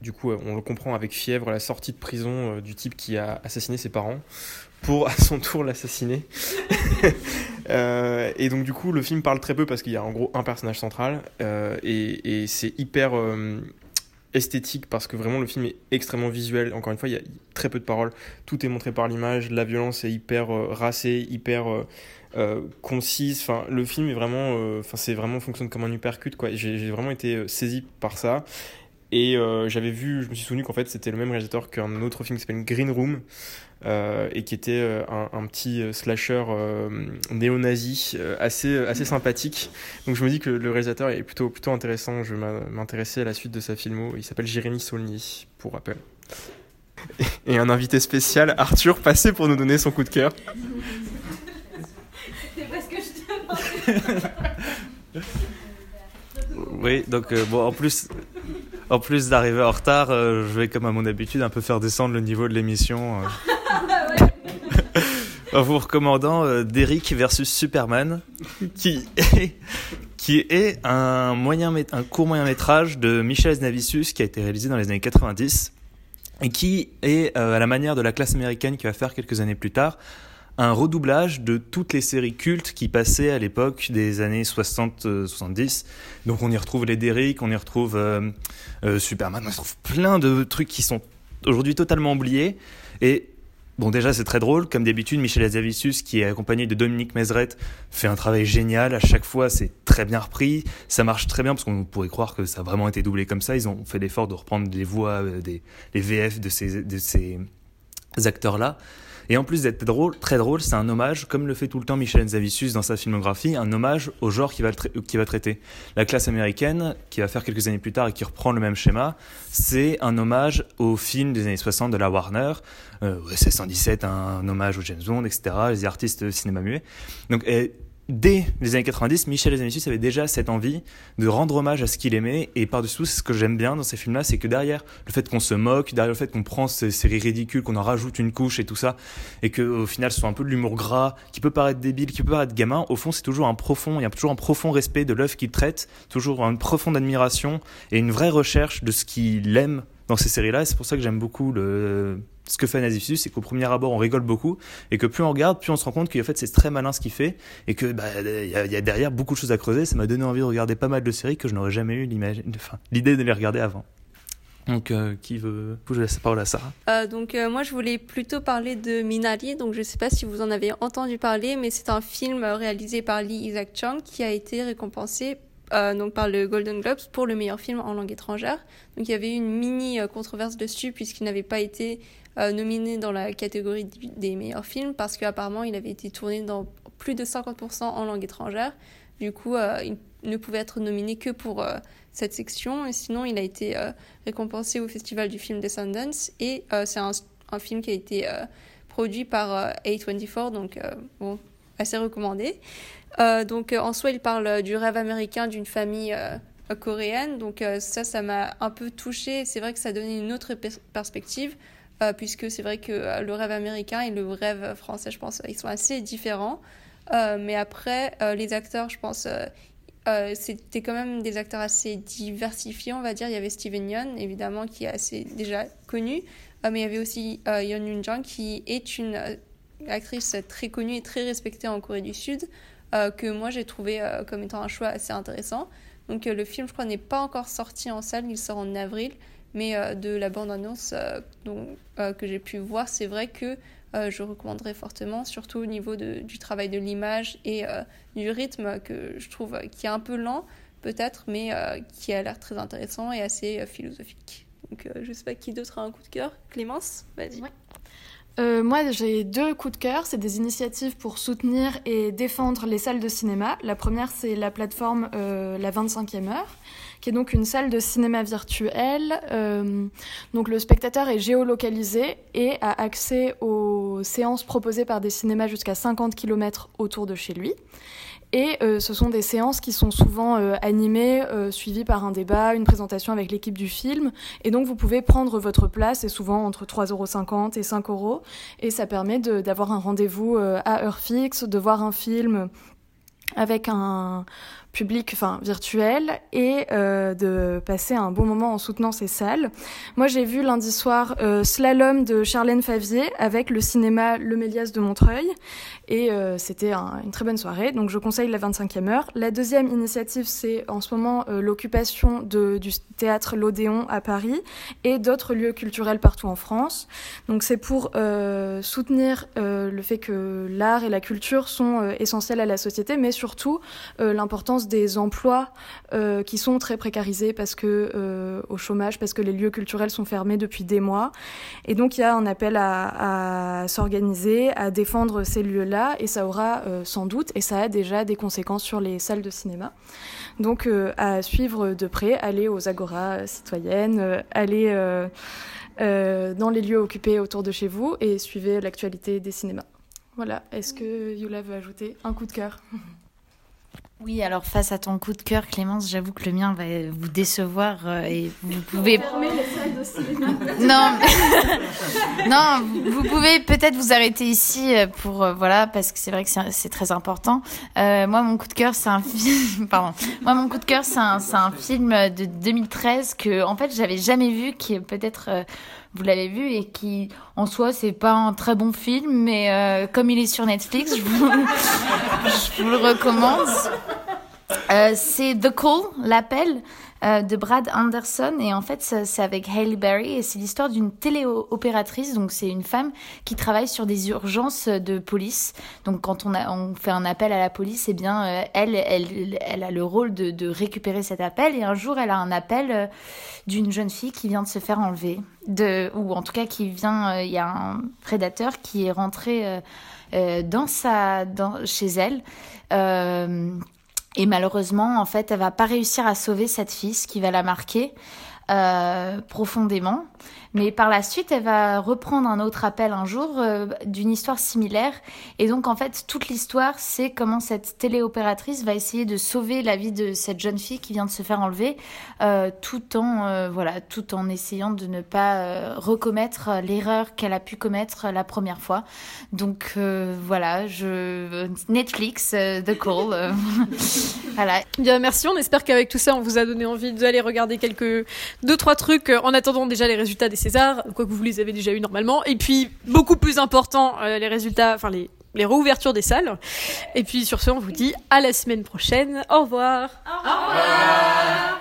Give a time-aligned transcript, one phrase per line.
[0.01, 3.16] du coup, on le comprend avec fièvre, la sortie de prison euh, du type qui
[3.16, 4.20] a assassiné ses parents
[4.82, 6.22] pour à son tour l'assassiner.
[7.68, 10.12] Euh, et donc du coup, le film parle très peu parce qu'il y a en
[10.12, 13.11] gros un personnage central euh, et, c'est hyper
[14.34, 16.72] esthétique parce que vraiment le film est extrêmement visuel.
[16.74, 17.20] Encore une fois, il y a
[17.55, 18.12] très peu de paroles.
[18.44, 19.51] Tout est montré par l'image.
[19.51, 21.64] La violence est hyper racée, hyper
[22.82, 23.40] concise.
[23.40, 26.51] Enfin, le film est vraiment, enfin c'est vraiment fonctionne comme un uppercut quoi.
[26.53, 28.44] J'ai vraiment été saisi par ça.
[29.12, 32.02] Et euh, j'avais vu, je me suis souvenu qu'en fait c'était le même réalisateur qu'un
[32.02, 33.20] autre film qui s'appelle Green Room
[33.84, 36.44] euh, et qui était euh, un, petit slasher
[37.30, 39.70] néo-nazi assez, assez sympathique.
[40.07, 42.24] Donc je me dis que le réalisateur est plutôt, plutôt intéressant.
[42.24, 44.14] Je vais m'intéresser à la suite de sa filmo.
[44.16, 45.96] Il s'appelle Jérémy Saulny, pour rappel.
[47.46, 50.32] Et un invité spécial, Arthur, passé pour nous donner son coup de cœur.
[52.57, 53.11] C'est parce que je
[55.12, 55.26] te
[56.80, 58.09] Oui, donc bon, en plus,
[58.91, 61.80] en plus d'arriver en retard, euh, je vais comme à mon habitude un peu faire
[61.80, 63.20] descendre le niveau de l'émission.
[63.20, 64.26] Euh.
[65.53, 68.20] en vous recommandant euh, Derrick versus Superman,
[68.74, 69.57] qui est,
[70.16, 74.68] qui est un, moyen, un court moyen métrage de Michel Navicius qui a été réalisé
[74.68, 75.72] dans les années 90
[76.43, 79.55] et qui est, à la manière de la classe américaine qui va faire quelques années
[79.55, 79.97] plus tard,
[80.59, 85.84] un redoublage de toutes les séries cultes qui passaient à l'époque des années 60-70.
[86.26, 87.98] Donc on y retrouve les Derrick, on y retrouve
[88.98, 91.00] Superman, on y retrouve plein de trucs qui sont
[91.46, 92.57] aujourd'hui totalement oubliés.
[93.00, 93.28] Et
[93.78, 94.66] Bon, déjà, c'est très drôle.
[94.70, 97.50] Comme d'habitude, Michel Azavicius, qui est accompagné de Dominique Mézeret,
[97.90, 98.94] fait un travail génial.
[98.94, 100.64] À chaque fois, c'est très bien repris.
[100.88, 103.42] Ça marche très bien parce qu'on pourrait croire que ça a vraiment été doublé comme
[103.42, 103.54] ça.
[103.54, 105.61] Ils ont fait l'effort de reprendre les voix, euh, des,
[105.92, 107.38] les VF de ces, de ces
[108.24, 108.78] acteurs-là.
[109.29, 111.85] Et en plus d'être drôle, très drôle, c'est un hommage, comme le fait tout le
[111.85, 115.61] temps Michel Zavicius dans sa filmographie, un hommage au genre qu'il va, qui va traiter.
[115.97, 118.74] La classe américaine, qui va faire quelques années plus tard et qui reprend le même
[118.74, 119.16] schéma,
[119.51, 122.53] c'est un hommage au film des années 60 de la Warner,
[123.03, 126.83] euh, 117, un, hommage au James Bond, etc., les artistes cinéma muet.
[127.31, 127.43] Donc,
[128.09, 130.82] dès les années 90, Michel Hazanavicius avait déjà cette envie
[131.18, 132.50] de rendre hommage à ce qu'il aimait.
[132.54, 135.28] Et par-dessus tout, ce que j'aime bien dans ces films-là, c'est que derrière le fait
[135.28, 138.32] qu'on se moque, derrière le fait qu'on prend ces séries ridicules, qu'on en rajoute une
[138.32, 138.96] couche et tout ça,
[139.42, 142.22] et qu'au final, ce soit un peu de l'humour gras, qui peut paraître débile, qui
[142.22, 144.70] peut paraître gamin, au fond, c'est toujours un profond, il y a toujours un profond
[144.70, 149.04] respect de l'œuvre qu'il traite, toujours une profonde admiration et une vraie recherche de ce
[149.04, 150.64] qu'il aime dans ces séries-là.
[150.64, 153.92] C'est pour ça que j'aime beaucoup le, ce que fait Nazifus, c'est qu'au premier abord,
[153.92, 154.59] on rigole beaucoup,
[154.90, 156.92] et que plus on regarde, plus on se rend compte qu'en fait, c'est très malin
[156.92, 157.36] ce qu'il fait,
[157.66, 159.84] et que bah, y, a derrière beaucoup de choses à creuser.
[159.84, 162.07] Ça m'a donné envie de regarder pas mal de séries que je n'aurais jamais eu
[162.07, 163.84] l'idée de les regarder avant.
[164.66, 166.72] Donc, euh, qui veut Je laisse la parole à Sarah?
[166.90, 169.55] Euh, donc, euh, moi, je voulais plutôt parler de Minari.
[169.55, 172.42] Donc, je ne sais pas si vous en avez entendu parler, mais c'est un film
[172.42, 175.36] réalisé par Lee Isaac Chung qui a été récompensé
[175.72, 178.64] donc par le Golden Globes pour le meilleur film en langue étrangère.
[178.96, 182.00] Donc, il y avait eu une mini controverse dessus puisqu'il n'avait pas été
[182.38, 183.86] euh, nominé dans la catégorie
[184.16, 186.66] des meilleurs films parce qu'apparemment il avait été tourné dans
[186.98, 188.74] plus de 50% en langue étrangère.
[189.20, 191.78] Du coup, euh, il ne pouvait être nominé que pour euh,
[192.12, 192.84] cette section.
[192.84, 193.74] Et sinon, il a été
[194.26, 196.30] récompensé au Festival du film de Sundance.
[196.40, 197.12] Et c'est un,
[197.52, 198.26] un, film qui a été
[198.88, 200.78] produit par A24, donc
[201.20, 201.38] bon,
[201.79, 202.61] assez recommandé.
[203.47, 206.16] donc en soi, il parle du rêve américain d'une famille
[206.79, 207.39] coréenne.
[207.39, 209.45] Donc ça, ça m'a un peu touché.
[209.45, 210.55] C'est vrai que ça donnait une autre
[210.93, 211.57] perspective.
[212.03, 215.41] Euh, puisque c'est vrai que euh, le rêve américain et le rêve français, je pense,
[215.49, 216.61] ils sont assez différents.
[217.14, 219.29] Euh, mais après, les acteurs, je pense,
[220.35, 223.29] c'était quand même des acteurs assez diversifiés, on va dire.
[223.29, 226.22] Il y avait Steven Yeun, évidemment, qui est assez déjà connu,
[226.64, 229.39] mais il y avait aussi Yeon Yoon Jung, qui est une
[229.89, 232.49] actrice très connue et très respectée en Corée du Sud,
[232.93, 235.68] que moi j'ai trouvé comme étant un choix assez intéressant.
[236.09, 239.12] Donc le film, je crois, n'est pas encore sorti en salle, il sort en avril.
[239.57, 241.20] Mais euh, de la bande-annonce euh,
[241.99, 243.57] euh, que j'ai pu voir, c'est vrai que
[244.11, 247.64] je recommanderais fortement, surtout au niveau de, du travail de l'image et
[248.14, 250.45] du rythme que je trouve qui est un peu lent
[250.83, 251.51] peut-être, mais
[251.95, 254.47] qui a l'air très intéressant et assez philosophique.
[254.68, 256.37] Donc je sais pas qui d'autre a un coup de cœur.
[256.51, 257.41] Clémence, vas-y.
[258.39, 260.07] Moi, j'ai deux coups de cœur.
[260.07, 263.59] C'est des initiatives pour soutenir et défendre les salles de cinéma.
[263.62, 266.57] La première, c'est la plateforme La 25e heure,
[267.01, 269.20] qui est donc une salle de cinéma virtuelle.
[269.30, 269.86] Euh,
[270.34, 275.74] donc le spectateur est géolocalisé et a accès aux séances proposées par des cinémas jusqu'à
[275.74, 277.53] 50 km autour de chez lui.
[278.32, 282.55] Et euh, ce sont des séances qui sont souvent euh, animées, suivies par un débat,
[282.55, 284.11] une présentation avec l'équipe du film.
[284.44, 288.22] Et donc vous pouvez prendre votre place, c'est souvent entre 3,50 euros et 5 euros.
[288.61, 292.49] Et ça permet d'avoir un rendez-vous à heure fixe, de voir un film
[293.35, 294.24] avec un
[294.77, 299.51] public, enfin virtuel, et euh, de passer un bon moment en soutenant ces salles.
[299.97, 304.72] Moi, j'ai vu lundi soir euh, Slalom de Charlène Favier avec le cinéma Le Méliès
[304.72, 305.27] de Montreuil,
[305.89, 307.72] et euh, c'était une très bonne soirée.
[307.72, 309.11] Donc, je conseille la 25e heure.
[309.14, 314.41] La deuxième initiative, c'est en ce moment l'occupation du théâtre L'Odéon à Paris
[314.84, 316.89] et d'autres lieux culturels partout en France.
[317.28, 317.91] Donc, c'est pour
[318.62, 323.61] soutenir le fait que l'art et la culture sont essentiels à la société, mais surtout
[323.99, 325.51] l'importance des emplois
[325.93, 329.91] euh, qui sont très précarisés parce que euh, au chômage, parce que les lieux culturels
[329.91, 331.12] sont fermés depuis des mois.
[331.64, 336.27] Et donc il y a un appel à, s'organiser, à défendre ces lieux-là, et ça
[336.27, 339.72] aura euh, sans doute, et ça a déjà des conséquences sur les salles de cinéma.
[340.41, 344.66] Donc à suivre de près, aller aux agoras citoyennes, aller
[345.79, 349.64] dans les lieux occupés autour de chez vous et suivez l'actualité des cinémas.
[350.16, 352.59] Voilà, est-ce que Yula veut ajouter un coup de cœur?
[353.99, 357.09] Oui, alors face à ton coup de cœur, Clémence, j'avoue que le mien va vous
[357.09, 358.99] décevoir euh, et vous pouvez.
[360.61, 360.99] non,
[362.28, 366.24] non, vous pouvez peut-être vous arrêter ici euh, pour euh, voilà parce que c'est vrai
[366.24, 367.40] que c'est très important.
[367.74, 369.66] moi, mon coup de cœur, c'est un film.
[369.70, 369.94] Pardon.
[370.20, 373.97] Moi, mon coup de cœur, c'est un, un film de 2013 que en fait j'avais
[373.97, 375.30] jamais vu, qui est peut-être
[375.97, 379.86] vous l'avez vu et qui en soi c'est pas un très bon film mais euh,
[379.86, 381.26] comme il est sur Netflix je vous,
[382.70, 383.49] le recommande.
[384.70, 386.62] Euh, c'est The Call l'appel
[387.05, 388.34] euh, de Brad Anderson.
[388.40, 390.14] Et en fait c'est avec Hailey Berry.
[390.14, 392.14] Et c'est l'histoire d'une téléopératrice.
[392.14, 392.92] Donc c'est une femme
[393.24, 395.53] qui travaille sur des urgences de police.
[395.84, 396.47] Donc quand on, a,
[396.80, 400.14] fait un appel à la police eh bien euh, elle, elle, elle a le rôle
[400.14, 401.55] de, de, récupérer cet appel.
[401.55, 402.86] Et un jour elle a un appel euh,
[403.47, 405.20] d'une jeune fille qui vient de se faire enlever.
[405.47, 409.62] De, ou en tout cas qui vient il y a un prédateur qui est rentré
[410.12, 412.22] dans sa dans, chez elle
[414.16, 417.30] et malheureusement, en fait, elle va pas réussir à sauver cette fille, ce qui va
[417.30, 417.94] la marquer
[418.50, 420.04] euh, profondément.
[420.55, 424.38] Mais par la suite, elle va reprendre un autre appel un jour euh, d'une histoire
[424.38, 424.92] similaire.
[425.38, 429.76] Et donc, en fait, toute l'histoire, c'est comment cette téléopératrice va essayer de sauver la
[429.76, 431.76] vie de cette jeune fille qui vient de se faire enlever,
[432.22, 437.32] euh, tout en euh, voilà, tout en essayant de ne pas euh, recommettre l'erreur qu'elle
[437.32, 438.84] a pu commettre la première fois.
[439.32, 443.34] Donc euh, voilà, je Netflix, The Call.
[444.34, 444.62] voilà.
[444.78, 445.28] Bien, merci.
[445.28, 448.07] On espère qu'avec tout ça, on vous a donné envie d'aller regarder quelques
[448.42, 451.53] deux trois trucs en attendant déjà les résultats des César, quoi que vous les avez
[451.53, 452.24] déjà eu normalement.
[452.24, 456.39] Et puis, beaucoup plus important, euh, les résultats, enfin les, les réouvertures des salles.
[456.95, 459.24] Et puis sur ce, on vous dit à la semaine prochaine.
[459.30, 459.91] Au revoir.
[460.07, 461.61] Au revoir.